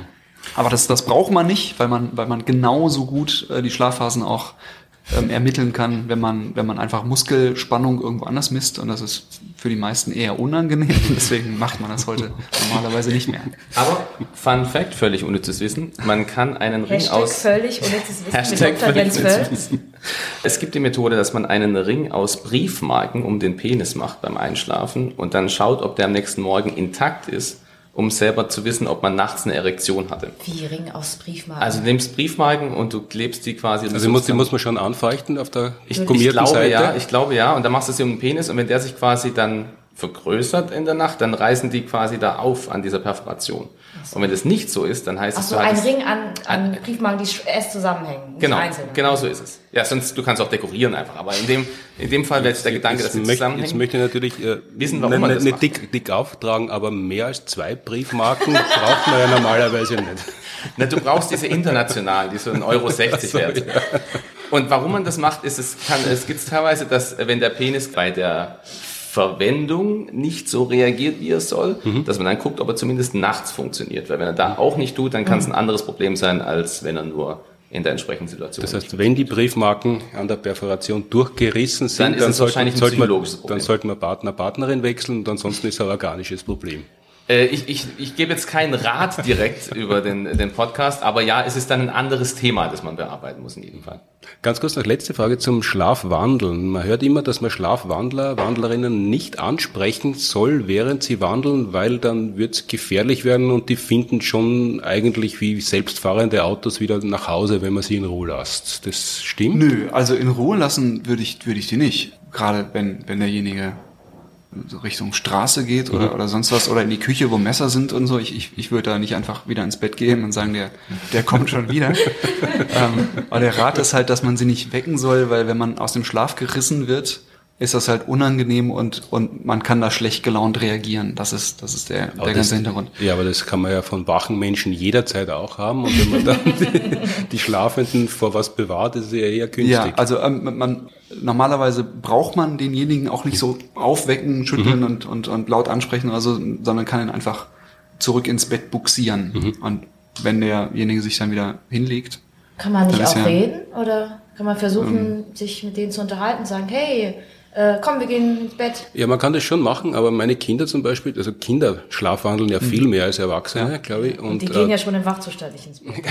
Aber 0.56 0.70
das, 0.70 0.86
das 0.86 1.04
braucht 1.04 1.30
man 1.30 1.46
nicht, 1.46 1.78
weil 1.78 1.88
man, 1.88 2.10
weil 2.12 2.26
man 2.26 2.44
genauso 2.44 3.06
gut 3.06 3.48
äh, 3.50 3.62
die 3.62 3.70
Schlafphasen 3.70 4.22
auch 4.22 4.54
ähm, 5.16 5.30
ermitteln 5.30 5.72
kann, 5.72 6.04
wenn 6.08 6.20
man, 6.20 6.54
wenn 6.54 6.66
man 6.66 6.78
einfach 6.78 7.04
Muskelspannung 7.04 8.00
irgendwo 8.00 8.24
anders 8.24 8.50
misst. 8.50 8.78
Und 8.78 8.88
das 8.88 9.00
ist 9.00 9.40
für 9.56 9.68
die 9.68 9.76
meisten 9.76 10.12
eher 10.12 10.38
unangenehm. 10.38 10.94
Deswegen 11.10 11.58
macht 11.58 11.80
man 11.80 11.90
das 11.90 12.06
heute 12.06 12.32
normalerweise 12.68 13.10
nicht 13.10 13.28
mehr. 13.28 13.40
Aber 13.74 14.06
Fun 14.34 14.64
Fact, 14.64 14.94
völlig 14.94 15.24
unnützes 15.24 15.60
Wissen. 15.60 15.92
Man 16.04 16.26
kann 16.26 16.56
einen 16.56 16.84
Ring 16.84 17.00
Hashtag 17.00 17.14
aus. 17.14 17.42
völlig 17.42 17.82
unnützes 17.82 18.26
Wissen. 18.26 18.32
Hashtag 18.32 18.78
völlig 18.78 19.16
unnützes 19.16 19.50
Wissen. 19.50 19.92
Es 20.42 20.58
gibt 20.58 20.74
die 20.74 20.80
Methode, 20.80 21.16
dass 21.16 21.32
man 21.32 21.46
einen 21.46 21.76
Ring 21.76 22.10
aus 22.10 22.42
Briefmarken 22.42 23.22
um 23.22 23.38
den 23.40 23.56
Penis 23.56 23.94
macht 23.94 24.22
beim 24.22 24.36
Einschlafen 24.36 25.12
und 25.12 25.34
dann 25.34 25.48
schaut, 25.48 25.82
ob 25.82 25.96
der 25.96 26.06
am 26.06 26.12
nächsten 26.12 26.42
Morgen 26.42 26.70
intakt 26.74 27.28
ist 27.28 27.58
um 27.94 28.10
selber 28.10 28.48
zu 28.48 28.64
wissen, 28.64 28.86
ob 28.86 29.02
man 29.02 29.14
nachts 29.14 29.44
eine 29.44 29.54
Erektion 29.54 30.10
hatte. 30.10 30.30
Wie 30.44 30.64
Ring 30.64 30.90
aus 30.92 31.16
Briefmarken? 31.16 31.62
Also 31.62 31.80
du 31.80 31.84
nimmst 31.84 32.16
Briefmarken 32.16 32.72
und 32.72 32.92
du 32.92 33.02
klebst 33.02 33.44
die 33.44 33.54
quasi. 33.54 33.88
Also 33.88 34.08
muss, 34.08 34.24
die 34.24 34.32
muss 34.32 34.50
man 34.50 34.58
schon 34.58 34.78
anfeuchten 34.78 35.38
auf 35.38 35.50
der 35.50 35.74
ich, 35.86 36.00
ich 36.00 36.06
glaube, 36.30 36.48
Seite? 36.48 36.70
Ja, 36.70 36.94
ich 36.96 37.06
glaube 37.08 37.34
ja. 37.34 37.52
Und 37.52 37.64
dann 37.64 37.72
machst 37.72 37.88
du 37.88 37.92
sie 37.92 38.02
um 38.02 38.10
den 38.10 38.18
Penis 38.18 38.48
und 38.48 38.56
wenn 38.56 38.66
der 38.68 38.80
sich 38.80 38.96
quasi 38.96 39.34
dann 39.34 39.66
vergrößert 39.94 40.70
in 40.70 40.84
der 40.84 40.94
Nacht, 40.94 41.20
dann 41.20 41.34
reißen 41.34 41.70
die 41.70 41.82
quasi 41.82 42.18
da 42.18 42.36
auf 42.36 42.70
an 42.70 42.82
dieser 42.82 42.98
Perforation. 42.98 43.68
So. 44.04 44.16
Und 44.16 44.22
wenn 44.22 44.30
das 44.30 44.44
nicht 44.44 44.70
so 44.70 44.84
ist, 44.84 45.06
dann 45.06 45.20
heißt 45.20 45.36
Ach 45.38 45.42
es 45.42 45.50
so, 45.50 45.56
ein 45.56 45.78
Ring 45.78 46.02
an, 46.02 46.32
an 46.46 46.78
Briefmarken, 46.82 47.24
die 47.24 47.30
erst 47.46 47.72
zusammenhängen. 47.72 48.38
Genau, 48.38 48.58
genau 48.94 49.16
so 49.16 49.26
ist 49.26 49.42
es. 49.42 49.60
Ja, 49.70 49.84
sonst 49.84 50.16
du 50.16 50.22
kannst 50.22 50.40
auch 50.40 50.48
dekorieren 50.48 50.94
einfach. 50.94 51.16
Aber 51.16 51.36
in 51.36 51.46
dem 51.46 51.66
in 51.98 52.10
dem 52.10 52.24
Fall 52.24 52.42
wäre 52.42 52.54
der 52.54 52.72
Gedanke, 52.72 53.02
dass 53.02 53.12
sie 53.12 53.18
möchte, 53.18 53.34
zusammenhängen. 53.34 53.64
Jetzt 53.64 53.76
möchte 53.76 53.96
ich 53.98 54.02
natürlich 54.02 54.42
äh, 54.42 54.60
wissen, 54.74 55.02
warum 55.02 55.12
ne, 55.12 55.18
man 55.18 55.34
das 55.34 55.44
nicht 55.44 55.60
dick, 55.60 55.92
dick 55.92 56.10
auftragen, 56.10 56.70
aber 56.70 56.90
mehr 56.90 57.26
als 57.26 57.44
zwei 57.44 57.74
Briefmarken 57.74 58.54
braucht 58.54 59.06
man 59.08 59.20
ja 59.20 59.26
normalerweise 59.28 59.96
nicht. 59.96 60.24
Na, 60.78 60.86
du 60.86 60.96
brauchst 60.96 61.30
diese 61.30 61.46
internationalen, 61.46 62.30
die 62.30 62.38
so 62.38 62.50
ein 62.50 62.62
Euro 62.62 62.88
60 62.90 63.30
so, 63.30 63.38
wert. 63.38 63.58
Ja. 63.58 63.82
Und 64.50 64.70
warum 64.70 64.92
man 64.92 65.04
das 65.04 65.18
macht, 65.18 65.44
ist, 65.44 65.58
es 65.58 65.76
kann, 65.86 66.00
es 66.10 66.26
gibt 66.26 66.46
teilweise, 66.48 66.86
dass 66.86 67.16
wenn 67.18 67.40
der 67.40 67.50
Penis 67.50 67.92
bei 67.92 68.10
der 68.10 68.60
Verwendung 69.12 70.06
nicht 70.06 70.48
so 70.48 70.62
reagiert, 70.62 71.20
wie 71.20 71.28
er 71.28 71.40
soll, 71.42 71.76
mhm. 71.84 72.06
dass 72.06 72.16
man 72.16 72.24
dann 72.24 72.38
guckt, 72.38 72.62
ob 72.62 72.68
er 72.70 72.76
zumindest 72.76 73.14
nachts 73.14 73.52
funktioniert. 73.52 74.08
Weil 74.08 74.18
wenn 74.18 74.26
er 74.26 74.32
da 74.32 74.56
auch 74.56 74.78
nicht 74.78 74.96
tut, 74.96 75.12
dann 75.12 75.26
kann 75.26 75.38
es 75.38 75.44
ein 75.44 75.52
anderes 75.52 75.84
Problem 75.84 76.16
sein, 76.16 76.40
als 76.40 76.82
wenn 76.82 76.96
er 76.96 77.02
nur 77.02 77.44
in 77.68 77.82
der 77.82 77.92
entsprechenden 77.92 78.28
Situation. 78.28 78.62
Das 78.62 78.72
heißt, 78.72 78.96
wenn 78.96 79.14
die 79.14 79.24
Briefmarken 79.24 80.00
an 80.18 80.28
der 80.28 80.36
Perforation 80.36 81.10
durchgerissen 81.10 81.90
sind, 81.90 82.12
dann, 82.12 82.20
dann, 82.20 82.32
sollten, 82.32 82.74
sollte 82.74 82.96
man, 82.96 83.26
dann 83.48 83.60
sollten 83.60 83.88
wir 83.88 83.96
Partner, 83.96 84.32
Partnerin 84.32 84.82
wechseln 84.82 85.18
und 85.18 85.28
ansonsten 85.28 85.66
ist 85.66 85.78
er 85.78 85.86
ein 85.86 85.92
organisches 85.92 86.42
Problem. 86.42 86.84
Äh, 87.28 87.46
ich, 87.46 87.68
ich, 87.68 87.86
ich 87.98 88.16
gebe 88.16 88.32
jetzt 88.32 88.46
keinen 88.46 88.74
Rat 88.74 89.24
direkt 89.26 89.68
über 89.74 90.00
den, 90.00 90.36
den 90.36 90.52
Podcast, 90.52 91.02
aber 91.02 91.22
ja, 91.22 91.42
es 91.42 91.56
ist 91.56 91.70
dann 91.70 91.82
ein 91.82 91.90
anderes 91.90 92.34
Thema, 92.34 92.68
das 92.68 92.82
man 92.82 92.96
bearbeiten 92.96 93.42
muss 93.42 93.56
in 93.56 93.62
jedem 93.62 93.82
Fall. 93.82 94.00
Ganz 94.40 94.60
kurz 94.60 94.76
noch 94.76 94.84
letzte 94.84 95.14
Frage 95.14 95.38
zum 95.38 95.62
Schlafwandeln. 95.62 96.68
Man 96.68 96.84
hört 96.84 97.02
immer, 97.02 97.22
dass 97.22 97.40
man 97.40 97.50
Schlafwandler, 97.50 98.36
Wandlerinnen 98.38 99.10
nicht 99.10 99.38
ansprechen 99.38 100.14
soll, 100.14 100.68
während 100.68 101.02
sie 101.02 101.20
wandeln, 101.20 101.72
weil 101.72 101.98
dann 101.98 102.36
wird 102.36 102.54
es 102.54 102.66
gefährlich 102.66 103.24
werden 103.24 103.50
und 103.50 103.68
die 103.68 103.76
finden 103.76 104.20
schon 104.20 104.80
eigentlich 104.80 105.40
wie 105.40 105.60
selbstfahrende 105.60 106.44
Autos 106.44 106.80
wieder 106.80 106.98
nach 107.04 107.28
Hause, 107.28 107.62
wenn 107.62 107.72
man 107.72 107.82
sie 107.82 107.96
in 107.96 108.04
Ruhe 108.04 108.28
lässt. 108.28 108.86
Das 108.86 109.22
stimmt? 109.22 109.56
Nö, 109.56 109.88
also 109.92 110.14
in 110.14 110.28
Ruhe 110.28 110.56
lassen 110.56 111.06
würde 111.06 111.22
ich, 111.22 111.44
würde 111.46 111.60
ich 111.60 111.66
die 111.66 111.76
nicht. 111.76 112.12
Gerade 112.32 112.66
wenn, 112.72 113.04
wenn 113.06 113.20
derjenige 113.20 113.74
Richtung 114.82 115.12
Straße 115.12 115.64
geht 115.64 115.90
oder, 115.90 116.08
mhm. 116.08 116.14
oder 116.14 116.28
sonst 116.28 116.52
was 116.52 116.68
oder 116.68 116.82
in 116.82 116.90
die 116.90 116.98
Küche, 116.98 117.30
wo 117.30 117.38
Messer 117.38 117.70
sind 117.70 117.92
und 117.92 118.06
so. 118.06 118.18
Ich, 118.18 118.36
ich, 118.36 118.50
ich 118.56 118.70
würde 118.70 118.90
da 118.90 118.98
nicht 118.98 119.14
einfach 119.14 119.48
wieder 119.48 119.64
ins 119.64 119.78
Bett 119.78 119.96
gehen 119.96 120.24
und 120.24 120.32
sagen, 120.32 120.52
der, 120.52 120.70
der 121.12 121.22
kommt 121.22 121.48
schon 121.48 121.70
wieder. 121.70 121.92
ähm, 122.74 123.08
aber 123.30 123.40
der 123.40 123.56
Rat 123.58 123.78
ist 123.78 123.94
halt, 123.94 124.10
dass 124.10 124.22
man 124.22 124.36
sie 124.36 124.44
nicht 124.44 124.72
wecken 124.72 124.98
soll, 124.98 125.30
weil 125.30 125.46
wenn 125.46 125.56
man 125.56 125.78
aus 125.78 125.92
dem 125.92 126.04
Schlaf 126.04 126.36
gerissen 126.36 126.86
wird, 126.86 127.20
ist 127.62 127.74
das 127.74 127.88
halt 127.88 128.08
unangenehm 128.08 128.70
und, 128.70 129.02
und 129.10 129.44
man 129.44 129.62
kann 129.62 129.80
da 129.80 129.90
schlecht 129.90 130.22
gelaunt 130.22 130.60
reagieren. 130.60 131.14
Das 131.14 131.32
ist, 131.32 131.62
das 131.62 131.74
ist 131.74 131.90
der, 131.90 132.08
der 132.08 132.24
das, 132.24 132.34
ganze 132.34 132.54
Hintergrund. 132.56 132.90
Ja, 133.00 133.14
aber 133.14 133.24
das 133.24 133.46
kann 133.46 133.60
man 133.60 133.70
ja 133.70 133.82
von 133.82 134.06
wachen 134.08 134.38
Menschen 134.38 134.72
jederzeit 134.72 135.30
auch 135.30 135.58
haben. 135.58 135.84
Und 135.84 135.98
wenn 135.98 136.10
man 136.10 136.24
dann 136.24 136.40
die, 136.44 137.28
die 137.30 137.38
Schlafenden 137.38 138.08
vor 138.08 138.34
was 138.34 138.56
bewahrt, 138.56 138.96
ist 138.96 139.06
es 139.06 139.12
ja 139.12 139.26
eher 139.26 139.46
günstig. 139.46 139.70
Ja, 139.70 139.92
also 139.96 140.18
ähm, 140.18 140.58
man, 140.58 140.88
normalerweise 141.20 141.84
braucht 141.84 142.36
man 142.36 142.58
denjenigen 142.58 143.08
auch 143.08 143.24
nicht 143.24 143.38
so 143.38 143.58
aufwecken, 143.74 144.44
schütteln 144.46 144.80
mhm. 144.80 144.86
und, 144.86 145.06
und, 145.06 145.28
und 145.28 145.48
laut 145.48 145.68
ansprechen 145.68 146.10
oder 146.10 146.20
so, 146.20 146.34
sondern 146.62 146.84
kann 146.84 147.00
ihn 147.00 147.10
einfach 147.10 147.46
zurück 148.00 148.26
ins 148.26 148.46
Bett 148.46 148.72
buxieren. 148.72 149.32
Mhm. 149.32 149.62
Und 149.62 149.86
wenn 150.22 150.40
derjenige 150.40 151.00
sich 151.00 151.16
dann 151.16 151.30
wieder 151.30 151.58
hinlegt. 151.70 152.18
Kann 152.58 152.72
man 152.72 152.88
nicht 152.88 153.04
auch 153.04 153.16
ja, 153.16 153.22
reden? 153.22 153.60
Oder 153.74 154.20
kann 154.36 154.46
man 154.46 154.56
versuchen, 154.56 154.96
ähm, 154.96 155.24
sich 155.34 155.62
mit 155.62 155.76
denen 155.76 155.92
zu 155.92 156.00
unterhalten, 156.00 156.44
sagen, 156.44 156.68
hey, 156.68 157.14
äh, 157.54 157.78
komm, 157.82 158.00
wir 158.00 158.06
gehen 158.06 158.40
ins 158.40 158.56
Bett. 158.56 158.86
Ja, 158.94 159.06
man 159.06 159.18
kann 159.18 159.34
das 159.34 159.42
schon 159.42 159.60
machen, 159.60 159.94
aber 159.94 160.10
meine 160.10 160.36
Kinder 160.36 160.66
zum 160.66 160.82
Beispiel, 160.82 161.12
also 161.16 161.32
Kinder 161.32 161.82
schlafwandeln 161.90 162.48
ja 162.48 162.60
viel 162.60 162.86
mehr 162.86 163.04
als 163.04 163.18
Erwachsene, 163.18 163.72
ja. 163.72 163.76
glaube 163.78 164.08
ich. 164.08 164.18
Und, 164.18 164.30
und 164.30 164.42
die 164.42 164.46
gehen 164.46 164.68
äh, 164.68 164.72
ja 164.72 164.78
schon 164.78 164.94
im 164.94 165.04
Wachzustand 165.04 165.52
nicht 165.52 165.66
ins 165.66 165.80
Bett. 165.80 165.94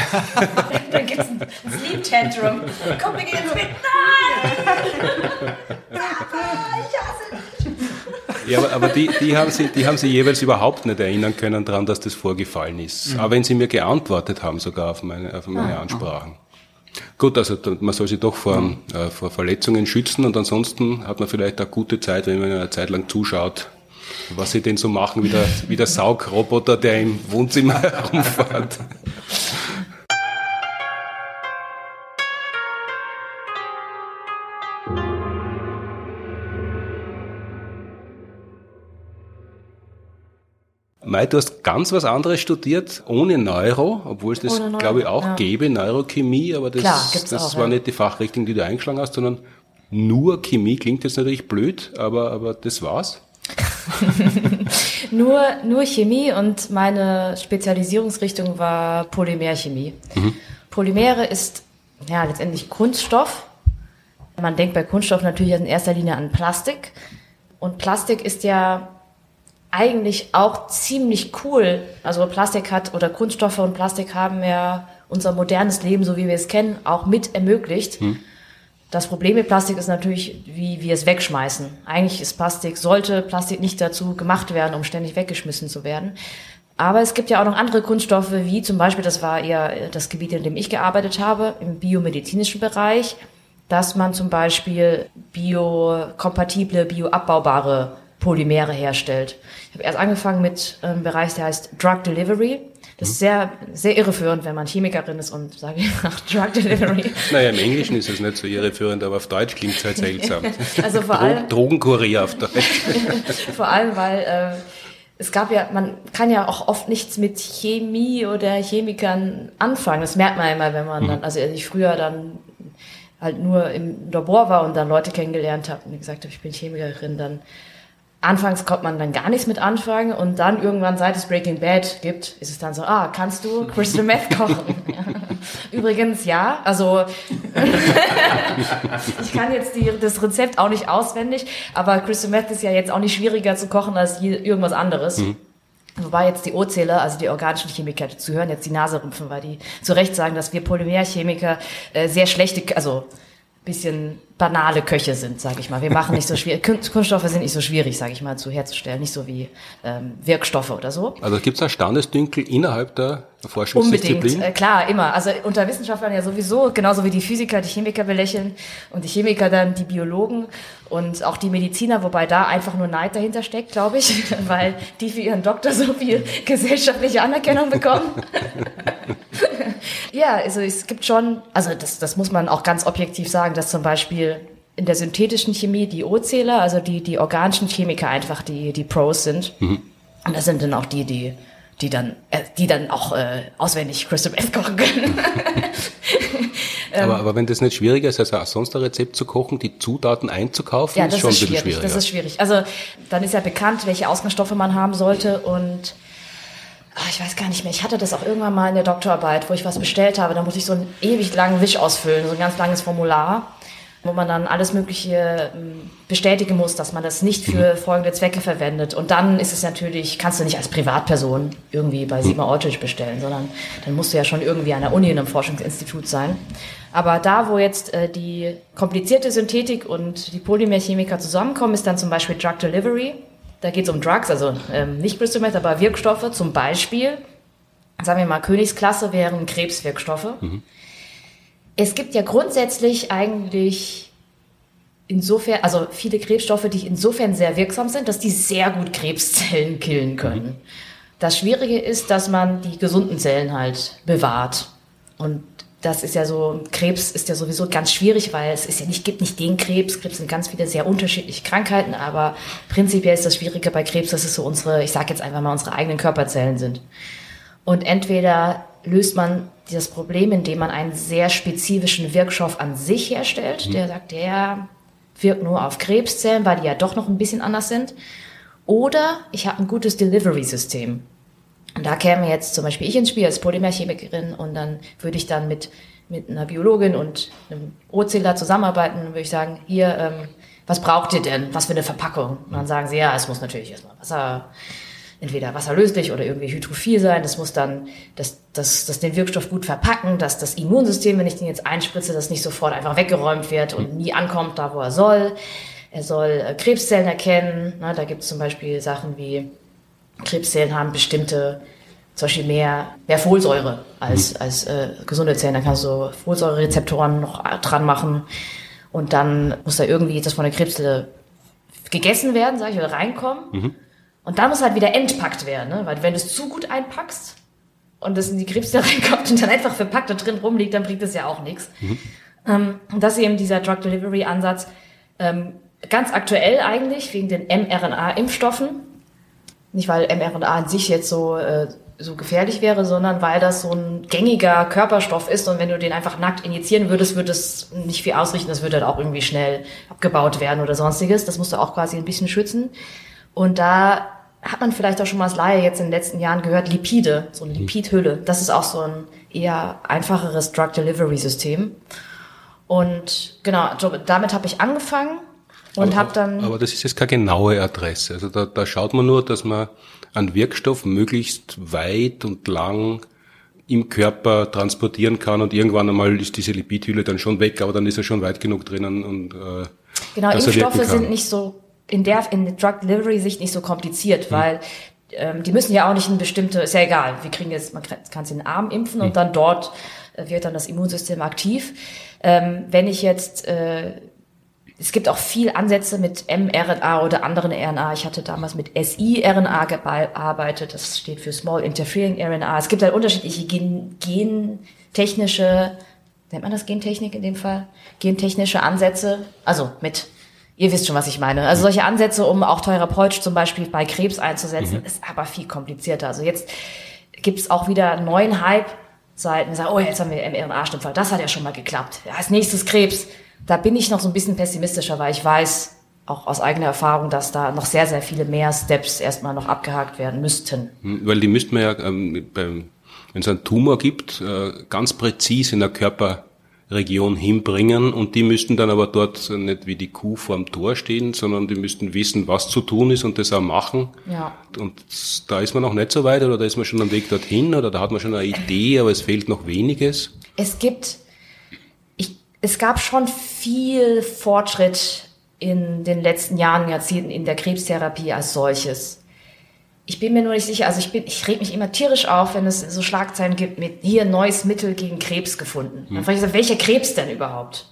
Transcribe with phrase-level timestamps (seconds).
[0.91, 2.61] Dann gibt's ein, ein Sleep Tantrum.
[3.01, 3.69] Komm, wir gehen ins Bett.
[4.41, 5.53] Nein!
[5.91, 7.35] ich hasse
[7.65, 8.51] dich.
[8.51, 11.65] Ja, aber, aber die, die, haben sie, die haben sie jeweils überhaupt nicht erinnern können
[11.65, 13.13] daran, dass das vorgefallen ist.
[13.13, 13.19] Mhm.
[13.19, 15.81] Aber wenn sie mir geantwortet haben sogar auf meine, auf meine ah.
[15.81, 16.35] Ansprachen.
[17.17, 21.29] Gut, also man soll sich doch vor, äh, vor Verletzungen schützen und ansonsten hat man
[21.29, 23.69] vielleicht eine gute Zeit, wenn man eine Zeit lang zuschaut,
[24.35, 28.77] was sie denn so machen, wie der, wie der Saugroboter, der im Wohnzimmer herumfährt.
[41.11, 45.05] Mai, du hast ganz was anderes studiert, ohne Neuro, obwohl es das, Neuro, glaube ich,
[45.05, 45.35] auch ja.
[45.35, 47.67] gäbe, Neurochemie, aber das, Klar, das auch, war ja.
[47.67, 49.39] nicht die Fachrichtung, die du eingeschlagen hast, sondern
[49.89, 53.19] nur Chemie klingt jetzt natürlich blöd, aber, aber das war's.
[55.11, 59.93] nur, nur Chemie und meine Spezialisierungsrichtung war Polymerchemie.
[60.15, 60.33] Mhm.
[60.69, 61.63] Polymere ist
[62.09, 63.47] ja letztendlich Kunststoff.
[64.41, 66.93] Man denkt bei Kunststoff natürlich in erster Linie an Plastik.
[67.59, 68.87] Und Plastik ist ja
[69.71, 71.81] eigentlich auch ziemlich cool.
[72.03, 76.35] Also Plastik hat oder Kunststoffe und Plastik haben ja unser modernes Leben, so wie wir
[76.35, 77.99] es kennen, auch mit ermöglicht.
[77.99, 78.19] Hm.
[78.91, 81.69] Das Problem mit Plastik ist natürlich, wie wir es wegschmeißen.
[81.85, 86.11] Eigentlich ist Plastik, sollte Plastik nicht dazu gemacht werden, um ständig weggeschmissen zu werden.
[86.75, 90.09] Aber es gibt ja auch noch andere Kunststoffe, wie zum Beispiel, das war eher das
[90.09, 93.15] Gebiet, in dem ich gearbeitet habe, im biomedizinischen Bereich,
[93.69, 99.35] dass man zum Beispiel biokompatible, bioabbaubare Polymere herstellt.
[99.69, 102.61] Ich habe erst angefangen mit einem Bereich, der heißt Drug Delivery.
[102.97, 107.11] Das ist sehr, sehr irreführend, wenn man Chemikerin ist und sage ich nach Drug Delivery.
[107.31, 110.43] Naja, im Englischen ist es nicht so irreführend, aber auf Deutsch klingt es halt seltsam.
[110.83, 111.49] also vor allem.
[111.49, 112.53] Drogenkurier auf Deutsch.
[113.55, 114.61] vor allem, weil äh,
[115.17, 120.01] es gab ja, man kann ja auch oft nichts mit Chemie oder Chemikern anfangen.
[120.01, 121.23] Das merkt man immer, wenn man dann, mhm.
[121.23, 122.37] also als ich früher dann
[123.19, 126.51] halt nur im Labor war und dann Leute kennengelernt habe und gesagt habe, ich bin
[126.51, 127.39] Chemikerin, dann
[128.23, 132.03] Anfangs kommt man dann gar nichts mit anfangen und dann irgendwann, seit es Breaking Bad
[132.03, 134.75] gibt, ist es dann so, ah, kannst du Crystal Meth kochen?
[135.71, 137.03] Übrigens, ja, also
[139.23, 142.91] ich kann jetzt die, das Rezept auch nicht auswendig, aber Crystal Meth ist ja jetzt
[142.91, 145.17] auch nicht schwieriger zu kochen als irgendwas anderes.
[145.17, 145.35] Mhm.
[145.95, 149.41] Wobei jetzt die O-Zähler, also die organischen Chemiker, die zuhören, jetzt die Nase rümpfen, weil
[149.41, 151.57] die zu Recht sagen, dass wir Polymerchemiker
[151.93, 153.05] äh, sehr schlechte, also
[153.65, 155.83] bisschen banale Köche sind, sage ich mal.
[155.83, 158.99] Wir machen nicht so schwierig, Kunststoffe sind nicht so schwierig, sage ich mal, zu herzustellen,
[158.99, 159.49] nicht so wie
[159.83, 161.13] ähm, Wirkstoffe oder so.
[161.21, 164.15] Also gibt es da Standesdünkel innerhalb der Forschungsdisziplin?
[164.15, 165.13] Unbedingt, äh, klar, immer.
[165.13, 168.55] Also unter Wissenschaftlern ja sowieso, genauso wie die Physiker die Chemiker belächeln
[168.89, 170.47] und die Chemiker dann die Biologen
[170.89, 175.09] und auch die Mediziner, wobei da einfach nur Neid dahinter steckt, glaube ich, weil die
[175.09, 178.09] für ihren Doktor so viel gesellschaftliche Anerkennung bekommen.
[180.11, 183.69] ja, also es gibt schon, also das, das muss man auch ganz objektiv sagen, dass
[183.69, 184.30] zum Beispiel
[184.81, 189.23] in der synthetischen Chemie die O-Zähler, also die, die organischen Chemiker einfach die, die Pros
[189.23, 189.53] sind.
[189.59, 189.79] Mhm.
[190.25, 191.33] Und das sind dann auch die, die,
[191.81, 195.19] die dann, äh, die dann auch äh, auswendig Crystal Meth kochen können.
[196.95, 200.31] aber, aber wenn das nicht schwieriger ist, als sonst ein Rezept zu kochen, die Zutaten
[200.31, 201.83] einzukaufen, ja, ist schon ist ein bisschen schwierig.
[201.83, 202.39] Das ist schwierig.
[202.39, 202.63] Also
[203.11, 205.93] dann ist ja bekannt, welche Ausgangsstoffe man haben sollte und
[206.95, 209.47] ach, ich weiß gar nicht mehr, ich hatte das auch irgendwann mal in der Doktorarbeit,
[209.47, 212.31] wo ich was bestellt habe, da muss ich so einen ewig langen Wisch ausfüllen, so
[212.31, 213.53] ein ganz langes Formular,
[214.03, 217.77] wo man dann alles Mögliche ähm, bestätigen muss, dass man das nicht für mhm.
[217.77, 218.93] folgende Zwecke verwendet.
[218.93, 223.21] Und dann ist es natürlich, kannst du nicht als Privatperson irgendwie bei Sima Ortisch bestellen,
[223.21, 223.49] sondern
[223.85, 226.35] dann musst du ja schon irgendwie an der Uni in einem Forschungsinstitut sein.
[226.91, 232.09] Aber da, wo jetzt äh, die komplizierte Synthetik und die Polymerchemiker zusammenkommen, ist dann zum
[232.09, 233.13] Beispiel Drug Delivery.
[233.61, 236.31] Da geht es um Drugs, also ähm, nicht Crystal Meth, aber Wirkstoffe.
[236.31, 237.19] Zum Beispiel,
[238.03, 240.41] sagen wir mal, Königsklasse wären Krebswirkstoffe.
[240.41, 240.63] Mhm.
[241.75, 244.11] Es gibt ja grundsätzlich eigentlich
[245.07, 250.15] insofern, also viele Krebsstoffe, die insofern sehr wirksam sind, dass die sehr gut Krebszellen killen
[250.15, 250.45] können.
[250.45, 250.55] Mhm.
[251.19, 254.69] Das Schwierige ist, dass man die gesunden Zellen halt bewahrt.
[255.17, 255.43] Und
[255.81, 259.03] das ist ja so, Krebs ist ja sowieso ganz schwierig, weil es ist ja nicht,
[259.03, 259.99] gibt nicht den Krebs.
[259.99, 262.35] Krebs sind ganz viele sehr unterschiedliche Krankheiten, aber
[262.69, 265.51] prinzipiell ist das Schwierige bei Krebs, dass es so unsere, ich sage jetzt einfach mal,
[265.51, 266.81] unsere eigenen Körperzellen sind.
[267.65, 273.67] Und entweder löst man das Problem, indem man einen sehr spezifischen Wirkstoff an sich herstellt,
[273.67, 273.71] mhm.
[273.71, 274.67] der sagt, der
[275.19, 277.93] wirkt nur auf Krebszellen, weil die ja doch noch ein bisschen anders sind.
[278.65, 281.01] Oder ich habe ein gutes Delivery-System.
[281.75, 285.25] Und da käme jetzt zum Beispiel ich ins Spiel als Polymerchemikerin und dann würde ich
[285.25, 285.69] dann mit,
[286.09, 290.27] mit einer Biologin und einem O-Zähler zusammenarbeiten und würde ich sagen, hier, ähm,
[290.67, 291.53] was braucht ihr denn?
[291.53, 292.37] Was für eine Verpackung?
[292.45, 294.49] Und dann sagen sie, ja, es muss natürlich erstmal Wasser,
[295.21, 297.21] entweder wasserlöslich oder irgendwie hydrophil sein.
[297.21, 301.35] Das muss dann das, das, das den Wirkstoff gut verpacken, dass das Immunsystem, wenn ich
[301.35, 304.91] den jetzt einspritze, das nicht sofort einfach weggeräumt wird und nie ankommt da, wo er
[304.91, 305.33] soll.
[305.91, 307.73] Er soll äh, Krebszellen erkennen.
[307.79, 309.49] Na, da gibt es zum Beispiel Sachen wie
[310.25, 311.61] Krebszellen haben bestimmte,
[312.15, 314.41] zum Beispiel mehr, mehr Folsäure als, mhm.
[314.41, 315.53] als äh, gesunde Zellen.
[315.53, 318.23] Dann kannst du Folsäurerezeptoren noch dran machen
[318.91, 321.09] und dann muss da irgendwie das von der Krebszelle
[321.91, 323.43] gegessen werden, sag ich, oder reinkommen.
[323.51, 323.75] Mhm.
[324.23, 325.81] Und dann muss halt wieder entpackt werden, ne?
[325.85, 327.35] weil wenn du es zu gut einpackst
[327.99, 331.01] und das in die Krebszelle reinkommt und dann einfach verpackt da drin rumliegt, dann bringt
[331.01, 331.69] das ja auch nichts.
[331.79, 331.97] Mhm.
[332.47, 334.67] Ähm, und das ist eben dieser Drug Delivery Ansatz.
[335.19, 335.53] Ähm,
[335.89, 338.69] ganz aktuell eigentlich, wegen den mRNA-Impfstoffen,
[339.73, 341.67] nicht weil mRNA an sich jetzt so, äh,
[341.97, 345.93] so gefährlich wäre, sondern weil das so ein gängiger Körperstoff ist und wenn du den
[345.93, 349.63] einfach nackt injizieren würdest, würde es nicht viel ausrichten, das würde dann auch irgendwie schnell
[349.89, 351.25] abgebaut werden oder sonstiges.
[351.25, 352.69] Das musst du auch quasi ein bisschen schützen.
[353.33, 354.07] Und da
[354.41, 357.27] hat man vielleicht auch schon mal als Laie jetzt in den letzten Jahren gehört, Lipide,
[357.31, 358.17] so eine Lipidhülle.
[358.17, 361.75] Das ist auch so ein eher einfacheres Drug Delivery System.
[362.67, 363.69] Und genau,
[364.05, 365.19] damit habe ich angefangen
[365.75, 366.43] Und habe dann.
[366.43, 368.15] Aber das ist jetzt keine genaue Adresse.
[368.15, 369.69] Also da, da schaut man nur, dass man
[370.13, 373.01] einen Wirkstoff möglichst weit und lang
[373.67, 377.85] im Körper transportieren kann und irgendwann einmal ist diese Lipidhülle dann schon weg, aber dann
[377.85, 379.67] ist er schon weit genug drinnen und äh,
[380.15, 381.60] Genau, Impfstoffe sind nicht so
[381.91, 384.31] in der in der Drug Delivery Sicht nicht so kompliziert, hm.
[384.31, 384.59] weil
[385.11, 387.83] ähm, die müssen ja auch nicht ein bestimmte, ist ja egal, wir kriegen jetzt, man
[387.83, 389.07] kann sie in den Arm impfen hm.
[389.07, 389.71] und dann dort
[390.13, 391.73] äh, wird dann das Immunsystem aktiv.
[392.23, 393.93] Ähm, wenn ich jetzt äh,
[394.81, 397.93] es gibt auch viel Ansätze mit mRNA oder anderen RNA.
[397.93, 400.73] Ich hatte damals mit siRNA gearbeitet.
[400.73, 402.57] Das steht für Small Interfering RNA.
[402.57, 405.77] Es gibt halt unterschiedliche Gen gentechnische,
[406.31, 407.67] nennt man das Gentechnik in dem Fall?
[407.99, 409.19] Gentechnische Ansätze.
[409.45, 410.07] Also mit,
[410.55, 411.47] ihr wisst schon, was ich meine.
[411.47, 414.85] Also solche Ansätze, um auch Therapeutisch zum Beispiel bei Krebs einzusetzen, mhm.
[414.85, 416.07] ist aber viel komplizierter.
[416.07, 416.49] Also jetzt
[417.21, 418.67] gibt es auch wieder einen neuen Hype.
[419.13, 420.93] Seiten sagen, oh, jetzt haben wir mRNA-Stimmfall.
[420.93, 421.99] Das hat ja schon mal geklappt.
[422.05, 423.07] Ja, als nächstes Krebs
[423.45, 427.09] da bin ich noch so ein bisschen pessimistischer, weil ich weiß, auch aus eigener Erfahrung,
[427.09, 430.69] dass da noch sehr, sehr viele mehr Steps erstmal noch abgehakt werden müssten.
[430.81, 432.71] Hm, weil die müssten wir ja, ähm, wenn
[433.13, 435.69] es einen Tumor gibt, äh, ganz präzise in der
[436.71, 441.13] Körperregion hinbringen und die müssten dann aber dort nicht wie die Kuh vorm Tor stehen,
[441.13, 443.89] sondern die müssten wissen, was zu tun ist und das auch machen.
[444.09, 444.33] Ja.
[444.57, 444.81] Und
[445.27, 447.53] da ist man noch nicht so weit oder da ist man schon am Weg dorthin
[447.53, 450.17] oder da hat man schon eine Idee, aber es fehlt noch weniges.
[450.37, 450.97] Es gibt
[452.43, 455.03] es gab schon viel Fortschritt
[455.37, 459.03] in den letzten Jahren, Jahrzehnten in der Krebstherapie als solches.
[459.91, 462.33] Ich bin mir nur nicht sicher, also ich bin, ich reg mich immer tierisch auf,
[462.33, 465.85] wenn es so Schlagzeilen gibt mit hier neues Mittel gegen Krebs gefunden.
[465.89, 465.95] Hm.
[465.95, 467.65] Dann frage ich so, welcher Krebs denn überhaupt?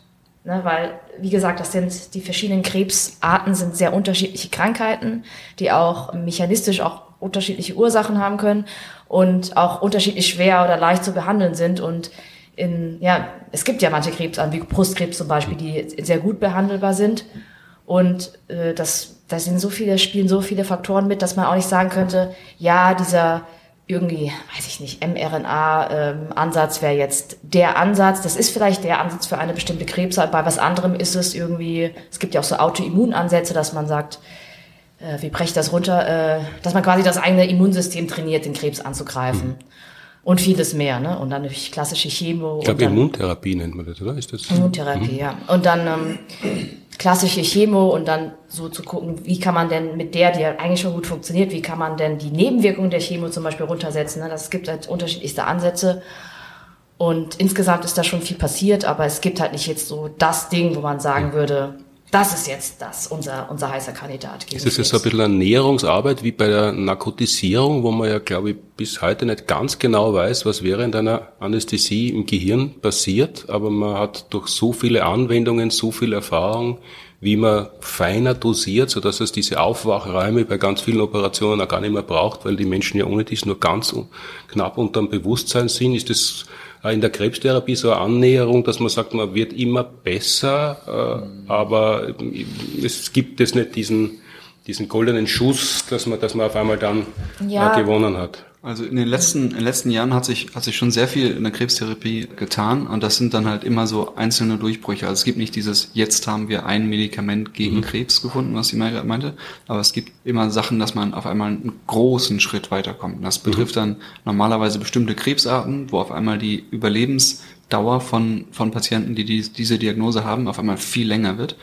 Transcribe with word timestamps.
Ne, 0.44 0.60
weil, 0.64 1.00
wie 1.22 1.30
gesagt, 1.30 1.62
das 1.62 1.72
sind 1.72 2.14
die 2.14 2.20
verschiedenen 2.20 2.62
Krebsarten 2.62 3.56
sind 3.56 3.78
sehr 3.78 3.94
unterschiedliche 3.94 4.50
Krankheiten, 4.50 5.24
die 5.60 5.72
auch 5.72 6.14
mechanistisch 6.14 6.82
auch 6.82 7.04
unterschiedliche 7.22 7.76
Ursachen 7.76 8.20
haben 8.20 8.36
können 8.36 8.66
und 9.08 9.56
auch 9.56 9.82
unterschiedlich 9.82 10.28
schwer 10.28 10.66
oder 10.66 10.76
leicht 10.76 11.06
zu 11.06 11.14
behandeln 11.14 11.56
sind 11.56 11.80
und 11.80 12.12
in, 12.58 12.98
ja, 13.00 13.30
es 13.54 13.64
gibt 13.64 13.82
ja 13.82 13.90
manche 13.90 14.12
Krebsarten, 14.12 14.54
wie 14.54 14.60
Brustkrebs 14.60 15.18
zum 15.18 15.30
Beispiel, 15.30 15.56
die 15.56 16.04
sehr 16.04 16.20
gut 16.20 16.42
behandelbar 16.42 16.94
sind. 16.94 17.24
Und 17.86 18.34
äh, 18.50 18.74
das, 18.74 19.19
da 19.30 19.40
sind 19.40 19.60
so 19.60 19.70
viele, 19.70 19.98
spielen 19.98 20.28
so 20.28 20.42
viele 20.42 20.66
Faktoren 20.66 21.08
mit, 21.08 21.22
dass 21.22 21.36
man 21.36 21.46
auch 21.46 21.56
nicht 21.56 21.70
sagen 21.70 21.90
könnte, 21.90 22.36
ja, 22.58 22.94
dieser 22.96 23.44
irgendwie, 23.88 24.32
weiß 24.56 24.68
ich 24.68 24.80
nicht, 24.80 25.06
mRNA-Ansatz 25.06 26.78
ähm, 26.78 26.82
wäre 26.84 26.94
jetzt 26.94 27.38
der 27.42 27.78
Ansatz. 27.78 28.22
Das 28.22 28.36
ist 28.36 28.52
vielleicht 28.52 28.84
der 28.84 29.02
Ansatz 29.02 29.26
für 29.26 29.40
eine 29.40 29.54
bestimmte 29.54 29.86
Krebsart. 29.86 30.32
Bei 30.32 30.46
was 30.46 30.60
anderem 30.60 30.94
ist 30.94 31.16
es 31.16 31.34
irgendwie, 31.34 31.92
es 32.12 32.20
gibt 32.20 32.36
ja 32.36 32.42
auch 32.42 32.46
so 32.46 32.58
Autoimmunansätze, 32.58 33.54
dass 33.56 33.74
man 33.74 33.88
sagt, 33.88 34.20
äh, 35.00 35.20
wie 35.22 35.30
breche 35.30 35.46
ich 35.46 35.54
das 35.54 35.72
runter, 35.72 36.38
äh, 36.38 36.42
dass 36.62 36.76
man 36.76 36.84
quasi 36.84 37.02
das 37.02 37.18
eigene 37.18 37.50
Immunsystem 37.50 38.08
trainiert, 38.08 38.46
den 38.46 38.54
Krebs 38.54 38.80
anzugreifen. 38.80 39.50
Mhm 39.50 39.56
und 40.22 40.42
vieles 40.42 40.74
mehr. 40.74 41.00
Ne? 41.00 41.18
Und 41.18 41.30
dann 41.30 41.44
natürlich 41.44 41.72
klassische 41.72 42.10
Chemo. 42.10 42.60
Ich 42.60 42.66
glaube, 42.66 42.84
Immuntherapie 42.84 43.56
nennt 43.56 43.74
man 43.74 43.86
das, 43.86 44.02
oder? 44.02 44.16
Ist 44.16 44.32
das? 44.32 44.52
Immuntherapie, 44.52 45.14
mhm. 45.14 45.18
ja. 45.18 45.38
Und 45.48 45.66
dann 45.66 45.88
ähm, 45.88 46.20
klassische 47.00 47.42
Chemo 47.42 47.88
und 47.88 48.08
dann 48.08 48.34
so 48.50 48.68
zu 48.70 48.84
gucken, 48.84 49.26
wie 49.26 49.40
kann 49.40 49.56
man 49.56 49.70
denn 49.70 49.96
mit 49.98 50.14
der, 50.14 50.32
die 50.32 50.42
ja 50.42 50.58
eigentlich 50.58 50.82
schon 50.82 50.94
gut 50.94 51.08
funktioniert, 51.08 51.52
wie 51.52 51.62
kann 51.62 51.80
man 51.80 51.98
denn 51.98 52.20
die 52.20 52.30
Nebenwirkungen 52.30 52.92
der 52.92 53.00
Chemo 53.00 53.30
zum 53.30 53.44
Beispiel 53.44 53.66
runtersetzen. 53.66 54.22
Ne? 54.22 54.30
Das 54.30 54.50
gibt 54.50 54.68
halt 54.68 54.88
unterschiedlichste 54.88 55.46
Ansätze. 55.46 56.04
Und 56.98 57.36
insgesamt 57.40 57.86
ist 57.86 57.98
da 57.98 58.04
schon 58.04 58.22
viel 58.22 58.38
passiert, 58.38 58.84
aber 58.84 59.06
es 59.06 59.22
gibt 59.22 59.40
halt 59.40 59.54
nicht 59.54 59.66
jetzt 59.66 59.88
so 59.88 60.10
das 60.18 60.50
Ding, 60.50 60.76
wo 60.76 60.82
man 60.82 61.00
sagen 61.00 61.32
würde, 61.32 61.76
das 62.12 62.34
ist 62.34 62.48
jetzt 62.48 62.82
das, 62.82 63.08
unser, 63.08 63.50
unser 63.52 63.70
heißer 63.70 63.92
Kandidat. 63.92 64.52
Ist 64.52 64.66
das 64.66 64.78
jetzt 64.78 64.90
so 64.90 64.98
ein 64.98 65.04
bisschen 65.04 65.22
eine 65.22 65.34
Näherungsarbeit 65.36 66.24
wie 66.24 66.32
bei 66.32 66.48
der 66.48 66.72
Narkotisierung, 66.72 67.84
wo 67.84 67.92
man 67.92 68.10
ja, 68.10 68.20
glaube 68.20 68.52
ich, 68.52 68.56
bis 68.78 69.02
heute 69.02 69.26
nicht 69.26 69.48
ganz 69.48 69.78
genau 69.78 70.14
weiß, 70.14 70.46
was 70.46 70.64
während 70.64 70.96
einer 70.96 71.28
Anästhesie 71.40 72.10
im 72.10 72.26
Gehirn 72.26 72.80
passiert, 72.82 73.50
aber 73.50 73.70
man 73.70 73.98
hat 73.98 74.34
durch 74.34 74.48
so 74.48 74.74
viele 74.74 75.06
Anwendungen, 75.06 75.70
so 75.70 75.92
viel 75.92 76.14
Erfahrung, 76.14 76.80
wie 77.22 77.36
man 77.36 77.68
feiner 77.82 78.34
dosiert, 78.34 78.90
so 78.90 79.02
dass 79.02 79.20
es 79.20 79.32
diese 79.32 79.60
Aufwachräume 79.60 80.46
bei 80.46 80.58
ganz 80.58 80.82
vielen 80.82 81.02
Operationen 81.02 81.62
auch 81.62 81.68
gar 81.68 81.82
nicht 81.82 81.92
mehr 81.92 82.02
braucht, 82.02 82.46
weil 82.46 82.56
die 82.56 82.66
Menschen 82.66 82.98
ja 82.98 83.06
ohne 83.06 83.26
dies 83.26 83.46
nur 83.46 83.60
ganz 83.60 83.94
knapp 84.48 84.78
unterm 84.78 85.10
Bewusstsein 85.10 85.68
sind. 85.68 85.96
Ist 85.96 86.10
das 86.10 86.46
in 86.84 87.02
der 87.02 87.10
Krebstherapie 87.10 87.76
so 87.76 87.92
eine 87.92 88.02
Annäherung, 88.02 88.64
dass 88.64 88.80
man 88.80 88.90
sagt, 88.90 89.14
man 89.14 89.34
wird 89.34 89.52
immer 89.54 89.84
besser, 89.84 91.26
äh, 91.48 91.52
aber 91.52 92.16
es 92.84 93.12
gibt 93.12 93.42
es 93.42 93.54
nicht 93.54 93.76
diesen, 93.76 94.20
diesen 94.66 94.88
goldenen 94.88 95.28
Schuss, 95.28 95.86
dass 95.90 96.06
man, 96.06 96.20
dass 96.20 96.36
man 96.36 96.48
auf 96.48 96.56
einmal 96.56 96.78
dann 96.78 97.06
ja. 97.48 97.74
Äh, 97.74 97.82
gewonnen 97.82 98.18
hat. 98.18 98.46
Also 98.62 98.84
in 98.84 98.98
den 98.98 99.08
letzten, 99.08 99.52
in 99.52 99.56
den 99.56 99.64
letzten 99.64 99.90
Jahren 99.90 100.14
hat 100.14 100.26
sich, 100.26 100.48
hat 100.54 100.66
sich 100.66 100.76
schon 100.76 100.92
sehr 100.92 101.08
viel 101.08 101.32
in 101.32 101.44
der 101.44 101.52
Krebstherapie 101.54 102.28
getan 102.36 102.88
und 102.88 103.02
das 103.02 103.16
sind 103.16 103.34
dann 103.34 103.48
halt 103.48 103.64
immer 103.64 103.88
so 103.88 104.16
einzelne 104.18 104.58
Durchbrüche. 104.58 105.08
Also 105.08 105.20
es 105.20 105.24
gibt 105.24 105.38
nicht 105.38 105.56
dieses, 105.56 105.92
jetzt 105.94 106.28
haben 106.28 106.50
wir 106.50 106.66
ein 106.66 106.90
Medikament 106.90 107.54
gegen 107.54 107.78
mhm. 107.78 107.82
Krebs 107.82 108.22
gefunden, 108.22 108.56
was 108.56 108.68
die 108.68 108.76
Mai 108.76 108.92
meinte, 109.04 109.36
aber 109.68 109.80
es 109.80 109.94
gibt 109.94 110.12
immer 110.26 110.50
Sachen, 110.50 110.78
dass 110.78 110.94
man 110.94 111.14
auf 111.14 111.26
einmal 111.26 111.52
einen 111.52 111.80
großen 111.88 112.42
Schritt 112.42 112.70
weiterkommt. 112.70 113.24
Das 113.24 113.40
betrifft 113.40 113.78
mhm. 113.78 113.80
dann 113.80 113.96
normalerweise 114.26 114.78
bestimmte 114.78 115.16
Krebsarten, 115.16 115.90
wo 115.94 116.00
auf 116.00 116.12
einmal 116.12 116.38
die 116.38 116.66
Überlebensdauer 116.70 118.02
von, 118.02 118.44
von 118.52 118.72
Patienten, 118.72 119.16
die, 119.16 119.24
die 119.24 119.42
diese 119.42 119.80
Diagnose 119.80 120.26
haben, 120.26 120.50
auf 120.50 120.60
einmal 120.60 120.76
viel 120.76 121.08
länger 121.08 121.38
wird. 121.38 121.56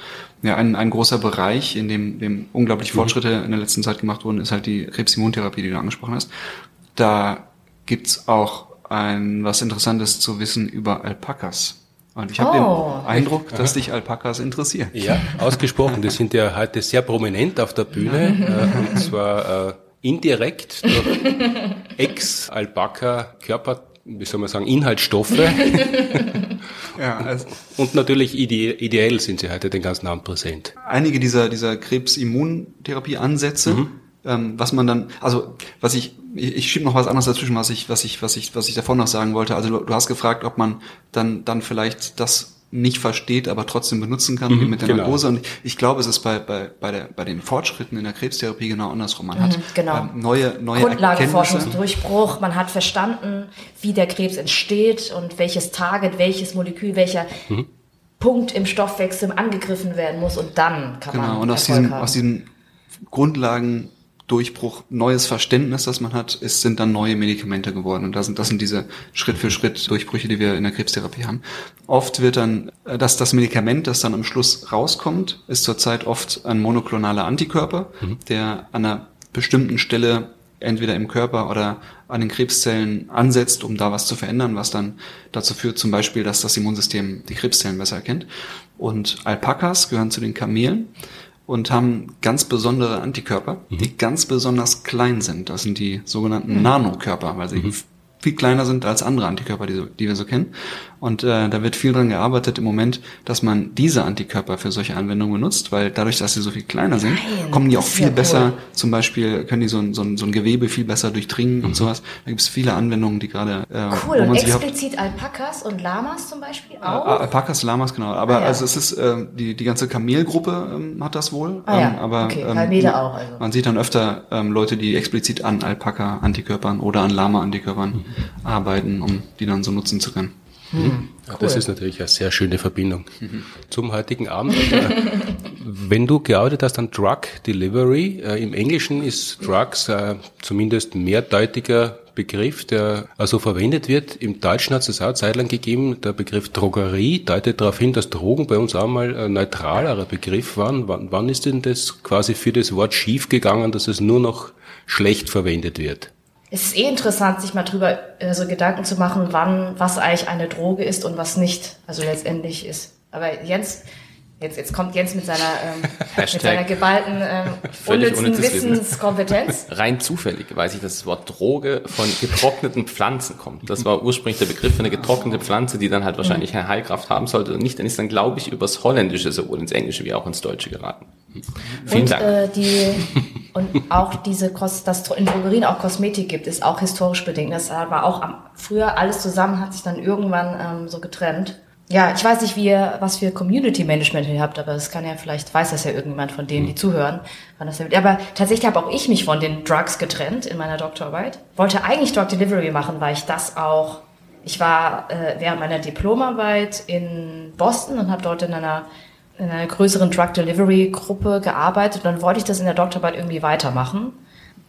Ja, 0.43 0.57
ein, 0.57 0.77
ein 0.77 0.91
großer 0.91 1.19
Bereich, 1.19 1.77
in 1.77 1.89
dem, 1.89 2.21
dem 2.21 2.47
unglaublich 2.55 2.95
mhm. 2.95 2.99
Fortschritte 2.99 3.29
in 3.45 3.51
der 3.51 3.61
letzten 3.61 3.83
Zeit 3.83 3.99
gemacht 3.99 4.25
wurden, 4.25 4.41
ist 4.41 4.53
halt 4.53 4.65
die 4.65 4.87
Krebsimmuntherapie, 4.87 5.61
die 5.61 5.71
du 5.71 5.79
angesprochen 5.79 6.15
hast. 6.15 6.31
Da 6.97 7.49
gibt's 7.85 8.27
auch 8.29 8.67
ein 8.89 9.45
was 9.45 9.63
Interessantes 9.63 10.21
zu 10.21 10.41
wissen 10.41 10.69
über 10.69 11.05
Alpakas. 11.05 11.83
Und 12.15 12.31
ich 12.31 12.41
habe 12.41 12.59
oh. 12.59 13.01
den 13.01 13.07
Eindruck, 13.07 13.51
dass 13.51 13.75
dich 13.75 13.93
Alpakas 13.93 14.39
interessieren. 14.39 14.89
Ja, 14.95 15.21
ausgesprochen. 15.39 16.01
Die 16.01 16.09
sind 16.09 16.33
ja 16.33 16.57
heute 16.57 16.81
sehr 16.81 17.03
prominent 17.03 17.61
auf 17.61 17.75
der 17.75 17.85
Bühne. 17.85 18.71
äh, 18.75 18.91
und 18.91 18.99
zwar 18.99 19.69
äh, 19.69 19.75
indirekt 20.01 20.83
durch 20.83 20.95
Ex-Alpaka-Körper, 21.99 23.83
wie 24.07 24.25
soll 24.25 24.41
man 24.41 24.49
sagen, 24.49 24.67
Inhaltsstoffe. 24.67 25.37
ja, 26.99 27.19
also 27.19 27.47
und 27.77 27.95
natürlich 27.95 28.39
ide 28.39 28.73
ideell 28.73 29.21
sind 29.21 29.41
sie 29.41 29.51
heute 29.51 29.69
den 29.69 29.83
ganzen 29.83 30.07
Abend 30.07 30.25
präsent. 30.25 30.73
Einige 30.87 31.21
dieser, 31.21 31.51
dieser 31.51 31.77
Krebsimmuntherapie-Ansätze 31.77 33.75
mhm 33.75 34.06
ähm, 34.27 34.59
was 34.59 34.73
man 34.73 34.87
dann, 34.87 35.09
also 35.21 35.55
was 35.81 35.95
ich, 35.95 36.15
ich, 36.35 36.57
ich 36.57 36.71
schiebe 36.71 36.85
noch 36.85 36.95
was 36.95 37.07
anderes 37.07 37.27
dazwischen, 37.27 37.57
was 37.57 37.71
ich, 37.71 37.89
was 37.89 38.05
ich, 38.05 38.23
was 38.23 38.37
ich, 38.37 38.55
was 38.55 38.69
ich 38.69 38.75
davor 38.75 38.95
noch 38.95 39.07
sagen 39.07 39.35
wollte. 39.35 39.57
Also 39.57 39.69
du, 39.69 39.85
du 39.85 39.95
hast 39.95 40.09
gefragt, 40.09 40.45
ob 40.45 40.59
man 40.59 40.83
dann, 41.13 41.45
dann 41.45 41.63
vielleicht 41.63 42.21
das 42.21 42.57
nicht 42.73 42.99
versteht, 42.99 43.49
aber 43.49 43.65
trotzdem 43.65 44.01
benutzen 44.01 44.37
kann, 44.37 44.53
mhm, 44.53 44.61
wie 44.61 44.65
mit 44.67 44.81
der 44.81 44.89
genau. 44.89 45.05
Narkose. 45.05 45.29
Und 45.29 45.41
ich 45.63 45.77
glaube, 45.79 46.01
es 46.01 46.07
ist 46.07 46.19
bei, 46.21 46.39
bei, 46.39 46.69
bei, 46.81 46.91
der, 46.91 47.09
bei 47.15 47.25
den 47.25 47.41
Fortschritten 47.41 47.97
in 47.97 48.05
der 48.05 48.13
Krebstherapie 48.13 48.69
genau 48.69 48.91
andersrum. 48.91 49.27
Man 49.27 49.39
mhm, 49.39 49.43
hat 49.43 49.75
genau. 49.75 49.99
ähm, 49.99 50.11
neue, 50.21 50.59
neue 50.61 50.83
Grundlagenforschungsdurchbruch. 50.83 52.41
Man 52.41 52.55
hat 52.55 52.71
verstanden, 52.71 53.47
wie 53.81 53.93
der 53.93 54.07
Krebs 54.07 54.37
entsteht 54.37 55.13
und 55.17 55.39
welches 55.39 55.71
Target, 55.71 56.19
welches 56.19 56.55
Molekül, 56.55 56.97
welcher 56.97 57.27
mhm. 57.49 57.67
Punkt 58.19 58.53
im 58.55 58.67
Stoffwechsel 58.67 59.31
angegriffen 59.33 59.97
werden 59.97 60.21
muss 60.21 60.37
und 60.37 60.59
dann 60.59 60.99
kann 61.01 61.13
genau. 61.13 61.27
man 61.27 61.37
und 61.39 61.51
aus 61.51 61.67
diesen, 61.67 61.93
aus 61.93 62.13
diesen 62.13 62.49
Grundlagen 63.11 63.91
Durchbruch, 64.27 64.83
neues 64.91 65.27
Verständnis, 65.27 65.85
das 65.85 66.01
man 66.01 66.13
hat, 66.13 66.35
ist, 66.35 66.61
sind 66.61 66.81
dann 66.81 66.91
neue 66.91 67.15
Medikamente 67.15 67.73
geworden. 67.73 68.05
Und 68.05 68.17
das 68.17 68.27
sind, 68.27 68.39
das 68.39 68.49
sind 68.49 68.61
diese 68.61 68.87
Schritt 69.13 69.39
für 69.39 69.53
Schritt 69.53 69.89
Durchbrüche, 69.89 70.27
die 70.27 70.41
wir 70.41 70.57
in 70.57 70.65
der 70.65 70.73
Krebstherapie 70.73 71.25
haben. 71.25 71.43
Oft 71.87 72.21
wird 72.21 72.37
dann, 72.37 72.73
äh, 72.85 72.99
dass 72.99 73.17
das 73.17 73.33
Medikament, 73.33 73.87
das 73.87 74.01
dann 74.01 74.15
am 74.15 74.25
Schluss 74.25 74.73
rauskommt, 74.73 75.45
ist 75.47 75.63
zurzeit 75.63 76.07
oft 76.07 76.45
ein 76.45 76.59
monoklonaler 76.59 77.25
Antikörper, 77.25 77.93
mhm. 78.01 78.19
der 78.29 78.69
an 78.73 78.85
einer 78.85 79.07
bestimmten 79.33 79.79
Stelle 79.79 80.31
entweder 80.59 80.97
im 80.97 81.07
Körper 81.07 81.49
oder 81.51 81.81
an 82.09 82.21
den 82.21 82.31
Krebszellen 82.31 83.11
ansetzt, 83.11 83.63
um 83.63 83.77
da 83.77 83.93
was 83.93 84.07
zu 84.07 84.17
verändern, 84.17 84.57
was 84.57 84.71
dann 84.71 84.99
dazu 85.31 85.55
führt 85.55 85.79
zum 85.79 85.91
Beispiel, 85.91 86.25
dass 86.25 86.41
das 86.41 86.57
Immunsystem 86.57 87.23
die 87.29 87.35
Krebszellen 87.35 87.79
besser 87.79 87.97
erkennt. 87.97 88.27
Und 88.79 89.19
Alpakas 89.25 89.89
gehören 89.89 90.11
zu 90.11 90.21
den 90.21 90.35
Kamelen 90.35 90.89
und 91.47 91.71
haben 91.71 92.17
ganz 92.23 92.45
besondere 92.45 93.01
Antikörper, 93.01 93.59
mhm. 93.69 93.79
die 93.79 93.97
ganz 93.97 94.27
besonders 94.27 94.83
klein 94.83 95.21
sind. 95.21 95.49
Das 95.49 95.63
sind 95.63 95.79
die 95.79 96.03
sogenannten 96.05 96.57
mhm. 96.57 96.63
Nanokörper, 96.63 97.37
weil 97.39 97.49
sie 97.49 97.59
mhm 97.59 97.73
viel 98.27 98.35
kleiner 98.35 98.65
sind 98.65 98.85
als 98.85 99.05
andere 99.05 99.29
Antikörper, 99.29 99.67
die, 99.67 99.75
so, 99.75 99.85
die 99.85 100.09
wir 100.09 100.17
so 100.17 100.25
kennen. 100.25 100.53
Und 101.07 101.23
äh, 101.23 101.49
da 101.49 101.63
wird 101.63 101.77
viel 101.77 101.93
dran 101.93 102.09
gearbeitet 102.09 102.59
im 102.59 102.65
Moment, 102.65 103.01
dass 103.25 103.41
man 103.41 103.77
diese 103.77 104.03
Antikörper 104.03 104.59
für 104.59 104.73
solche 104.73 104.97
Anwendungen 104.97 105.35
benutzt, 105.35 105.71
weil 105.71 105.93
dadurch, 105.93 106.19
dass 106.19 106.35
sie 106.35 106.43
so 106.43 106.51
viel 106.51 106.65
kleiner 106.65 106.99
sind, 106.99 107.15
Nein, 107.15 107.53
kommen 107.53 107.71
die 107.71 107.79
auch 107.79 107.85
viel 107.85 108.11
besser, 108.11 108.47
cool. 108.47 108.53
zum 108.73 108.91
Beispiel 108.91 109.45
können 109.45 109.63
die 109.63 109.69
so 109.69 109.79
ein, 109.79 109.95
so 109.95 110.03
ein, 110.03 110.17
so 110.17 110.27
ein 110.27 110.33
Gewebe 110.33 110.69
viel 110.69 110.85
besser 110.85 111.13
durchdringen 111.13 111.61
mhm. 111.61 111.67
und 111.67 111.77
sowas. 111.77 112.03
Da 112.25 112.31
gibt 112.33 112.41
es 112.41 112.49
viele 112.49 112.75
Anwendungen, 112.75 113.21
die 113.21 113.29
gerade... 113.29 113.63
Äh, 113.73 113.89
cool, 114.09 114.17
und 114.17 114.35
explizit 114.35 114.99
Alpakas 114.99 115.63
und 115.63 115.81
Lamas 115.81 116.29
zum 116.29 116.41
Beispiel 116.41 116.77
auch? 116.81 117.07
Äh, 117.07 117.23
Alpakas, 117.23 117.63
Lamas, 117.63 117.95
genau. 117.95 118.13
Aber 118.13 118.39
ah, 118.39 118.41
ja. 118.41 118.47
also 118.49 118.65
es 118.65 118.77
ist, 118.77 118.93
äh, 118.95 119.27
die, 119.33 119.55
die 119.55 119.65
ganze 119.65 119.87
Kamelgruppe 119.87 120.73
ähm, 120.75 121.05
hat 121.05 121.15
das 121.15 121.33
wohl. 121.33 121.63
Ah, 121.67 121.81
ja. 121.81 121.89
ähm, 121.91 121.99
aber 122.01 122.25
okay, 122.25 122.45
ähm, 122.49 122.57
Kamele 122.57 122.97
auch 122.97 123.15
also. 123.15 123.33
Man 123.39 123.53
sieht 123.53 123.67
dann 123.67 123.79
öfter 123.79 124.25
ähm, 124.33 124.51
Leute, 124.51 124.77
die 124.77 124.97
explizit 124.97 125.45
an 125.45 125.63
Alpaka-Antikörpern 125.63 126.81
oder 126.81 127.03
an 127.03 127.11
Lama-Antikörpern 127.11 127.91
mhm 127.91 128.05
arbeiten, 128.47 129.03
um 129.03 129.23
die 129.41 129.47
dann 129.47 129.63
so 129.63 129.71
nutzen 129.71 130.01
zu 130.01 130.13
können. 130.13 130.33
Hm, 130.77 131.09
cool. 131.29 131.37
Das 131.41 131.57
ist 131.57 131.69
natürlich 131.69 132.01
eine 132.01 132.09
sehr 132.09 132.31
schöne 132.31 132.59
Verbindung 132.59 133.05
mhm. 133.21 133.45
zum 133.71 133.93
heutigen 133.93 134.29
Abend. 134.29 134.55
Wenn 135.65 136.07
du 136.07 136.21
gearbeitet 136.21 136.63
hast 136.63 136.79
an 136.79 136.91
Drug 136.91 137.23
Delivery, 137.47 138.21
äh, 138.25 138.43
im 138.43 138.55
Englischen 138.55 139.03
ist 139.03 139.45
Drugs 139.45 139.89
äh, 139.89 140.17
zumindest 140.43 140.95
mehrdeutiger 140.95 141.99
Begriff, 142.15 142.65
der 142.65 143.09
also 143.19 143.39
verwendet 143.39 143.89
wird. 143.89 144.17
Im 144.17 144.41
Deutschen 144.41 144.75
hat 144.75 144.89
es 144.89 145.01
auch 145.01 145.13
zeitlang 145.13 145.49
gegeben. 145.49 146.01
Der 146.01 146.13
Begriff 146.13 146.49
Drogerie 146.49 147.25
deutet 147.25 147.61
darauf 147.61 147.79
hin, 147.79 147.93
dass 147.93 148.11
Drogen 148.11 148.47
bei 148.47 148.59
uns 148.59 148.75
auch 148.75 148.89
mal 148.89 149.15
ein 149.17 149.35
neutralerer 149.35 150.07
Begriff 150.07 150.57
waren. 150.57 150.89
Wann, 150.89 151.13
wann 151.13 151.29
ist 151.29 151.47
denn 151.47 151.63
das 151.63 152.03
quasi 152.03 152.35
für 152.35 152.53
das 152.53 152.75
Wort 152.75 152.95
schief 152.95 153.29
gegangen, 153.29 153.71
dass 153.71 153.87
es 153.87 154.01
nur 154.01 154.19
noch 154.19 154.53
schlecht 154.87 155.31
verwendet 155.31 155.79
wird? 155.79 156.11
Es 156.51 156.63
ist 156.63 156.77
eh 156.77 156.89
interessant, 156.89 157.41
sich 157.41 157.55
mal 157.55 157.65
drüber 157.65 157.99
äh, 158.21 158.33
so 158.35 158.47
Gedanken 158.47 158.85
zu 158.85 158.97
machen, 158.97 159.29
wann 159.31 159.79
was 159.79 159.99
eigentlich 159.99 160.29
eine 160.29 160.49
Droge 160.49 160.85
ist 160.85 161.05
und 161.05 161.17
was 161.17 161.37
nicht, 161.37 161.77
also 161.87 162.03
letztendlich 162.03 162.67
ist. 162.67 162.95
Aber 163.11 163.43
Jens, 163.43 163.83
jetzt, 164.41 164.57
jetzt 164.57 164.73
kommt 164.73 164.95
Jens 164.95 165.15
mit 165.15 165.25
seiner, 165.25 165.39
ähm, 165.41 165.83
mit 166.17 166.29
seiner 166.29 166.65
geballten 166.65 167.23
ähm, 167.23 167.55
unnützen 167.87 168.39
Wissenskompetenz. 168.39 169.67
Rein 169.71 170.01
zufällig 170.01 170.55
weiß 170.55 170.75
ich, 170.75 170.81
dass 170.81 170.99
das 170.99 171.07
Wort 171.07 171.39
Droge 171.39 171.83
von 171.87 172.07
getrockneten 172.21 172.87
Pflanzen 172.87 173.39
kommt. 173.39 173.69
Das 173.71 173.85
war 173.85 174.03
ursprünglich 174.03 174.39
der 174.39 174.47
Begriff 174.47 174.75
für 174.75 174.81
eine 174.81 174.91
getrocknete 174.91 175.39
Pflanze, 175.39 175.79
die 175.79 175.89
dann 175.89 176.05
halt 176.05 176.17
wahrscheinlich 176.19 176.55
eine 176.55 176.69
Heilkraft 176.69 177.11
haben 177.11 177.27
sollte 177.27 177.55
und 177.55 177.63
nicht. 177.63 177.79
Dann 177.79 177.87
ist 177.87 177.99
dann, 177.99 178.09
glaube 178.09 178.39
ich, 178.39 178.53
übers 178.53 178.85
Holländische 178.85 179.33
sowohl 179.33 179.61
ins 179.61 179.73
Englische 179.73 180.05
wie 180.05 180.15
auch 180.15 180.27
ins 180.27 180.41
Deutsche 180.41 180.71
geraten. 180.71 181.07
Vielen 181.87 182.03
und, 182.03 182.11
Dank. 182.11 182.23
Äh, 182.23 182.49
die, 182.49 182.95
und 183.53 183.91
auch 183.91 184.15
diese, 184.17 184.51
dass 184.51 184.87
es 184.87 185.11
in 185.11 185.27
Drogerien 185.27 185.65
auch 185.65 185.79
Kosmetik 185.79 186.29
gibt, 186.29 186.47
ist 186.47 186.63
auch 186.63 186.81
historisch 186.81 187.25
bedingt. 187.25 187.53
Das 187.53 187.71
war 187.71 188.05
auch 188.05 188.23
am, 188.23 188.43
früher 188.55 188.99
alles 188.99 189.21
zusammen, 189.21 189.61
hat 189.61 189.73
sich 189.73 189.83
dann 189.83 189.99
irgendwann 189.99 190.81
ähm, 190.83 190.89
so 190.89 191.01
getrennt. 191.01 191.61
Ja, 191.89 192.13
ich 192.15 192.25
weiß 192.25 192.41
nicht, 192.43 192.57
wie 192.57 192.65
ihr, 192.65 192.97
was 192.99 193.19
für 193.19 193.31
Community 193.31 193.85
Management 193.85 194.29
ihr 194.29 194.41
habt, 194.41 194.59
aber 194.59 194.73
es 194.73 194.91
kann 194.91 195.07
ja 195.07 195.15
vielleicht, 195.17 195.55
weiß 195.55 195.71
das 195.71 195.85
ja 195.85 195.93
irgendjemand 195.93 196.33
von 196.33 196.47
denen, 196.47 196.67
die 196.67 196.73
hm. 196.73 196.77
zuhören. 196.77 197.21
Wann 197.59 197.69
das 197.69 197.81
aber 197.81 198.19
tatsächlich 198.35 198.67
habe 198.67 198.79
auch 198.79 198.91
ich 198.91 199.09
mich 199.09 199.25
von 199.25 199.39
den 199.39 199.63
Drugs 199.65 199.99
getrennt 199.99 200.47
in 200.47 200.57
meiner 200.57 200.79
Doktorarbeit. 200.79 201.39
Wollte 201.57 201.85
eigentlich 201.85 202.13
Drug 202.13 202.29
Delivery 202.29 202.73
machen, 202.73 202.97
weil 203.01 203.15
ich 203.15 203.25
das 203.25 203.57
auch, 203.57 204.01
ich 204.45 204.59
war 204.59 205.09
äh, 205.11 205.37
während 205.39 205.61
meiner 205.61 205.79
Diplomarbeit 205.79 206.83
in 206.89 207.53
Boston 207.57 208.01
und 208.01 208.11
habe 208.11 208.23
dort 208.23 208.43
in 208.43 208.53
einer 208.53 208.87
in 209.39 209.51
einer 209.51 209.67
größeren 209.67 210.11
Drug 210.11 210.33
Delivery 210.33 210.91
Gruppe 210.91 211.41
gearbeitet 211.43 212.05
und 212.05 212.13
dann 212.13 212.23
wollte 212.23 212.39
ich 212.39 212.45
das 212.45 212.59
in 212.59 212.65
der 212.65 212.75
Doktorarbeit 212.75 213.17
irgendwie 213.17 213.43
weitermachen. 213.43 214.13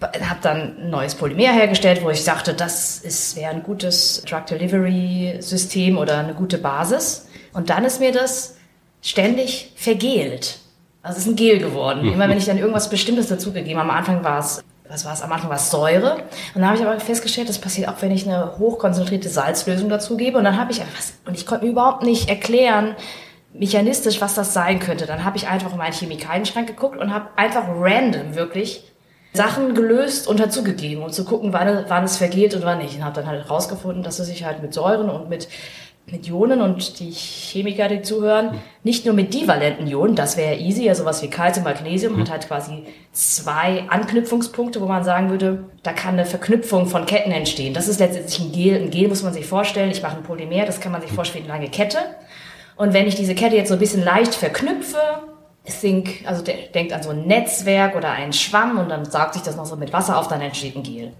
Habe 0.01 0.39
dann 0.41 0.77
ein 0.77 0.89
neues 0.89 1.15
Polymer 1.15 1.53
hergestellt, 1.53 2.03
wo 2.03 2.09
ich 2.09 2.23
dachte, 2.23 2.53
das 2.53 3.35
wäre 3.35 3.51
ein 3.51 3.63
gutes 3.63 4.23
Drug 4.29 4.45
Delivery 4.45 5.37
System 5.39 5.97
oder 5.97 6.19
eine 6.19 6.33
gute 6.33 6.57
Basis. 6.57 7.27
Und 7.53 7.69
dann 7.69 7.83
ist 7.83 7.99
mir 7.99 8.11
das 8.11 8.57
ständig 9.01 9.73
vergelt. 9.75 10.59
Also 11.01 11.17
es 11.17 11.25
ist 11.25 11.31
ein 11.31 11.35
Gel 11.35 11.59
geworden. 11.59 12.05
Immer 12.13 12.29
wenn 12.29 12.37
ich 12.37 12.45
dann 12.45 12.57
irgendwas 12.57 12.89
Bestimmtes 12.89 13.27
dazugegeben 13.27 13.79
habe. 13.79 13.89
Am 13.89 13.97
Anfang 13.97 14.23
war 14.23 14.39
es 14.39 14.63
was 14.89 15.05
war 15.05 15.13
es? 15.13 15.21
Am 15.21 15.31
Anfang 15.31 15.49
war 15.49 15.57
es 15.57 15.69
Säure. 15.69 16.13
Und 16.55 16.61
dann 16.61 16.67
habe 16.67 16.77
ich 16.77 16.85
aber 16.85 16.99
festgestellt, 16.99 17.49
das 17.49 17.59
passiert 17.59 17.89
auch, 17.89 18.01
wenn 18.01 18.11
ich 18.11 18.25
eine 18.25 18.57
hochkonzentrierte 18.57 19.29
Salzlösung 19.29 19.89
dazugebe. 19.89 20.37
Und 20.37 20.43
dann 20.43 20.57
habe 20.57 20.71
ich 20.71 20.79
was, 20.79 21.13
und 21.25 21.35
ich 21.35 21.45
konnte 21.45 21.65
mir 21.65 21.71
überhaupt 21.71 22.03
nicht 22.03 22.29
erklären, 22.29 22.95
mechanistisch, 23.53 24.21
was 24.21 24.35
das 24.35 24.53
sein 24.53 24.79
könnte. 24.79 25.05
Dann 25.05 25.23
habe 25.23 25.37
ich 25.37 25.47
einfach 25.47 25.71
in 25.71 25.77
meinen 25.77 25.93
Chemikalienschrank 25.93 26.67
geguckt 26.67 26.97
und 26.97 27.13
habe 27.13 27.27
einfach 27.35 27.65
random 27.67 28.35
wirklich 28.35 28.83
Sachen 29.38 29.73
gelöst 29.73 30.27
und 30.27 30.39
dazugegeben, 30.39 31.03
um 31.03 31.11
zu 31.11 31.23
gucken, 31.23 31.53
wann, 31.53 31.85
wann 31.88 32.03
es 32.03 32.17
vergeht 32.17 32.53
und 32.53 32.65
wann 32.65 32.79
nicht. 32.79 32.95
Und 32.95 33.05
habe 33.05 33.15
dann 33.15 33.27
halt 33.27 33.49
rausgefunden, 33.49 34.03
dass 34.03 34.19
es 34.19 34.27
sich 34.27 34.43
halt 34.43 34.61
mit 34.61 34.73
Säuren 34.73 35.09
und 35.09 35.29
mit, 35.29 35.47
mit 36.11 36.27
Ionen 36.27 36.61
und 36.61 36.99
die 36.99 37.11
Chemiker, 37.11 37.88
die 37.88 38.01
zuhören, 38.01 38.59
nicht 38.83 39.05
nur 39.05 39.13
mit 39.13 39.33
divalenten 39.33 39.88
Ionen, 39.88 40.15
das 40.15 40.35
wäre 40.35 40.55
easy, 40.55 40.89
also 40.89 41.05
was 41.05 41.21
wie 41.21 41.29
Calcium, 41.29 41.63
Magnesium, 41.63 42.15
mhm. 42.15 42.21
hat 42.21 42.31
halt 42.31 42.47
quasi 42.47 42.83
zwei 43.13 43.83
Anknüpfungspunkte, 43.89 44.81
wo 44.81 44.85
man 44.85 45.03
sagen 45.03 45.29
würde, 45.29 45.65
da 45.83 45.93
kann 45.93 46.15
eine 46.15 46.25
Verknüpfung 46.25 46.88
von 46.88 47.05
Ketten 47.05 47.31
entstehen. 47.31 47.73
Das 47.73 47.88
ist 47.88 47.99
letztendlich 47.99 48.39
ein 48.39 48.51
Gel. 48.51 48.75
Ein 48.81 48.89
Gel 48.89 49.07
muss 49.07 49.23
man 49.23 49.33
sich 49.33 49.45
vorstellen. 49.45 49.91
Ich 49.91 50.01
mache 50.01 50.17
ein 50.17 50.23
Polymer, 50.23 50.65
das 50.65 50.81
kann 50.81 50.91
man 50.91 51.01
sich 51.01 51.11
vorstellen, 51.11 51.45
eine 51.45 51.53
lange 51.53 51.69
Kette. 51.69 51.99
Und 52.75 52.93
wenn 52.93 53.07
ich 53.07 53.15
diese 53.15 53.35
Kette 53.35 53.55
jetzt 53.55 53.69
so 53.69 53.73
ein 53.73 53.79
bisschen 53.79 54.03
leicht 54.03 54.35
verknüpfe, 54.35 54.97
Think, 55.68 56.24
also 56.26 56.43
denkt 56.43 56.93
an 56.93 57.03
so 57.03 57.09
ein 57.09 57.26
Netzwerk 57.26 57.95
oder 57.95 58.11
einen 58.11 58.34
Schwamm 58.34 58.78
und 58.78 58.89
dann 58.89 59.05
saugt 59.05 59.34
sich 59.34 59.43
das 59.43 59.55
noch 59.55 59.65
so 59.65 59.76
mit 59.76 59.93
Wasser 59.93 60.18
auf, 60.18 60.28
dann 60.28 60.41
entsteht 60.41 60.76
ein 60.76 60.84
Gel. 60.84 61.13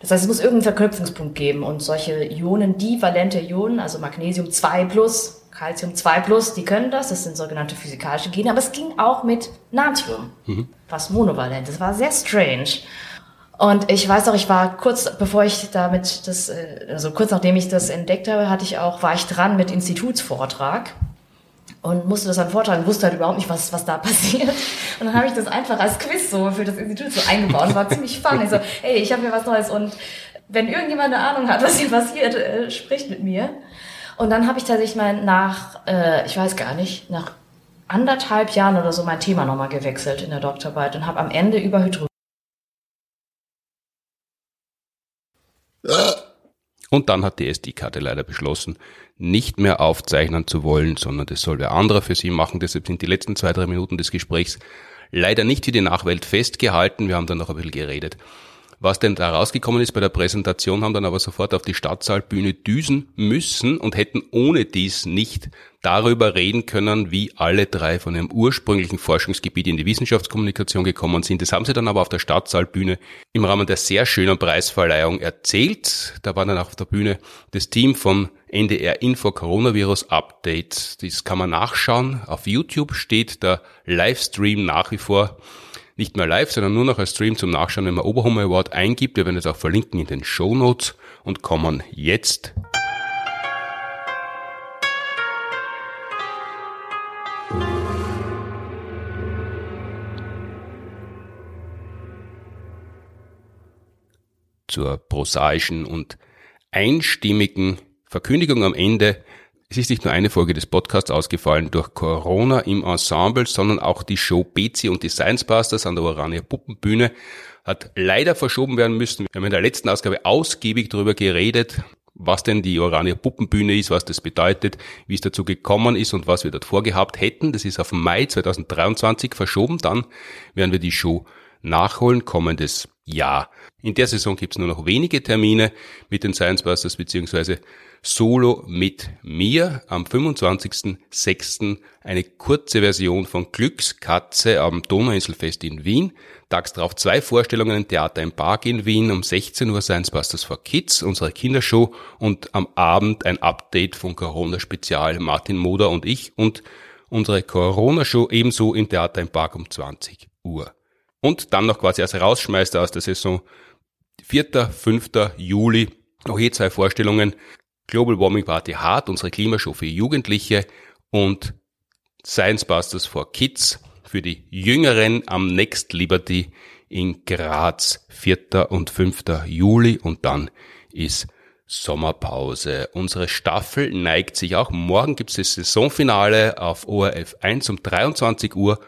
Das 0.00 0.10
heißt, 0.10 0.22
es 0.22 0.28
muss 0.28 0.38
irgendeinen 0.38 0.62
Verknüpfungspunkt 0.62 1.34
geben 1.34 1.62
und 1.62 1.80
solche 1.80 2.24
Ionen, 2.24 2.78
divalente 2.78 3.40
Ionen, 3.40 3.80
also 3.80 3.98
Magnesium 3.98 4.50
2 4.50 4.84
plus, 4.84 5.42
Calcium 5.50 5.94
2 5.94 6.20
plus, 6.20 6.54
die 6.54 6.64
können 6.64 6.90
das, 6.90 7.08
das 7.08 7.24
sind 7.24 7.36
sogenannte 7.36 7.74
physikalische 7.74 8.30
Gene, 8.30 8.50
aber 8.50 8.60
es 8.60 8.70
ging 8.70 8.98
auch 8.98 9.24
mit 9.24 9.50
Natrium, 9.72 10.30
mhm. 10.46 10.68
was 10.88 11.10
monovalent. 11.10 11.66
Das 11.66 11.80
war 11.80 11.94
sehr 11.94 12.12
strange. 12.12 12.68
Und 13.58 13.90
ich 13.90 14.08
weiß 14.08 14.28
auch, 14.28 14.34
ich 14.34 14.48
war 14.48 14.76
kurz, 14.76 15.18
bevor 15.18 15.42
ich 15.42 15.70
damit 15.72 16.28
das, 16.28 16.48
äh, 16.48 16.86
also 16.90 17.10
kurz 17.10 17.32
nachdem 17.32 17.56
ich 17.56 17.68
das 17.68 17.90
entdeckt 17.90 18.28
habe, 18.28 18.48
hatte 18.48 18.62
ich 18.62 18.78
auch, 18.78 19.02
war 19.02 19.14
ich 19.14 19.26
dran 19.26 19.56
mit 19.56 19.72
Institutsvortrag 19.72 20.94
und 21.82 22.06
musste 22.06 22.28
das 22.28 22.36
dann 22.36 22.50
vortragen, 22.50 22.86
wusste 22.86 23.06
halt 23.06 23.14
überhaupt 23.14 23.38
nicht, 23.38 23.48
was, 23.48 23.72
was 23.72 23.84
da 23.84 23.98
passiert. 23.98 24.48
Und 25.00 25.06
dann 25.06 25.14
habe 25.14 25.26
ich 25.26 25.32
das 25.32 25.46
einfach 25.46 25.78
als 25.78 25.98
Quiz 25.98 26.30
so 26.30 26.50
für 26.50 26.64
das 26.64 26.76
Institut 26.76 27.12
so 27.12 27.20
eingebaut. 27.28 27.74
War 27.74 27.88
ziemlich 27.90 28.20
fun. 28.20 28.40
Ich 28.42 28.50
so, 28.50 28.58
hey, 28.82 28.96
ich 28.96 29.12
habe 29.12 29.22
hier 29.22 29.32
was 29.32 29.46
Neues 29.46 29.70
und 29.70 29.92
wenn 30.48 30.68
irgendjemand 30.68 31.12
eine 31.14 31.18
Ahnung 31.18 31.48
hat, 31.48 31.62
was 31.62 31.78
hier 31.78 31.90
passiert, 31.90 32.34
äh, 32.34 32.70
spricht 32.70 33.10
mit 33.10 33.22
mir. 33.22 33.50
Und 34.16 34.30
dann 34.30 34.48
habe 34.48 34.58
ich 34.58 34.64
tatsächlich 34.64 34.96
mal 34.96 35.22
nach, 35.22 35.86
äh, 35.86 36.26
ich 36.26 36.36
weiß 36.36 36.56
gar 36.56 36.74
nicht, 36.74 37.10
nach 37.10 37.32
anderthalb 37.86 38.50
Jahren 38.50 38.76
oder 38.76 38.92
so 38.92 39.04
mein 39.04 39.20
Thema 39.20 39.44
nochmal 39.44 39.68
gewechselt 39.68 40.22
in 40.22 40.30
der 40.30 40.40
Doktorarbeit 40.40 40.96
und 40.96 41.06
habe 41.06 41.20
am 41.20 41.30
Ende 41.30 41.58
über 41.58 41.84
Hydro 41.84 42.06
Und 46.90 47.08
dann 47.08 47.24
hat 47.24 47.38
die 47.38 47.48
SD-Karte 47.48 48.00
leider 48.00 48.24
beschlossen, 48.24 48.78
nicht 49.18 49.58
mehr 49.58 49.80
aufzeichnen 49.80 50.46
zu 50.46 50.62
wollen, 50.62 50.96
sondern 50.96 51.26
das 51.26 51.42
soll 51.42 51.58
wer 51.58 51.72
anderer 51.72 52.02
für 52.02 52.14
sie 52.14 52.30
machen. 52.30 52.60
Deshalb 52.60 52.86
sind 52.86 53.02
die 53.02 53.06
letzten 53.06 53.36
zwei, 53.36 53.52
drei 53.52 53.66
Minuten 53.66 53.98
des 53.98 54.10
Gesprächs 54.10 54.58
leider 55.10 55.44
nicht 55.44 55.64
für 55.64 55.72
die 55.72 55.80
Nachwelt 55.80 56.24
festgehalten. 56.24 57.08
Wir 57.08 57.16
haben 57.16 57.26
dann 57.26 57.38
noch 57.38 57.50
ein 57.50 57.56
bisschen 57.56 57.72
geredet 57.72 58.16
was 58.80 59.00
denn 59.00 59.14
da 59.14 59.30
rausgekommen 59.30 59.80
ist 59.80 59.92
bei 59.92 60.00
der 60.00 60.08
Präsentation, 60.08 60.84
haben 60.84 60.94
dann 60.94 61.04
aber 61.04 61.18
sofort 61.18 61.52
auf 61.54 61.62
die 61.62 61.74
Stadtsaalbühne 61.74 62.54
düsen 62.54 63.08
müssen 63.16 63.78
und 63.78 63.96
hätten 63.96 64.22
ohne 64.30 64.64
dies 64.64 65.04
nicht 65.04 65.50
darüber 65.82 66.34
reden 66.34 66.66
können, 66.66 67.10
wie 67.10 67.32
alle 67.36 67.66
drei 67.66 67.98
von 67.98 68.14
ihrem 68.14 68.30
ursprünglichen 68.30 68.98
Forschungsgebiet 68.98 69.66
in 69.66 69.76
die 69.76 69.86
Wissenschaftskommunikation 69.86 70.84
gekommen 70.84 71.22
sind. 71.22 71.40
Das 71.42 71.52
haben 71.52 71.64
sie 71.64 71.72
dann 71.72 71.88
aber 71.88 72.00
auf 72.00 72.08
der 72.08 72.18
Stadtsaalbühne 72.18 72.98
im 73.32 73.44
Rahmen 73.44 73.66
der 73.66 73.76
sehr 73.76 74.06
schönen 74.06 74.38
Preisverleihung 74.38 75.20
erzählt. 75.20 76.14
Da 76.22 76.34
war 76.36 76.46
dann 76.46 76.58
auch 76.58 76.66
auf 76.66 76.76
der 76.76 76.84
Bühne 76.84 77.18
das 77.52 77.70
Team 77.70 77.94
von 77.94 78.28
NDR 78.48 79.02
Info 79.02 79.30
Coronavirus 79.30 80.10
Update. 80.10 81.02
Das 81.02 81.24
kann 81.24 81.38
man 81.38 81.50
nachschauen. 81.50 82.22
Auf 82.26 82.46
YouTube 82.46 82.94
steht 82.94 83.42
der 83.42 83.62
Livestream 83.84 84.64
nach 84.64 84.90
wie 84.90 84.98
vor 84.98 85.38
nicht 85.98 86.16
mehr 86.16 86.28
live, 86.28 86.50
sondern 86.52 86.74
nur 86.74 86.84
noch 86.84 86.98
als 86.98 87.10
Stream 87.10 87.36
zum 87.36 87.50
Nachschauen, 87.50 87.84
wenn 87.86 87.94
man 87.94 88.04
Oberhomer 88.04 88.42
Award 88.42 88.72
eingibt. 88.72 89.16
Wir 89.16 89.26
werden 89.26 89.36
es 89.36 89.46
auch 89.46 89.56
verlinken 89.56 89.98
in 89.98 90.06
den 90.06 90.22
Show 90.22 90.54
Notes 90.54 90.94
und 91.24 91.42
kommen 91.42 91.82
jetzt 91.90 92.54
zur 104.68 104.98
prosaischen 104.98 105.84
und 105.84 106.16
einstimmigen 106.70 107.78
Verkündigung 108.04 108.62
am 108.62 108.74
Ende. 108.74 109.24
Es 109.70 109.76
ist 109.76 109.90
nicht 109.90 110.02
nur 110.02 110.14
eine 110.14 110.30
Folge 110.30 110.54
des 110.54 110.64
Podcasts 110.64 111.10
ausgefallen 111.10 111.70
durch 111.70 111.92
Corona 111.92 112.60
im 112.60 112.82
Ensemble, 112.82 113.44
sondern 113.44 113.78
auch 113.78 114.02
die 114.02 114.16
Show 114.16 114.42
Bezi 114.42 114.88
und 114.88 115.02
die 115.02 115.10
Science 115.10 115.44
Busters 115.44 115.84
an 115.84 115.94
der 115.94 116.04
Orania 116.04 116.40
Puppenbühne 116.40 117.12
hat 117.64 117.90
leider 117.94 118.34
verschoben 118.34 118.78
werden 118.78 118.96
müssen. 118.96 119.26
Wir 119.30 119.38
haben 119.38 119.44
in 119.44 119.50
der 119.50 119.60
letzten 119.60 119.90
Ausgabe 119.90 120.24
ausgiebig 120.24 120.88
darüber 120.88 121.12
geredet, 121.12 121.82
was 122.14 122.44
denn 122.44 122.62
die 122.62 122.80
Orania 122.80 123.14
Puppenbühne 123.14 123.76
ist, 123.76 123.90
was 123.90 124.06
das 124.06 124.22
bedeutet, 124.22 124.78
wie 125.06 125.16
es 125.16 125.20
dazu 125.20 125.44
gekommen 125.44 125.96
ist 125.96 126.14
und 126.14 126.26
was 126.26 126.44
wir 126.44 126.50
dort 126.50 126.64
vorgehabt 126.64 127.20
hätten. 127.20 127.52
Das 127.52 127.66
ist 127.66 127.78
auf 127.78 127.92
Mai 127.92 128.24
2023 128.24 129.34
verschoben. 129.34 129.76
Dann 129.76 130.06
werden 130.54 130.72
wir 130.72 130.78
die 130.78 130.92
Show 130.92 131.26
nachholen 131.60 132.24
kommendes 132.24 132.88
Jahr. 133.04 133.50
In 133.82 133.92
der 133.92 134.06
Saison 134.06 134.34
gibt's 134.34 134.56
nur 134.56 134.68
noch 134.68 134.86
wenige 134.86 135.22
Termine 135.22 135.72
mit 136.08 136.24
den 136.24 136.32
Science 136.32 136.62
Busters 136.62 136.96
beziehungsweise 136.96 137.60
Solo 138.02 138.64
mit 138.66 139.10
mir 139.22 139.82
am 139.88 140.04
25.06. 140.04 141.78
eine 142.00 142.22
kurze 142.24 142.80
Version 142.80 143.26
von 143.26 143.50
Glückskatze 143.50 144.60
am 144.60 144.82
Donauinselfest 144.82 145.64
in 145.64 145.84
Wien. 145.84 146.12
Tags 146.48 146.72
darauf 146.72 146.94
zwei 146.96 147.20
Vorstellungen 147.20 147.76
im 147.76 147.88
Theater 147.88 148.22
im 148.22 148.32
Park 148.32 148.66
in 148.66 148.84
Wien 148.84 149.10
um 149.10 149.22
16 149.22 149.68
Uhr 149.70 149.82
Science 149.82 150.10
Busters 150.10 150.44
for 150.44 150.62
Kids, 150.62 151.02
unsere 151.02 151.32
Kindershow 151.32 151.94
und 152.18 152.54
am 152.54 152.68
Abend 152.76 153.26
ein 153.26 153.42
Update 153.42 153.96
von 153.96 154.14
Corona 154.16 154.60
Spezial 154.60 155.18
Martin 155.18 155.56
Moder 155.56 155.90
und 155.90 156.06
ich 156.06 156.32
und 156.38 156.62
unsere 157.08 157.42
Corona 157.42 158.04
Show 158.04 158.28
ebenso 158.30 158.74
im 158.74 158.88
Theater 158.88 159.20
im 159.20 159.28
Park 159.28 159.56
um 159.56 159.68
20 159.68 160.28
Uhr. 160.44 160.72
Und 161.20 161.52
dann 161.52 161.66
noch 161.66 161.80
quasi 161.80 162.00
als 162.02 162.14
Rausschmeister 162.14 162.80
aus 162.80 162.92
der 162.92 163.02
Saison 163.02 163.42
4. 164.22 164.70
5. 164.70 165.10
Juli 165.36 165.88
noch 166.26 166.38
je 166.38 166.50
zwei 166.50 166.70
Vorstellungen. 166.70 167.34
Global 167.88 168.20
Warming 168.20 168.44
Party 168.44 168.72
Hard, 168.72 169.08
unsere 169.08 169.30
Klimashow 169.30 169.72
für 169.72 169.86
Jugendliche 169.86 170.66
und 171.10 171.54
Science 172.24 172.66
Busters 172.66 173.06
for 173.06 173.32
Kids 173.32 173.80
für 174.04 174.20
die 174.20 174.44
Jüngeren 174.50 175.22
am 175.26 175.46
Next 175.46 175.94
Liberty 175.94 176.52
in 176.90 177.24
Graz, 177.24 178.06
4. 178.10 178.70
und 178.70 178.90
5. 178.90 179.24
Juli 179.46 179.98
und 179.98 180.26
dann 180.26 180.50
ist 180.92 181.28
Sommerpause. 181.66 182.90
Unsere 182.92 183.26
Staffel 183.26 183.90
neigt 183.90 184.36
sich 184.36 184.54
auch. 184.54 184.70
Morgen 184.70 185.16
gibt 185.16 185.30
es 185.30 185.36
das 185.36 185.54
Saisonfinale 185.54 186.60
auf 186.60 186.86
ORF 186.86 187.36
1 187.40 187.70
um 187.70 187.82
23 187.82 188.54
Uhr. 188.54 188.80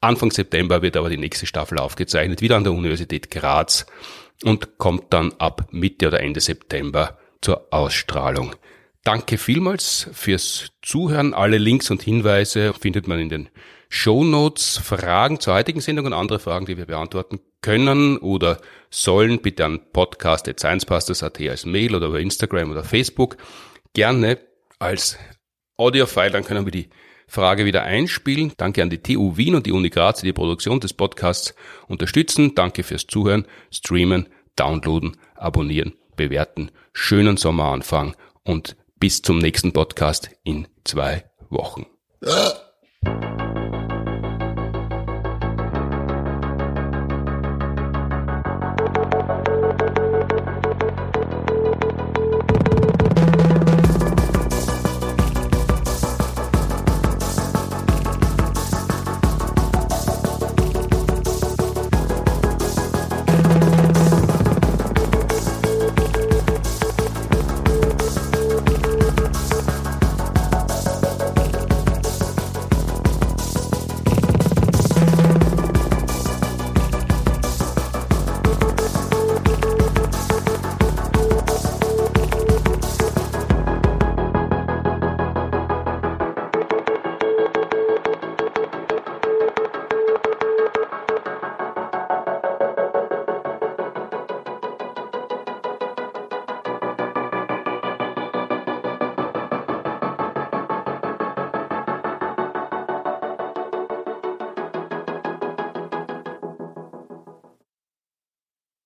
Anfang 0.00 0.30
September 0.30 0.80
wird 0.80 0.96
aber 0.96 1.10
die 1.10 1.16
nächste 1.16 1.46
Staffel 1.46 1.78
aufgezeichnet, 1.78 2.40
wieder 2.40 2.56
an 2.56 2.64
der 2.64 2.72
Universität 2.72 3.32
Graz 3.32 3.86
und 4.44 4.78
kommt 4.78 5.12
dann 5.12 5.32
ab 5.38 5.66
Mitte 5.72 6.06
oder 6.06 6.20
Ende 6.20 6.40
September 6.40 7.18
zur 7.44 7.68
Ausstrahlung. 7.70 8.56
Danke 9.04 9.36
vielmals 9.36 10.08
fürs 10.12 10.70
Zuhören. 10.80 11.34
Alle 11.34 11.58
Links 11.58 11.90
und 11.90 12.02
Hinweise 12.02 12.72
findet 12.72 13.06
man 13.06 13.18
in 13.18 13.28
den 13.28 13.48
Show 13.90 14.24
Notes. 14.24 14.78
Fragen 14.78 15.40
zur 15.40 15.54
heutigen 15.54 15.82
Sendung 15.82 16.06
und 16.06 16.14
andere 16.14 16.38
Fragen, 16.38 16.64
die 16.64 16.78
wir 16.78 16.86
beantworten 16.86 17.40
können 17.60 18.16
oder 18.16 18.60
sollen, 18.88 19.40
bitte 19.40 19.66
an 19.66 19.80
podcast.sciencepastors.at 19.92 21.40
als 21.42 21.66
Mail 21.66 21.94
oder 21.94 22.06
über 22.06 22.18
Instagram 22.18 22.70
oder 22.70 22.82
Facebook. 22.82 23.36
Gerne 23.92 24.38
als 24.78 25.18
Audiofile, 25.76 26.30
dann 26.30 26.44
können 26.44 26.64
wir 26.64 26.72
die 26.72 26.88
Frage 27.26 27.66
wieder 27.66 27.82
einspielen. 27.82 28.52
Danke 28.56 28.82
an 28.82 28.90
die 28.90 29.02
TU 29.02 29.36
Wien 29.36 29.54
und 29.54 29.66
die 29.66 29.72
Uni 29.72 29.90
Graz, 29.90 30.20
die 30.20 30.26
die 30.26 30.32
Produktion 30.32 30.80
des 30.80 30.94
Podcasts 30.94 31.54
unterstützen. 31.88 32.54
Danke 32.54 32.82
fürs 32.84 33.06
Zuhören, 33.06 33.46
Streamen, 33.70 34.28
Downloaden, 34.56 35.16
Abonnieren, 35.34 35.94
Bewerten. 36.16 36.70
Schönen 36.92 37.36
Sommeranfang 37.36 38.16
und 38.44 38.76
bis 38.98 39.22
zum 39.22 39.38
nächsten 39.38 39.72
Podcast 39.72 40.30
in 40.44 40.68
zwei 40.84 41.24
Wochen. 41.50 41.86